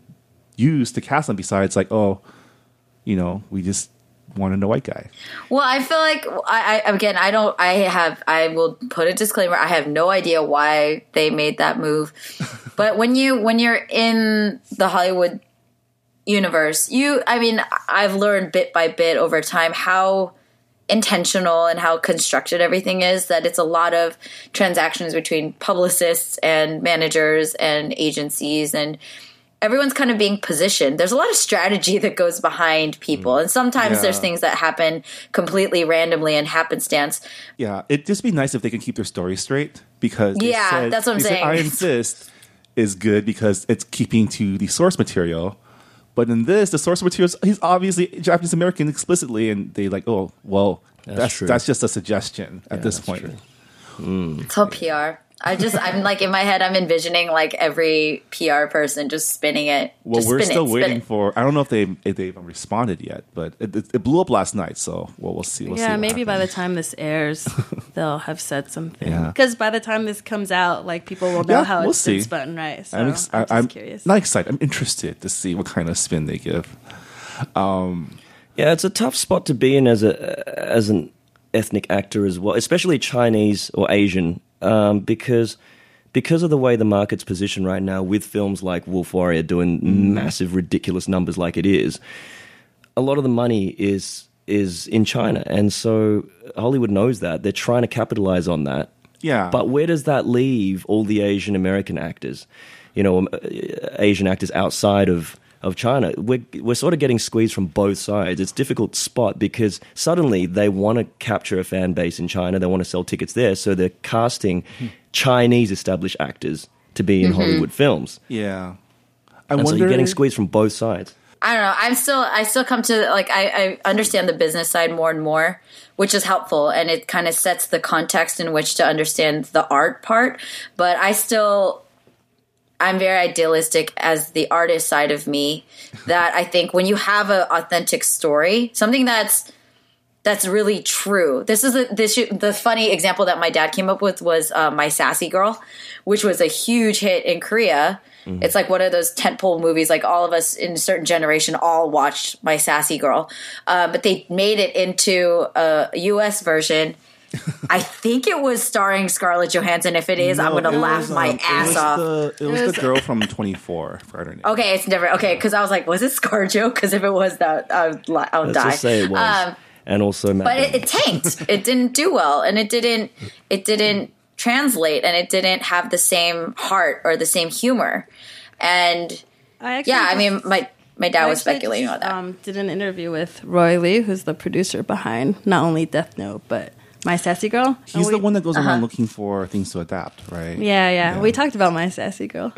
use 0.56 0.92
to 0.92 1.00
cast 1.00 1.28
him. 1.28 1.34
Besides, 1.34 1.74
like, 1.74 1.90
oh, 1.90 2.20
you 3.04 3.16
know, 3.16 3.42
we 3.50 3.60
just 3.60 3.90
wanted 4.36 4.62
a 4.62 4.68
white 4.68 4.84
guy. 4.84 5.10
Well, 5.50 5.64
I 5.64 5.82
feel 5.82 5.98
like 5.98 6.26
I, 6.46 6.82
I 6.84 6.92
again 6.92 7.16
I 7.16 7.30
don't 7.30 7.54
I 7.58 7.74
have 7.74 8.22
I 8.26 8.48
will 8.48 8.74
put 8.90 9.08
a 9.08 9.14
disclaimer. 9.14 9.56
I 9.56 9.66
have 9.66 9.86
no 9.86 10.10
idea 10.10 10.42
why 10.42 11.04
they 11.12 11.30
made 11.30 11.58
that 11.58 11.78
move. 11.78 12.12
but 12.76 12.96
when 12.96 13.14
you 13.14 13.40
when 13.40 13.58
you're 13.58 13.86
in 13.88 14.60
the 14.76 14.88
Hollywood 14.88 15.40
universe, 16.24 16.90
you 16.90 17.22
I 17.26 17.38
mean 17.38 17.62
I've 17.88 18.14
learned 18.14 18.52
bit 18.52 18.72
by 18.72 18.88
bit 18.88 19.16
over 19.16 19.40
time 19.40 19.72
how 19.72 20.34
intentional 20.88 21.66
and 21.66 21.80
how 21.80 21.98
constructed 21.98 22.60
everything 22.60 23.02
is 23.02 23.26
that 23.26 23.44
it's 23.44 23.58
a 23.58 23.64
lot 23.64 23.92
of 23.92 24.16
transactions 24.52 25.14
between 25.14 25.52
publicists 25.54 26.38
and 26.38 26.82
managers 26.82 27.54
and 27.54 27.92
agencies 27.96 28.72
and 28.72 28.96
everyone's 29.62 29.92
kind 29.92 30.10
of 30.10 30.18
being 30.18 30.38
positioned. 30.38 30.98
There's 30.98 31.12
a 31.12 31.16
lot 31.16 31.28
of 31.30 31.36
strategy 31.36 31.98
that 32.04 32.16
goes 32.16 32.40
behind 32.40 32.98
people, 33.00 33.32
mm. 33.34 33.42
and 33.42 33.50
sometimes 33.50 33.96
Yeah. 33.96 34.02
there's 34.02 34.18
things 34.18 34.40
that 34.40 34.56
happen 34.58 35.02
completely 35.32 35.84
randomly 35.84 36.34
and 36.36 36.46
happenstance. 36.46 37.20
Yeah, 37.56 37.82
it'd 37.88 38.06
just 38.06 38.22
be 38.22 38.30
nice 38.32 38.54
if 38.54 38.62
they 38.62 38.70
could 38.70 38.82
keep 38.82 38.96
their 38.96 39.04
story 39.04 39.36
straight 39.36 39.82
because 40.00 40.36
they 40.36 40.50
Yeah, 40.50 40.70
said- 40.70 40.92
that's 40.92 41.06
what 41.06 41.12
I'm 41.12 41.18
they 41.18 41.24
said 41.24 41.34
saying. 41.34 41.44
Iron 41.58 41.70
Fist 41.70 42.30
is 42.76 42.94
good 42.94 43.24
because 43.24 43.64
it's 43.68 43.84
keeping 43.84 44.28
to 44.28 44.58
the 44.58 44.66
source 44.66 44.98
material. 44.98 45.56
But 46.14 46.28
in 46.30 46.44
this, 46.44 46.70
the 46.70 46.78
source 46.78 47.02
material, 47.02 47.26
is- 47.26 47.36
he's 47.42 47.58
obviously 47.62 48.06
Japanese 48.20 48.52
American 48.52 48.88
explicitly, 48.88 49.50
and 49.50 49.72
they 49.74 49.88
like, 49.88 50.04
oh, 50.06 50.32
well, 50.44 50.82
that's 51.04 51.18
that's, 51.18 51.34
true. 51.34 51.48
just 51.48 51.82
a 51.82 51.88
suggestion 51.88 52.62
at 52.70 52.82
this 52.82 52.96
that's 52.96 53.06
point. 53.06 53.22
true. 53.22 54.38
It's 54.40 54.58
all 54.58 54.66
PR. 54.66 55.20
I 55.42 55.54
just, 55.54 55.76
I'm 55.76 56.02
like 56.02 56.22
in 56.22 56.30
my 56.30 56.40
head, 56.40 56.62
I'm 56.62 56.74
envisioning 56.74 57.28
like 57.30 57.52
every 57.54 58.22
PR 58.30 58.66
person 58.70 59.10
just 59.10 59.34
spinning 59.34 59.66
it. 59.66 59.92
Well, 60.02 60.20
Just 60.20 60.28
we're 60.28 60.38
spin 60.40 60.50
it, 60.50 60.54
still 60.54 60.66
spin 60.66 60.80
waiting 60.80 61.00
for. 61.02 61.38
I 61.38 61.42
don't 61.42 61.52
know 61.52 61.60
if 61.60 61.68
they 61.68 61.82
if 62.06 62.16
they 62.16 62.28
even 62.28 62.44
responded 62.46 63.02
yet, 63.02 63.24
but 63.34 63.52
it, 63.60 63.76
it, 63.76 63.94
it 63.94 63.98
blew 64.02 64.20
up 64.22 64.30
last 64.30 64.54
night. 64.54 64.78
So 64.78 65.10
well, 65.18 65.34
we'll 65.34 65.42
see. 65.42 65.66
We'll 65.68 65.78
yeah, 65.78 65.90
what 65.90 66.00
maybe 66.00 66.24
by 66.24 66.38
the 66.38 66.46
time 66.46 66.74
this 66.74 66.94
airs, 66.96 67.46
they'll 67.94 68.18
have 68.20 68.40
said 68.40 68.70
something. 68.70 69.06
Yeah. 69.06 69.26
Because 69.28 69.54
by 69.54 69.68
the 69.68 69.78
time 69.78 70.06
this 70.06 70.22
comes 70.22 70.50
out, 70.50 70.86
like 70.86 71.04
people 71.04 71.28
will 71.30 71.44
know 71.44 71.58
Yeah, 71.58 71.64
how 71.64 71.80
we'll 71.82 71.90
it's 71.90 72.04
been 72.04 72.14
see. 72.20 72.22
spun, 72.22 72.56
right? 72.56 72.86
So 72.86 72.96
I'm, 72.98 73.06
I'm, 73.06 73.12
just 73.12 73.34
I, 73.34 73.46
am 73.58 73.68
curious. 73.68 74.06
not 74.06 74.16
excited. 74.16 74.50
I'm 74.50 74.58
interested 74.62 75.20
to 75.20 75.28
see 75.28 75.54
what 75.54 75.66
kind 75.66 75.90
of 75.90 75.98
spin 75.98 76.24
they 76.24 76.38
give. 76.38 76.74
Um, 77.54 78.18
Yeah, 78.56 78.72
it's 78.72 78.84
a 78.84 78.90
tough 78.90 79.14
spot 79.14 79.44
to 79.46 79.54
be 79.54 79.76
in 79.76 79.86
as 79.86 80.02
a 80.02 80.58
as 80.58 80.88
an 80.88 81.12
ethnic 81.52 81.86
actor 81.90 82.24
as 82.24 82.38
well, 82.38 82.54
especially 82.54 82.98
Chinese 82.98 83.70
or 83.74 83.86
Asian, 83.90 84.40
um, 84.62 85.00
because 85.00 85.56
because 86.12 86.42
of 86.42 86.48
the 86.48 86.56
way 86.56 86.76
the 86.76 86.84
market's 86.84 87.24
positioned 87.24 87.66
right 87.66 87.82
now, 87.82 88.02
with 88.02 88.24
films 88.24 88.62
like 88.62 88.86
Wolf 88.86 89.12
Warrior 89.12 89.42
doing 89.42 90.14
massive, 90.14 90.54
ridiculous 90.54 91.08
numbers 91.08 91.36
like 91.36 91.58
it 91.58 91.66
is, 91.66 92.00
a 92.96 93.02
lot 93.02 93.18
of 93.18 93.22
the 93.22 93.28
money 93.28 93.68
is 93.68 94.28
is 94.46 94.86
in 94.86 95.04
China, 95.04 95.42
and 95.46 95.72
so 95.72 96.26
Hollywood 96.56 96.90
knows 96.90 97.20
that 97.20 97.42
they're 97.42 97.52
trying 97.52 97.82
to 97.82 97.88
capitalize 97.88 98.48
on 98.48 98.64
that. 98.64 98.92
Yeah, 99.20 99.50
But 99.50 99.68
where 99.68 99.86
does 99.86 100.04
that 100.04 100.26
leave 100.26 100.86
all 100.86 101.04
the 101.04 101.20
Asian 101.20 101.56
American 101.56 101.98
actors? 101.98 102.46
You 102.94 103.02
know, 103.02 103.18
um, 103.18 103.28
uh, 103.32 103.38
Asian 103.98 104.26
actors 104.26 104.50
outside 104.52 105.08
of, 105.08 105.38
of 105.66 105.74
China. 105.76 106.12
We're, 106.16 106.44
we're 106.54 106.74
sort 106.74 106.94
of 106.94 107.00
getting 107.00 107.18
squeezed 107.18 107.52
from 107.52 107.66
both 107.66 107.98
sides. 107.98 108.40
It's 108.40 108.52
a 108.52 108.54
difficult 108.54 108.94
spot 108.94 109.38
because 109.38 109.80
suddenly 109.94 110.46
they 110.46 110.68
want 110.68 110.98
to 110.98 111.04
capture 111.18 111.58
a 111.58 111.64
fan 111.64 111.92
base 111.92 112.20
in 112.20 112.28
China. 112.28 112.58
They 112.58 112.66
want 112.66 112.80
to 112.80 112.88
sell 112.88 113.02
tickets 113.02 113.32
there. 113.32 113.56
So 113.56 113.74
they're 113.74 113.90
casting 114.02 114.62
hmm. 114.78 114.86
Chinese 115.12 115.70
established 115.70 116.16
actors 116.20 116.68
to 116.94 117.02
be 117.02 117.22
in 117.24 117.32
mm-hmm. 117.32 117.40
Hollywood 117.40 117.72
films. 117.72 118.20
yeah. 118.28 118.76
I 119.48 119.54
And 119.54 119.68
so 119.68 119.74
you're 119.74 119.88
getting 119.88 120.06
squeezed 120.06 120.34
from 120.34 120.46
both 120.46 120.72
sides. 120.72 121.14
I 121.42 121.54
don't 121.54 121.62
know. 121.62 121.74
I'm 121.76 121.94
still, 121.94 122.20
I 122.20 122.42
still 122.42 122.64
come 122.64 122.82
to 122.82 123.08
like, 123.10 123.30
I, 123.30 123.78
I 123.84 123.90
understand 123.90 124.28
the 124.28 124.32
business 124.32 124.68
side 124.68 124.92
more 124.92 125.10
and 125.10 125.22
more, 125.22 125.60
which 125.94 126.14
is 126.14 126.24
helpful, 126.24 126.70
and 126.70 126.90
it 126.90 127.06
kind 127.06 127.28
of 127.28 127.34
sets 127.34 127.68
the 127.68 127.78
context 127.78 128.40
in 128.40 128.52
which 128.52 128.74
to 128.76 128.84
understand 128.84 129.44
the 129.46 129.68
art 129.68 130.02
part. 130.02 130.40
But 130.76 130.96
I 130.96 131.12
still, 131.12 131.84
I'm 132.78 132.98
very 132.98 133.18
idealistic 133.18 133.92
as 133.96 134.32
the 134.32 134.50
artist 134.50 134.88
side 134.88 135.10
of 135.10 135.26
me. 135.26 135.64
That 136.06 136.34
I 136.34 136.44
think 136.44 136.74
when 136.74 136.86
you 136.86 136.96
have 136.96 137.30
an 137.30 137.46
authentic 137.50 138.04
story, 138.04 138.70
something 138.74 139.04
that's 139.04 139.50
that's 140.22 140.46
really 140.46 140.82
true. 140.82 141.44
This 141.46 141.62
is 141.62 141.76
a, 141.76 141.84
this 141.84 142.16
the 142.32 142.52
funny 142.52 142.90
example 142.90 143.26
that 143.26 143.38
my 143.38 143.48
dad 143.48 143.72
came 143.72 143.88
up 143.88 144.02
with 144.02 144.20
was 144.20 144.50
uh, 144.52 144.70
my 144.70 144.88
sassy 144.88 145.28
girl, 145.28 145.62
which 146.04 146.24
was 146.24 146.40
a 146.40 146.46
huge 146.46 146.98
hit 146.98 147.24
in 147.24 147.40
Korea. 147.40 148.00
It's 148.26 148.56
like 148.56 148.68
one 148.68 148.80
of 148.80 148.90
those 148.90 149.14
tentpole 149.14 149.60
movies. 149.60 149.88
Like 149.88 150.02
all 150.02 150.24
of 150.24 150.32
us 150.32 150.56
in 150.56 150.72
a 150.72 150.78
certain 150.78 151.04
generation 151.04 151.54
all 151.54 151.90
watched 151.90 152.42
my 152.42 152.56
sassy 152.56 152.98
girl, 152.98 153.30
uh, 153.68 153.86
but 153.92 154.02
they 154.02 154.26
made 154.28 154.58
it 154.58 154.74
into 154.74 155.46
a 155.54 155.90
U.S. 155.94 156.40
version. 156.42 156.96
I 157.68 157.80
think 157.80 158.26
it 158.26 158.40
was 158.40 158.62
starring 158.62 159.08
Scarlett 159.08 159.52
Johansson. 159.52 159.96
If 159.96 160.08
it 160.08 160.18
is, 160.18 160.38
I'm 160.38 160.54
No, 160.54 160.60
going 160.60 160.72
to 160.74 160.78
laugh 160.78 161.00
was, 161.00 161.10
my 161.10 161.30
um, 161.30 161.38
ass 161.42 161.70
it 161.70 161.76
off. 161.76 161.98
The, 161.98 162.34
it 162.40 162.46
was 162.46 162.74
the 162.74 162.80
girl 162.80 162.96
from 163.00 163.20
24. 163.20 164.00
I 164.00 164.04
forgot 164.04 164.26
her. 164.26 164.50
Okay, 164.52 164.74
it's 164.74 164.86
different. 164.86 165.14
Okay, 165.16 165.34
because 165.34 165.52
I 165.54 165.60
was 165.60 165.70
like, 165.70 165.86
was 165.86 166.02
it 166.02 166.12
ScarJo? 166.12 166.72
Because 166.74 166.92
if 166.92 167.02
it 167.02 167.10
was, 167.10 167.38
that 167.38 167.70
I 167.72 167.88
would, 167.88 168.08
I 168.08 168.38
would 168.38 168.48
Let's 168.48 168.58
die. 168.58 168.70
just 168.70 168.82
say 168.82 169.00
it 169.04 169.10
was. 169.10 169.46
Um, 169.48 169.56
and 169.86 170.02
also 170.02 170.34
Matt 170.34 170.44
but 170.44 170.58
it, 170.58 170.82
it 170.82 170.86
tanked. 170.88 171.48
it 171.48 171.62
didn't 171.64 171.94
do 171.94 172.12
well, 172.12 172.42
and 172.42 172.58
it 172.58 172.68
didn't. 172.68 173.12
It 173.48 173.64
didn't 173.64 174.12
translate, 174.36 175.04
and 175.04 175.16
it 175.16 175.28
didn't 175.28 175.62
have 175.62 175.90
the 175.90 175.98
same 175.98 176.54
heart 176.56 177.02
or 177.04 177.16
the 177.16 177.26
same 177.26 177.50
humor. 177.50 178.08
And 178.60 179.22
I 179.60 179.74
actually 179.78 179.92
yeah, 179.92 180.08
I 180.10 180.14
mean, 180.16 180.40
my 180.44 180.68
my 180.98 181.08
dad 181.08 181.24
I 181.24 181.28
was 181.28 181.40
speculating 181.40 181.86
just, 181.86 181.94
on 181.94 182.00
that. 182.00 182.12
Um, 182.12 182.32
did 182.42 182.56
an 182.56 182.68
interview 182.68 183.10
with 183.10 183.44
Roy 183.44 183.78
Lee, 183.78 184.00
who's 184.00 184.24
the 184.24 184.34
producer 184.34 184.82
behind 184.82 185.44
not 185.46 185.64
only 185.64 185.86
Death 185.86 186.18
Note 186.18 186.42
but 186.48 186.72
My 187.06 187.16
Sassy 187.16 187.48
Girl. 187.48 187.76
He's 187.86 187.94
And 187.94 188.14
the 188.14 188.18
one 188.18 188.32
that 188.34 188.42
goes 188.44 188.56
Uh-huh. 188.56 188.68
around 188.68 188.80
looking 188.82 189.06
for 189.06 189.46
things 189.46 189.70
to 189.72 189.80
adapt, 189.80 190.20
right? 190.30 190.58
Yeah, 190.58 190.90
yeah, 190.90 191.20
We 191.20 191.32
talked 191.32 191.54
about 191.54 191.72
My 191.72 191.88
Sassy 191.88 192.26
Girl. 192.26 192.50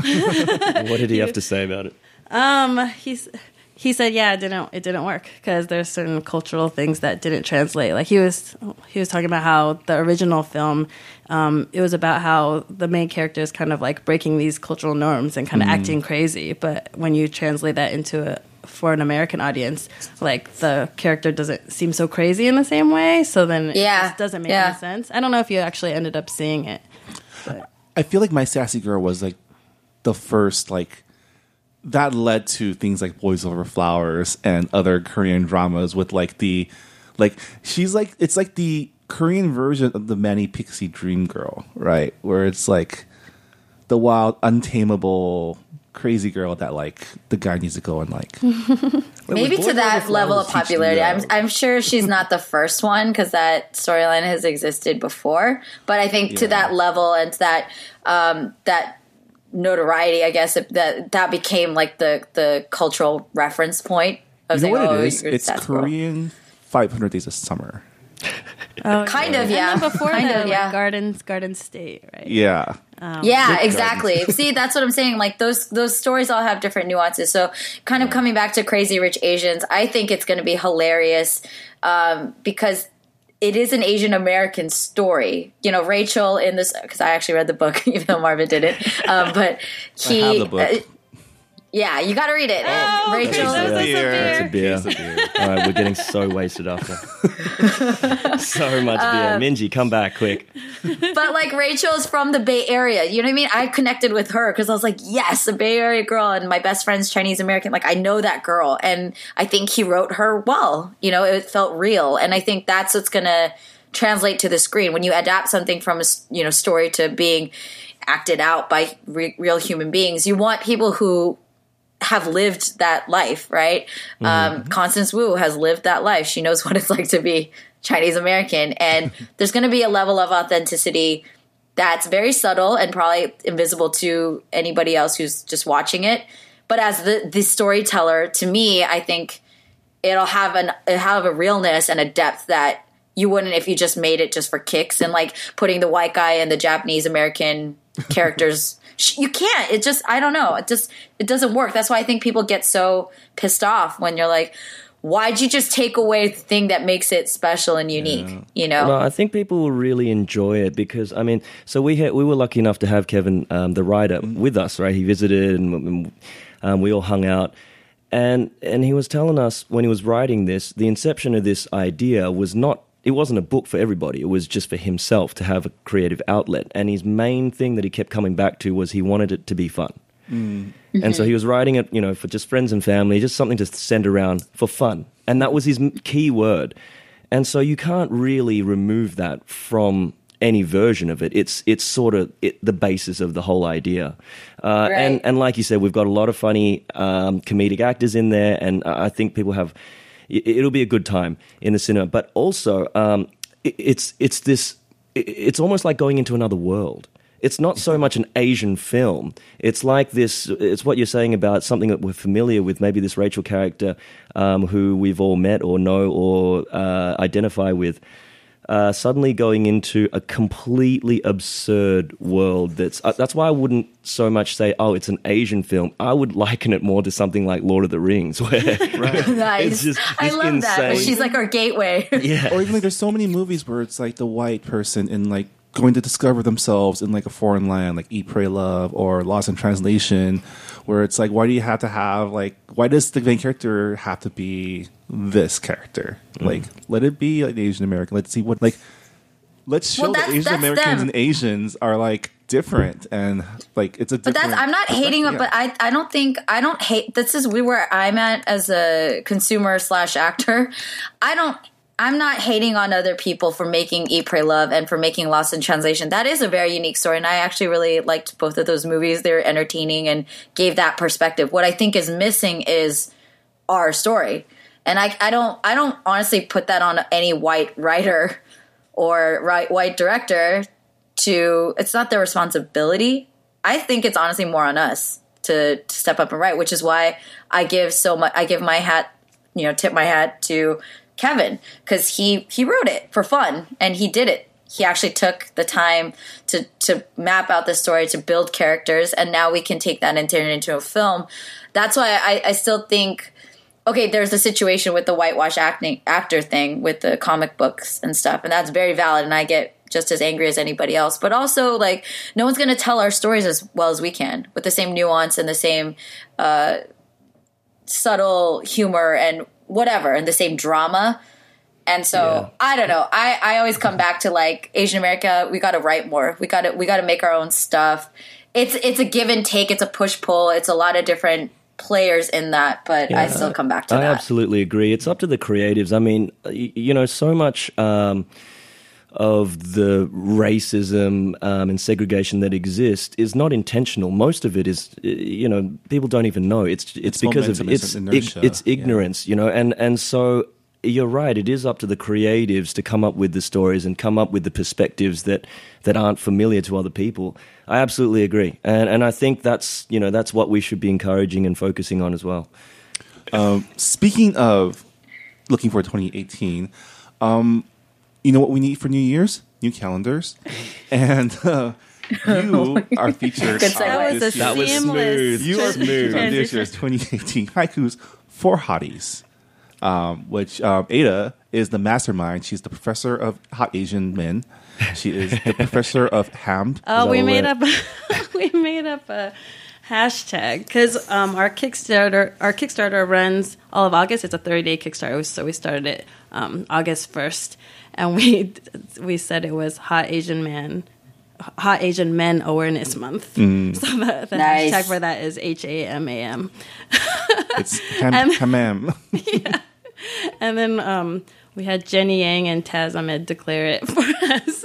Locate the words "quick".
100.16-100.48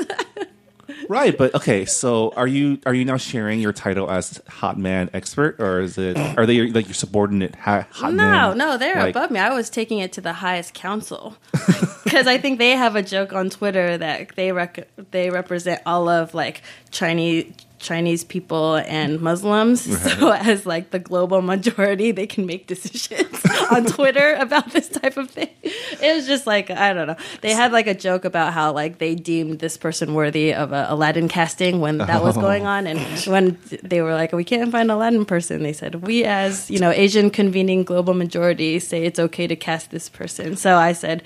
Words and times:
Right, 1.13 1.37
but 1.37 1.53
okay. 1.55 1.85
So, 1.85 2.33
are 2.35 2.47
you 2.47 2.79
are 2.85 2.93
you 2.93 3.05
now 3.05 3.17
sharing 3.17 3.59
your 3.59 3.71
title 3.73 4.09
as 4.09 4.41
hot 4.49 4.77
man 4.77 5.09
expert, 5.13 5.57
or 5.59 5.79
is 5.81 5.97
it 5.97 6.17
are 6.17 6.45
they 6.45 6.67
like 6.71 6.87
your 6.87 6.93
subordinate 6.95 7.55
ha- 7.55 7.85
hot 7.91 8.13
no, 8.13 8.17
man? 8.23 8.57
no, 8.57 8.77
they're 8.77 8.95
Like- 8.95 9.15
above 9.15 9.31
me. 9.31 9.39
I 9.39 9.53
was 9.53 9.69
taking 9.69 9.99
it 9.99 10.11
to 10.13 10.21
the 10.21 10.33
highest 10.33 10.73
council 10.73 11.37
because 12.03 12.27
I 12.27 12.37
think 12.37 12.57
they 12.59 12.71
have 12.71 12.95
a 12.95 13.03
joke 13.03 13.31
on 13.33 13.49
Twitter 13.49 13.97
that 13.97 14.35
they 14.35 14.51
rec- 14.51 14.87
they 15.11 15.29
represent 15.29 15.81
all 15.85 16.09
of 16.09 16.33
like 16.33 16.61
Chinese 16.91 17.53
Chinese 17.83 18.23
people 18.23 18.75
and 18.75 19.21
Muslims. 19.21 19.83
So 20.13 20.31
as 20.31 20.65
like 20.65 20.91
the 20.91 20.99
global 20.99 21.41
majority, 21.41 22.11
they 22.11 22.27
can 22.27 22.45
make 22.45 22.67
decisions 22.67 23.41
on 23.71 23.85
Twitter 23.85 24.35
about 24.35 24.71
this 24.71 24.89
type 24.89 25.17
of 25.17 25.29
thing. 25.29 25.49
It 25.63 26.15
was 26.15 26.27
just 26.27 26.45
like 26.45 26.69
I 26.69 26.93
don't 26.93 27.07
know. 27.07 27.15
They 27.41 27.51
had 27.51 27.71
like 27.71 27.87
a 27.87 27.93
joke 27.93 28.25
about 28.25 28.53
how 28.53 28.73
like 28.73 28.97
they 28.97 29.15
deemed 29.15 29.59
this 29.59 29.77
person 29.77 30.13
worthy 30.13 30.53
of 30.53 30.71
a 30.71 30.87
Aladdin 30.89 31.29
casting 31.29 31.79
when 31.79 31.99
that 31.99 32.23
was 32.23 32.35
going 32.35 32.65
on, 32.65 32.85
and 32.85 32.99
oh. 32.99 33.31
when 33.31 33.57
they 33.81 34.01
were 34.01 34.13
like, 34.13 34.33
"We 34.33 34.43
can't 34.43 34.71
find 34.71 34.91
Aladdin 34.91 35.25
person," 35.25 35.63
they 35.63 35.73
said, 35.73 36.07
"We 36.07 36.25
as 36.25 36.69
you 36.69 36.79
know 36.79 36.91
Asian 36.91 37.29
convening 37.29 37.83
global 37.83 38.13
majority 38.13 38.79
say 38.79 39.03
it's 39.05 39.19
okay 39.19 39.47
to 39.47 39.55
cast 39.55 39.91
this 39.91 40.09
person." 40.09 40.55
So 40.55 40.77
I 40.77 40.93
said. 40.93 41.23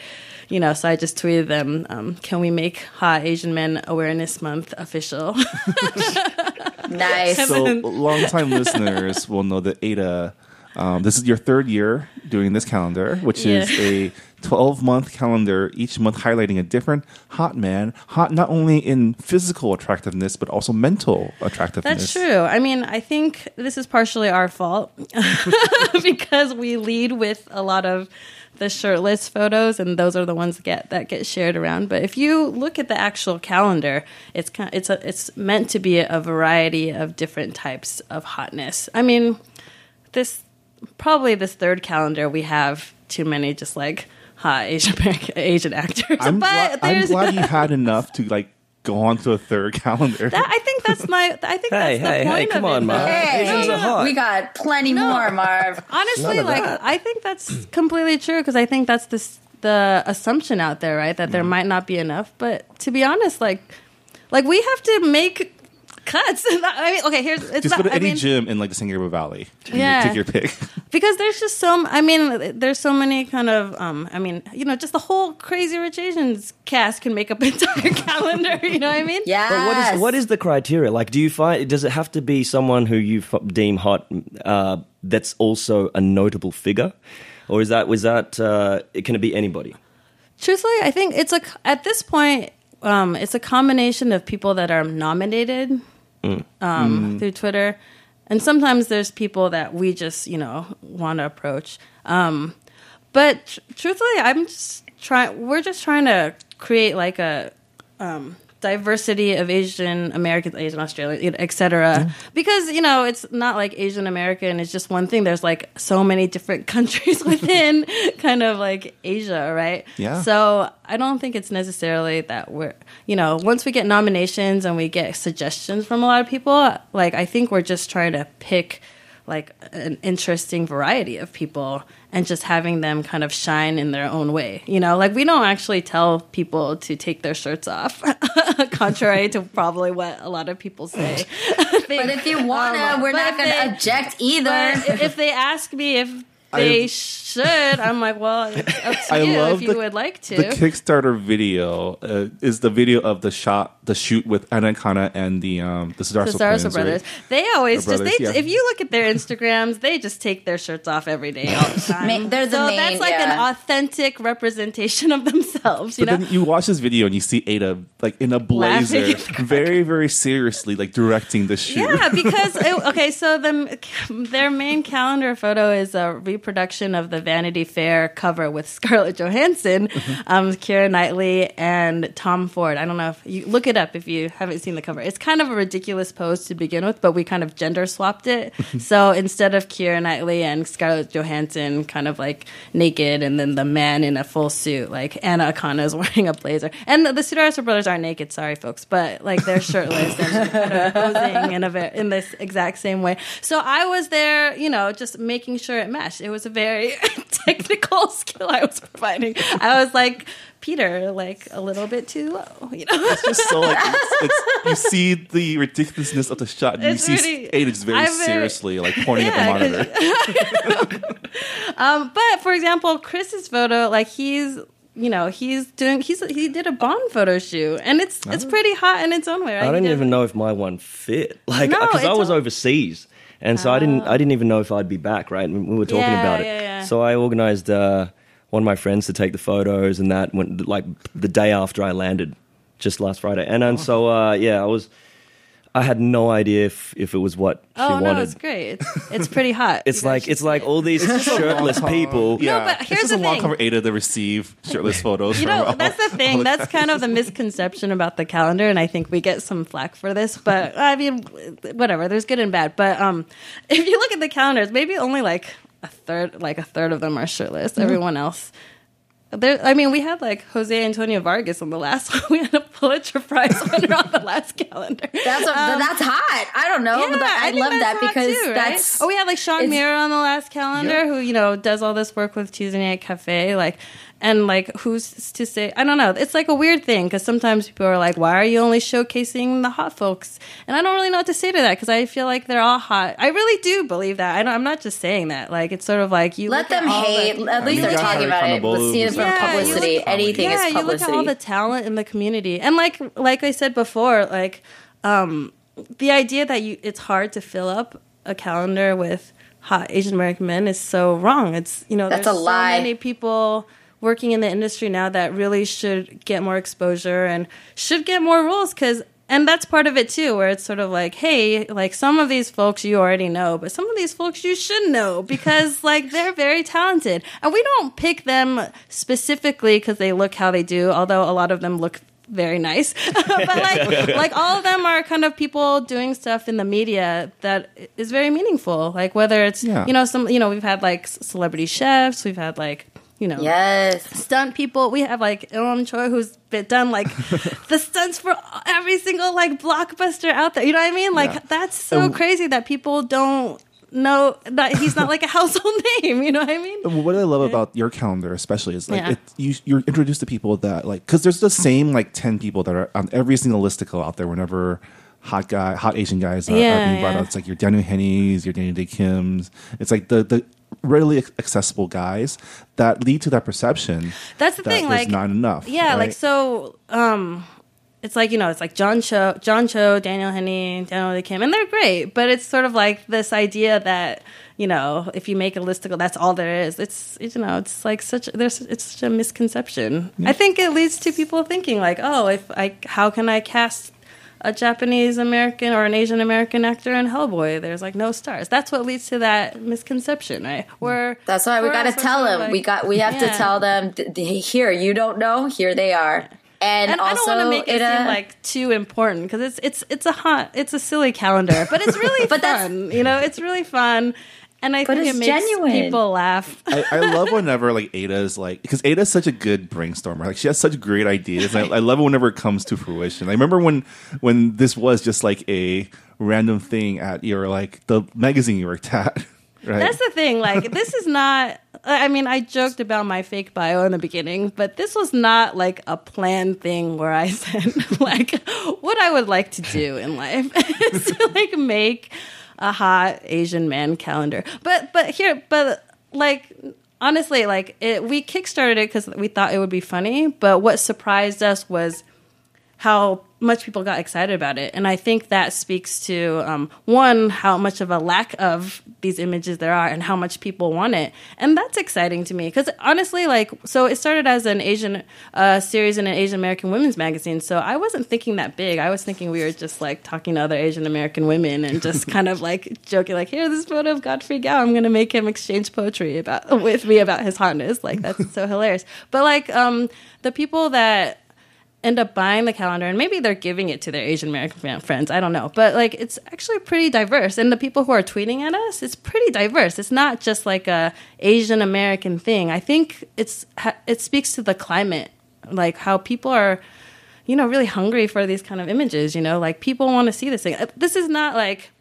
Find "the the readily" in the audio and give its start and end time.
370.10-371.18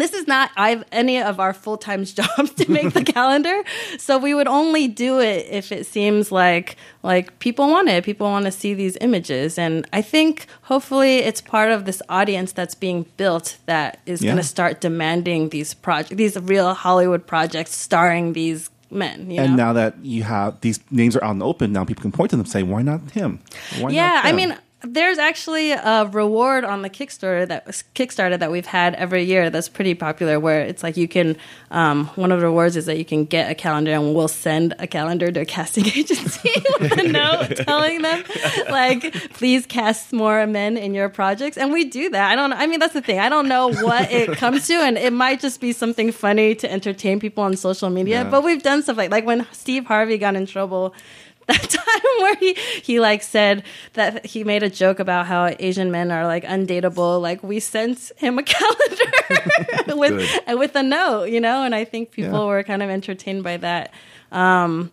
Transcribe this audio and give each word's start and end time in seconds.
this 0.00 0.12
is 0.12 0.26
not 0.26 0.50
I've, 0.56 0.84
any 0.92 1.20
of 1.22 1.40
our 1.40 1.52
full 1.52 1.76
time 1.76 2.04
jobs 2.18 2.50
to 2.54 2.70
make 2.70 2.92
the 2.92 3.04
calendar. 3.04 3.62
So 3.98 4.18
we 4.18 4.34
would 4.34 4.48
only 4.48 4.88
do 4.88 5.20
it 5.20 5.46
if 5.50 5.72
it 5.72 5.86
seems 5.86 6.30
like 6.32 6.76
like 7.02 7.38
people 7.38 7.68
want 7.68 7.88
it. 7.88 8.04
People 8.04 8.28
want 8.28 8.44
to 8.46 8.52
see 8.52 8.74
these 8.74 8.96
images, 9.00 9.58
and 9.58 9.86
I 9.92 10.02
think 10.02 10.46
hopefully 10.62 11.18
it's 11.18 11.40
part 11.40 11.70
of 11.70 11.84
this 11.84 12.02
audience 12.08 12.52
that's 12.52 12.74
being 12.74 13.06
built 13.16 13.58
that 13.66 14.00
is 14.06 14.22
Yeah. 14.22 14.28
going 14.32 14.38
to 14.42 14.48
start 14.48 14.80
demanding 14.80 15.50
these 15.50 15.74
projects, 15.74 16.16
these 16.16 16.36
real 16.40 16.74
Hollywood 16.74 17.26
projects 17.26 17.74
starring 17.76 18.32
these 18.32 18.70
men. 18.90 19.30
You 19.30 19.40
And 19.40 19.56
know? 19.56 19.66
now 19.66 19.72
that 19.74 19.94
you 20.02 20.22
have 20.22 20.60
these 20.60 20.78
names 20.90 21.16
are 21.16 21.24
out 21.24 21.32
in 21.32 21.38
the 21.40 21.46
open, 21.46 21.72
now 21.72 21.84
people 21.84 22.02
can 22.02 22.12
point 22.12 22.30
to 22.30 22.36
them 22.36 22.40
and 22.44 22.48
say, 22.50 22.62
"Why 22.62 22.82
not 22.82 23.00
him? 23.12 23.40
Why 23.80 23.90
yeah, 23.90 24.14
not 24.22 24.26
I 24.26 24.32
mean, 24.32 24.56
there's 24.86 25.18
actually 25.18 25.72
a 25.72 26.06
reward 26.06 26.64
on 26.64 26.82
the 26.82 26.90
Kickstarter 26.90 27.46
that 27.48 27.66
Kickstarter 27.94 28.38
that 28.38 28.50
we've 28.50 28.66
had 28.66 28.94
every 28.94 29.24
year 29.24 29.50
that's 29.50 29.68
pretty 29.68 29.94
popular. 29.94 30.38
Where 30.40 30.60
it's 30.60 30.82
like 30.82 30.96
you 30.96 31.08
can, 31.08 31.36
um, 31.70 32.06
one 32.16 32.32
of 32.32 32.40
the 32.40 32.46
rewards 32.46 32.76
is 32.76 32.86
that 32.86 32.98
you 32.98 33.04
can 33.04 33.24
get 33.24 33.50
a 33.50 33.54
calendar, 33.54 33.92
and 33.92 34.14
we'll 34.14 34.28
send 34.28 34.74
a 34.78 34.86
calendar 34.86 35.30
to 35.30 35.40
a 35.40 35.44
casting 35.56 35.86
agency 35.86 36.50
with 36.80 36.98
a 36.98 37.08
note 37.08 37.56
telling 37.66 38.02
them, 38.02 38.24
like, 38.70 39.12
please 39.34 39.66
cast 39.66 40.12
more 40.12 40.46
men 40.46 40.76
in 40.76 40.94
your 40.94 41.08
projects, 41.08 41.56
and 41.56 41.72
we 41.72 41.84
do 41.84 42.10
that. 42.10 42.30
I 42.30 42.36
don't. 42.36 42.52
I 42.52 42.66
mean, 42.66 42.80
that's 42.80 42.94
the 42.94 43.02
thing. 43.02 43.18
I 43.18 43.28
don't 43.28 43.48
know 43.48 43.72
what 43.72 44.10
it 44.10 44.36
comes 44.36 44.66
to, 44.68 44.74
and 44.74 44.96
it 44.96 45.12
might 45.12 45.40
just 45.40 45.60
be 45.60 45.72
something 45.72 46.12
funny 46.12 46.54
to 46.56 46.70
entertain 46.70 47.20
people 47.20 47.44
on 47.44 47.56
social 47.56 47.90
media. 47.90 48.22
Yeah. 48.22 48.30
But 48.30 48.44
we've 48.44 48.62
done 48.62 48.82
stuff 48.82 48.96
like 48.96 49.10
like 49.10 49.26
when 49.26 49.46
Steve 49.52 49.86
Harvey 49.86 50.18
got 50.18 50.36
in 50.36 50.46
trouble 50.46 50.94
that 51.58 51.62
time 51.70 52.02
where 52.18 52.34
he 52.36 52.54
he 52.82 52.98
like 53.00 53.22
said 53.22 53.62
that 53.92 54.26
he 54.26 54.42
made 54.44 54.62
a 54.64 54.70
joke 54.70 54.98
about 54.98 55.26
how 55.26 55.54
Asian 55.60 55.90
men 55.90 56.10
are 56.10 56.26
like 56.26 56.44
undateable. 56.44 57.20
Like 57.20 57.42
we 57.42 57.60
sent 57.60 58.10
him 58.16 58.38
a 58.38 58.42
calendar 58.54 59.96
with 59.96 60.40
and 60.46 60.58
with 60.58 60.74
a 60.76 60.82
note, 60.82 61.24
you 61.30 61.40
know, 61.40 61.62
and 61.62 61.74
I 61.74 61.84
think 61.84 62.10
people 62.10 62.40
Yeah. 62.40 62.46
were 62.46 62.62
kind 62.64 62.82
of 62.82 62.90
entertained 62.90 63.44
by 63.44 63.58
that. 63.58 63.92
Um, 64.32 64.90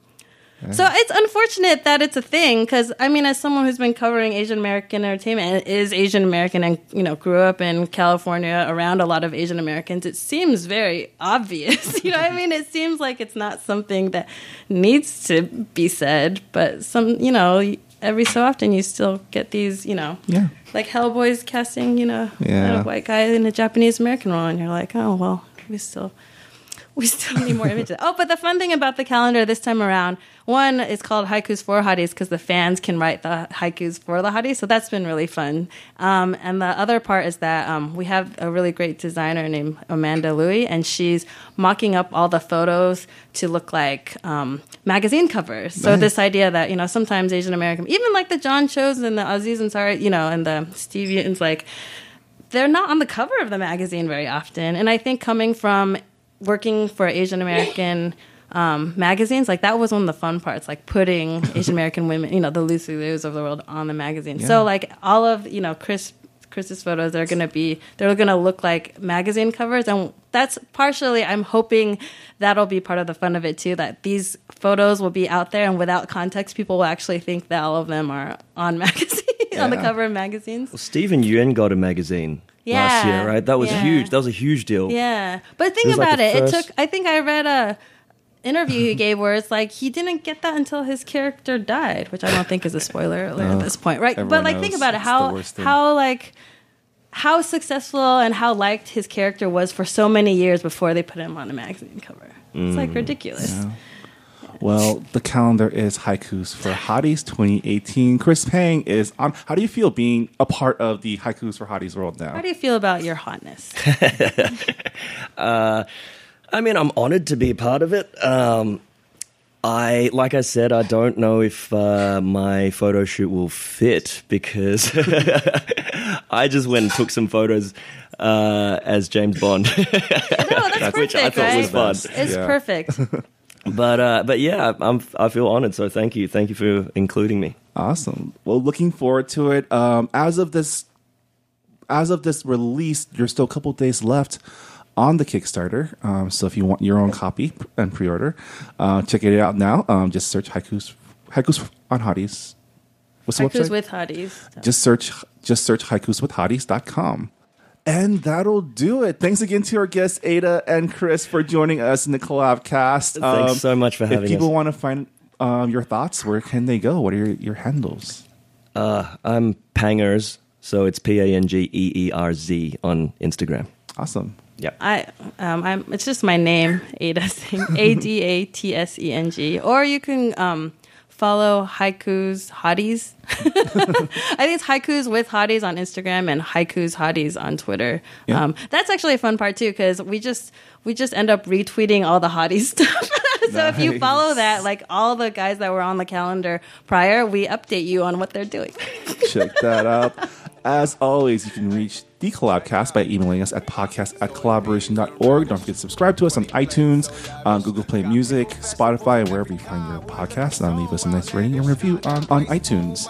so 0.72 0.88
it's 0.92 1.12
unfortunate 1.12 1.84
that 1.84 2.02
it's 2.02 2.16
a 2.16 2.22
thing 2.22 2.64
because 2.64 2.92
I 3.00 3.10
mean, 3.10 3.26
as 3.26 3.40
someone 3.40 3.66
who's 3.66 3.78
been 3.78 3.94
covering 3.94 4.34
Asian 4.34 4.58
American 4.60 5.04
entertainment 5.04 5.48
and 5.54 5.68
is 5.68 5.92
Asian 5.94 6.24
American 6.24 6.64
and 6.64 6.78
you 6.92 7.04
know 7.04 7.16
grew 7.16 7.40
up 7.40 7.62
in 7.62 7.88
California 7.88 8.66
around 8.70 9.02
a 9.02 9.06
lot 9.06 9.24
of 9.24 9.34
Asian 9.34 9.60
Americans, 9.60 10.06
it 10.06 10.16
seems 10.16 10.66
very 10.66 11.12
obvious. 11.20 12.04
you 12.04 12.12
know, 12.12 12.18
what 12.18 12.32
I 12.32 12.36
mean, 12.36 12.52
it 12.52 12.68
seems 12.72 13.00
like 13.00 13.20
it's 13.20 13.36
not 13.36 13.62
something 13.62 14.12
that 14.12 14.28
needs 14.70 15.26
to 15.28 15.42
be 15.74 15.88
said, 15.88 16.42
but 16.52 16.84
some 16.86 17.20
you 17.20 17.32
know 17.32 17.76
every 18.02 18.26
so 18.26 18.44
often 18.44 18.72
you 18.74 18.84
still 18.84 19.22
get 19.32 19.52
these 19.52 19.86
you 19.86 19.96
know 19.96 20.18
Yeah. 20.28 20.50
like 20.74 20.88
Hellboy's 20.88 21.42
casting 21.44 21.98
you 21.98 22.06
know 22.06 22.30
Yeah. 22.40 22.82
a 22.82 22.84
white 22.84 23.06
guy 23.06 23.22
in 23.22 23.46
a 23.46 23.52
Japanese 23.52 24.00
American 24.00 24.32
role, 24.32 24.46
and 24.48 24.60
you're 24.60 24.68
like, 24.70 24.96
oh 24.96 25.16
well, 25.16 25.46
we 25.70 25.78
still 25.78 26.12
we 26.96 27.08
still 27.08 27.44
need 27.44 27.56
more 27.56 27.68
images. 27.76 27.98
Oh, 28.00 28.14
but 28.18 28.28
the 28.28 28.38
fun 28.38 28.60
thing 28.60 28.72
about 28.74 28.98
the 28.98 29.04
calendar 29.06 29.46
this 29.46 29.60
time 29.60 29.82
around, 29.82 30.18
one 30.46 30.80
is 30.82 31.02
called 31.02 31.28
Haikus 31.28 31.64
for 31.64 31.82
Hotties 31.82 32.10
because 32.10 32.30
the 32.30 32.38
fans 32.38 32.80
can 32.80 33.00
write 33.00 33.24
the 33.24 33.48
haikus 33.52 34.00
for 34.02 34.22
the 34.22 34.30
hotties. 34.30 34.58
So 34.58 34.66
that's 34.66 34.90
been 34.90 35.06
really 35.06 35.28
fun. 35.28 35.70
Um, 35.98 36.36
and 36.42 36.62
the 36.62 36.78
other 36.78 37.00
part 37.00 37.26
is 37.26 37.38
that 37.38 37.70
um, 37.70 37.96
we 37.96 38.06
have 38.06 38.36
a 38.40 38.52
really 38.52 38.72
great 38.74 39.00
designer 39.00 39.48
named 39.48 39.78
Amanda 39.88 40.34
Louie, 40.34 40.68
and 40.68 40.86
she's 40.86 41.26
mocking 41.56 41.96
up 41.96 42.10
all 42.12 42.28
the 42.28 42.42
photos 42.42 43.08
to 43.34 43.48
look 43.48 43.72
like 43.72 44.18
um, 44.26 44.62
magazine 44.84 45.30
covers. 45.30 45.74
So 45.76 45.92
Nice. 45.92 46.00
this 46.02 46.20
idea 46.20 46.52
that 46.52 46.70
you 46.70 46.76
know 46.76 46.88
sometimes 46.88 47.32
Asian 47.32 47.54
American, 47.54 47.88
even 47.88 48.12
like 48.14 48.28
the 48.30 48.38
John 48.38 48.68
Cho's 48.68 49.00
and 49.00 49.18
the 49.18 49.30
Aziz 49.32 49.62
Ansari, 49.62 50.00
you 50.02 50.10
know, 50.10 50.28
and 50.28 50.46
the 50.46 50.68
Steven 50.74 51.16
Yeun's, 51.16 51.40
like 51.40 51.66
they're 52.50 52.68
not 52.68 52.90
on 52.90 53.00
the 53.00 53.06
cover 53.06 53.34
of 53.42 53.50
the 53.50 53.58
magazine 53.58 54.08
very 54.08 54.28
often. 54.28 54.76
And 54.76 54.90
I 54.90 54.98
think 54.98 55.22
coming 55.22 55.54
from 55.54 55.98
working 56.40 56.90
for 56.90 57.08
Asian 57.08 57.42
American 57.42 58.14
um, 58.54 58.94
magazines, 58.96 59.48
like 59.48 59.62
that 59.62 59.80
was 59.80 59.92
one 59.92 60.02
of 60.02 60.08
the 60.08 60.14
fun 60.14 60.40
parts, 60.40 60.68
like 60.68 60.86
putting 60.86 61.44
Asian 61.56 61.74
American 61.74 62.08
women, 62.08 62.32
you 62.34 62.40
know, 62.40 62.50
the 62.50 62.62
Lucy 62.62 62.96
Liu's 62.96 63.26
of 63.26 63.34
the 63.34 63.42
world 63.42 63.64
on 63.68 63.88
the 63.88 63.94
magazine. 63.94 64.40
Yeah. 64.40 64.48
So 64.48 64.64
like 64.64 64.92
all 65.02 65.26
of 65.26 65.48
you 65.48 65.60
know 65.62 65.74
Chris 65.76 66.14
Chris's 66.52 66.84
photos 66.84 67.16
are 67.16 67.26
going 67.26 67.40
to 67.40 67.48
be 67.48 67.80
they're 67.98 68.14
going 68.14 68.28
to 68.28 68.36
look 68.36 68.64
like 68.64 69.00
magazine 69.02 69.52
covers 69.52 69.88
and 69.88 70.14
that's 70.32 70.60
partially 70.72 71.24
I'm 71.24 71.42
hoping 71.42 71.98
that'll 72.38 72.68
be 72.68 72.80
part 72.80 73.00
of 73.00 73.08
the 73.08 73.16
fun 73.16 73.36
of 73.36 73.44
it 73.44 73.58
too 73.58 73.76
that 73.78 74.04
these 74.04 74.38
photos 74.52 75.02
will 75.02 75.10
be 75.10 75.28
out 75.28 75.50
there 75.50 75.66
and 75.68 75.80
without 75.80 76.10
context 76.10 76.56
people 76.56 76.78
will 76.78 76.84
actually 76.86 77.18
think 77.20 77.48
that 77.48 77.64
all 77.64 77.78
of 77.78 77.88
them 77.88 78.12
are 78.12 78.38
on 78.56 78.78
magazine 78.86 79.24
on 79.58 79.72
the 79.72 79.78
cover 79.78 80.04
of 80.04 80.12
magazines. 80.12 80.80
Steven 80.80 81.24
Yeun 81.24 81.56
got 81.56 81.72
a 81.72 81.76
magazine 81.76 82.42
last 82.68 83.06
Yeah, 83.06 83.06
year, 83.24 83.28
right? 83.28 83.44
That 83.46 83.58
was 83.58 83.72
yeah. 83.72 83.82
huge. 83.82 84.10
That 84.12 84.18
was 84.18 84.28
a 84.28 84.32
huge 84.32 84.66
deal. 84.66 84.92
Yeah, 84.92 85.40
but 85.58 85.74
think 85.74 85.86
It 85.86 85.90
was 85.90 85.98
like 85.98 86.08
about 86.08 86.20
it. 86.20 86.38
first- 86.40 86.54
It 86.54 86.64
took. 86.68 86.72
I 86.78 86.86
think 86.86 87.08
I 87.08 87.20
read 87.20 87.46
a 87.48 87.78
interview 88.44 88.80
he 88.82 88.96
gave 88.96 89.18
where 89.20 89.34
it's 89.34 89.50
like 89.52 89.72
he 89.72 89.90
didn't 89.90 90.24
get 90.24 90.42
that 90.42 90.56
until 90.56 90.84
his 90.84 91.04
character 91.04 91.58
died, 91.58 92.12
which 92.12 92.24
I 92.24 92.32
don't 92.32 92.48
think 92.48 92.66
is 92.66 92.76
a 92.76 92.80
spoiler 92.80 93.28
alert 93.28 93.52
at 93.52 93.60
this 93.60 93.76
point, 93.76 94.02
right? 94.02 94.16
But 94.16 94.24
everyone 94.24 94.44
like, 94.44 94.60
think 94.60 94.76
about 94.76 94.94
it. 94.96 95.02
How 95.02 95.42
how 95.58 95.94
like 95.96 96.34
how 97.12 97.42
successful 97.42 98.20
and 98.20 98.34
how 98.34 98.54
liked 98.54 98.90
his 98.90 99.06
character 99.08 99.48
was 99.50 99.72
for 99.72 99.86
so 99.86 100.10
many 100.10 100.34
years 100.34 100.62
before 100.62 100.94
they 100.94 101.04
put 101.04 101.18
him 101.22 101.38
on 101.38 101.50
a 101.50 101.54
magazine 101.54 102.00
cover. 102.00 102.32
It's 102.54 102.76
Mm. 102.76 102.76
like 102.76 102.94
ridiculous. 102.94 103.66
Well, 104.60 105.04
the 105.12 105.20
calendar 105.20 105.68
is 105.68 105.98
Haikus 106.00 106.56
for 106.56 106.72
Hotties 106.72 107.26
2018. 107.26 108.18
Chris 108.18 108.46
Pang 108.46 108.82
is 108.84 109.12
on. 109.20 109.34
How 109.46 109.56
do 109.56 109.62
you 109.62 109.68
feel 109.68 109.90
being 109.90 110.30
a 110.40 110.46
part 110.46 110.78
of 110.80 111.02
the 111.02 111.18
Haikus 111.18 111.58
for 111.58 111.66
Hotties 111.66 111.96
world 111.96 112.20
now? 112.20 112.32
How 112.34 112.42
do 112.42 112.48
you 112.48 112.54
feel 112.54 112.76
about 112.76 113.04
your 113.04 113.16
hotness? 113.16 113.74
I 116.54 116.62
mean, 116.62 116.78
I'm 116.78 116.92
honored 116.96 117.28
to 117.28 117.36
be 117.36 117.50
a 117.50 117.56
part 117.56 117.82
of 117.82 117.94
it. 117.94 118.14
Um, 118.24 118.80
I, 119.64 120.10
like 120.14 120.34
I 120.34 120.42
said, 120.42 120.72
I 120.72 120.84
don't 120.84 121.18
know 121.18 121.42
if 121.42 121.72
uh, 121.74 122.22
my 122.22 122.70
photo 122.70 123.06
shoot 123.06 123.30
will 123.30 123.50
fit 123.50 124.22
because 124.28 124.92
I 126.30 126.48
just 126.50 126.68
went 126.68 126.84
and 126.84 126.92
took 126.94 127.10
some 127.10 127.28
photos 127.28 127.74
uh, 128.20 128.80
as 128.84 129.08
James 129.10 129.40
Bond. 129.40 129.66
No, 129.66 129.84
that's 129.84 129.92
perfect, 130.80 130.98
Which 130.98 131.16
I 131.16 131.30
thought 131.30 131.56
was 131.58 131.74
right? 131.74 131.96
fun. 131.96 132.22
It's 132.22 132.34
Yeah. 132.36 132.46
perfect. 132.46 133.00
but 133.66 134.00
uh, 134.00 134.24
but 134.26 134.40
yeah, 134.40 134.74
I'm 134.82 135.02
I 135.18 135.30
feel 135.30 135.48
honored. 135.48 135.74
So 135.74 135.88
thank 135.90 136.16
you, 136.16 136.28
thank 136.28 136.50
you 136.50 136.56
for 136.56 136.92
including 136.94 137.40
me. 137.40 137.56
Awesome. 137.76 138.34
Well, 138.46 138.62
looking 138.62 138.92
forward 138.92 139.30
to 139.30 139.52
it. 139.52 139.72
Um, 139.72 140.10
as 140.14 140.38
of 140.38 140.52
this, 140.52 140.86
as 141.90 142.10
of 142.10 142.24
this 142.24 142.46
release, 142.46 143.06
there's 143.06 143.32
still 143.32 143.46
a 143.46 143.48
couple 143.48 143.72
days 143.74 144.04
left 144.04 144.40
on 144.96 145.18
the 145.18 145.26
Kickstarter. 145.26 145.96
Um, 146.04 146.30
so 146.30 146.46
if 146.46 146.56
you 146.58 146.66
want 146.66 146.82
your 146.82 146.98
own 147.00 147.12
copy 147.12 147.54
and 147.78 147.94
pre-order, 147.94 148.36
uh, 148.80 149.02
check 149.04 149.24
it 149.24 149.40
out 149.40 149.58
now. 149.58 149.86
Um, 149.88 150.12
just 150.12 150.28
search 150.28 150.50
haikus, 150.52 150.94
haikus 151.32 151.70
on 151.90 152.02
hotties. 152.02 152.56
What's 153.26 153.38
the 153.38 153.46
Haikus 153.46 153.68
website? 153.68 153.70
with 153.70 153.88
hotties. 153.88 154.62
just 154.64 154.82
search 154.82 155.12
just 155.42 155.64
search 155.64 155.86
haikuswithhotties.com. 155.86 157.32
And 157.86 158.22
that'll 158.24 158.62
do 158.62 159.04
it. 159.04 159.20
Thanks 159.20 159.42
again 159.42 159.62
to 159.64 159.78
our 159.78 159.88
guests 159.88 160.20
Ada 160.24 160.64
and 160.68 160.92
Chris 160.94 161.26
for 161.26 161.44
joining 161.44 161.82
us 161.82 162.06
in 162.06 162.14
the 162.14 162.20
collab 162.20 162.64
cast. 162.64 163.16
Thanks 163.18 163.60
so 163.60 163.76
much 163.76 163.98
for 163.98 164.06
having 164.06 164.24
If 164.24 164.30
people 164.30 164.48
us. 164.48 164.54
want 164.54 164.68
to 164.68 164.72
find 164.72 165.08
um, 165.40 165.70
your 165.70 165.84
thoughts, 165.84 166.24
where 166.24 166.40
can 166.40 166.66
they 166.66 166.80
go? 166.80 167.02
What 167.02 167.14
are 167.14 167.18
your, 167.18 167.28
your 167.28 167.54
handles? 167.56 168.24
Uh, 168.76 169.16
I'm 169.26 169.56
Pangers, 169.74 170.38
so 170.62 170.86
it's 170.86 170.98
P 171.00 171.20
A 171.20 171.26
N 171.36 171.46
G 171.48 171.70
E 171.74 171.92
E 172.08 172.12
R 172.12 172.34
Z 172.34 172.78
on 172.84 173.12
Instagram. 173.20 173.68
Awesome. 173.98 174.36
Yep. 174.64 174.78
I 174.82 175.06
um 175.40 175.64
I'm 175.64 175.86
it's 175.92 176.06
just 176.06 176.24
my 176.24 176.38
name 176.38 176.82
Ada 177.02 177.22
Tseng 177.22 177.76
A 177.78 177.96
D 177.96 178.22
A 178.22 178.46
T 178.46 178.74
S 178.76 178.98
E 178.98 179.12
N 179.12 179.30
G 179.32 179.60
or 179.60 179.84
you 179.84 180.00
can 180.00 180.34
um 180.40 180.72
follow 181.10 181.66
haikus 181.66 182.50
hotties 182.50 183.14
I 183.30 184.36
think 184.48 184.56
it's 184.56 184.64
haikus 184.64 185.10
with 185.10 185.28
hotties 185.30 185.64
on 185.66 185.76
Instagram 185.78 186.30
and 186.30 186.42
haikus 186.42 186.96
hotties 186.96 187.42
on 187.42 187.58
Twitter 187.58 188.02
Yeah. 188.28 188.44
um 188.44 188.56
that's 188.70 188.90
actually 188.90 189.14
a 189.14 189.18
fun 189.18 189.38
part 189.38 189.56
too 189.56 189.70
because 189.70 190.02
we 190.02 190.20
just 190.20 190.52
we 190.84 190.94
just 190.94 191.14
end 191.14 191.30
up 191.30 191.46
retweeting 191.46 192.06
all 192.06 192.20
the 192.20 192.30
hotties 192.30 192.62
stuff 192.76 193.10
so 193.52 193.68
if 193.68 193.80
you 193.80 194.00
follow 194.00 194.34
that 194.34 194.64
like 194.64 194.84
all 194.90 195.16
the 195.16 195.30
guys 195.30 195.60
that 195.60 195.72
were 195.72 195.82
on 195.82 195.98
the 195.98 196.06
calendar 196.06 196.62
prior 196.88 197.26
we 197.26 197.48
update 197.48 197.86
you 197.86 198.04
on 198.04 198.18
what 198.20 198.32
they're 198.32 198.46
doing 198.46 198.74
Check 199.30 199.52
that 199.62 199.86
out. 199.86 200.14
As 200.66 200.96
always, 201.02 201.46
you 201.46 201.52
can 201.52 201.70
reach 201.72 202.04
the 202.24 202.32
Collabcast 202.32 202.94
by 202.94 203.04
emailing 203.04 203.42
us 203.42 203.52
at 203.52 203.68
podcast 203.68 204.16
at 204.22 204.30
kollaboration.org. 204.30 205.48
Don't 205.50 205.58
forget 205.58 205.76
to 205.76 205.82
subscribe 205.82 206.16
to 206.18 206.26
us 206.26 206.38
on 206.38 206.46
iTunes, 206.46 207.12
uh, 207.46 207.60
Google 207.60 207.84
Play 207.84 208.02
Music, 208.04 208.48
Spotify, 208.62 209.20
and 209.20 209.30
wherever 209.30 209.52
you 209.52 209.60
find 209.60 209.86
your 209.92 210.02
podcasts. 210.04 210.66
And 210.66 210.80
leave 210.80 210.94
us 210.94 211.06
a 211.06 211.10
nice 211.10 211.34
rating 211.34 211.58
and 211.58 211.68
review 211.68 212.00
on, 212.06 212.26
on 212.30 212.46
iTunes. 212.46 213.10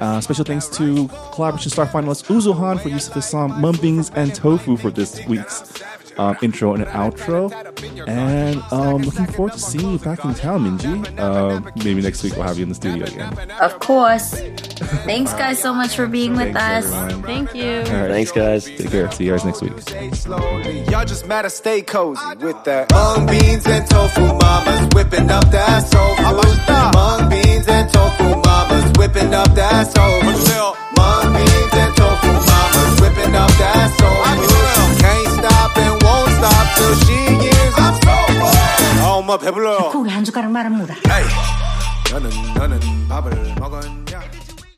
Uh, 0.00 0.18
special 0.22 0.46
thanks 0.46 0.66
to 0.68 1.08
Kollaboration 1.32 1.70
Star 1.70 1.86
finalist 1.86 2.24
Uzuhan 2.24 2.80
for 2.80 2.88
use 2.88 3.06
of 3.08 3.14
the 3.14 3.20
song 3.20 3.60
Mung 3.60 3.76
Beans 3.82 4.10
and 4.14 4.34
Tofu 4.34 4.78
for 4.78 4.90
this 4.90 5.24
week's 5.26 5.82
um, 6.18 6.36
intro 6.42 6.74
and 6.74 6.84
outro. 6.86 7.52
And 8.08 8.62
um, 8.72 9.02
looking 9.02 9.26
forward 9.26 9.52
to 9.52 9.58
seeing 9.58 9.92
you 9.92 9.98
back 9.98 10.24
in 10.24 10.34
town, 10.34 10.64
Minji. 10.78 11.18
Um, 11.18 11.70
maybe 11.76 12.00
next 12.02 12.22
week 12.22 12.34
we'll 12.34 12.42
have 12.44 12.56
you 12.58 12.62
in 12.64 12.68
the 12.68 12.74
studio 12.74 13.04
again. 13.06 13.50
Of 13.60 13.78
course. 13.80 14.30
Thanks, 15.04 15.32
guys, 15.34 15.58
so 15.60 15.72
much 15.74 15.94
for 15.96 16.06
being 16.06 16.36
with 16.36 16.52
Thanks, 16.54 16.86
us. 16.88 16.92
everyone. 16.94 17.22
thank 17.22 17.54
you 17.54 17.70
All 17.94 18.00
right. 18.02 18.10
Thanks, 18.10 18.32
guys. 18.32 18.64
Take 18.64 18.90
care. 18.90 19.10
See 19.12 19.24
you 19.24 19.32
guys 19.32 19.44
next 19.44 19.62
week. 19.62 19.72
Y'all 20.90 21.04
just 21.04 21.26
matter 21.26 21.48
stay 21.48 21.82
cozy 21.82 22.20
with 22.40 22.62
that 22.64 22.90
mung 22.92 23.26
beans 23.26 23.66
and 23.66 23.88
tofu 23.88 24.20
mamas 24.20 24.88
whipping 24.94 25.30
up 25.30 25.44
that 25.50 25.80
soul 25.88 26.14
food. 26.16 26.94
Mung 26.94 27.28
beans 27.30 27.66
and 27.68 27.92
tofu 27.92 28.24
mamas 28.44 28.92
whipping 28.98 29.34
up 29.34 29.54
that 29.54 29.92
soul 29.92 30.20
food. 30.20 30.76
Mung 30.96 31.32
beans 31.34 31.74
and 31.74 31.96
tofu 31.96 32.28
mamas 32.28 33.00
whipping 33.00 33.34
up 33.34 33.50
that 33.50 33.88
soul 33.98 34.24
food. 34.38 35.00
Can't 35.00 35.33
stop 36.38 36.66
till 36.76 36.94
she 37.04 37.18
gives. 37.42 37.76
I'm 37.78 37.94
so 38.02 38.14
full. 38.38 39.04
On 39.04 39.24
엄마 39.24 39.36
배불러요. 39.38 39.90
고기 39.90 40.10
한 40.10 40.24
숟가락 40.24 40.50
말아 40.50 40.68
묻어. 40.70 40.92
에이, 40.94 41.24
너는 42.12 42.30
너는 42.54 42.80
밥을 43.08 43.54
먹었냐? 43.58 44.03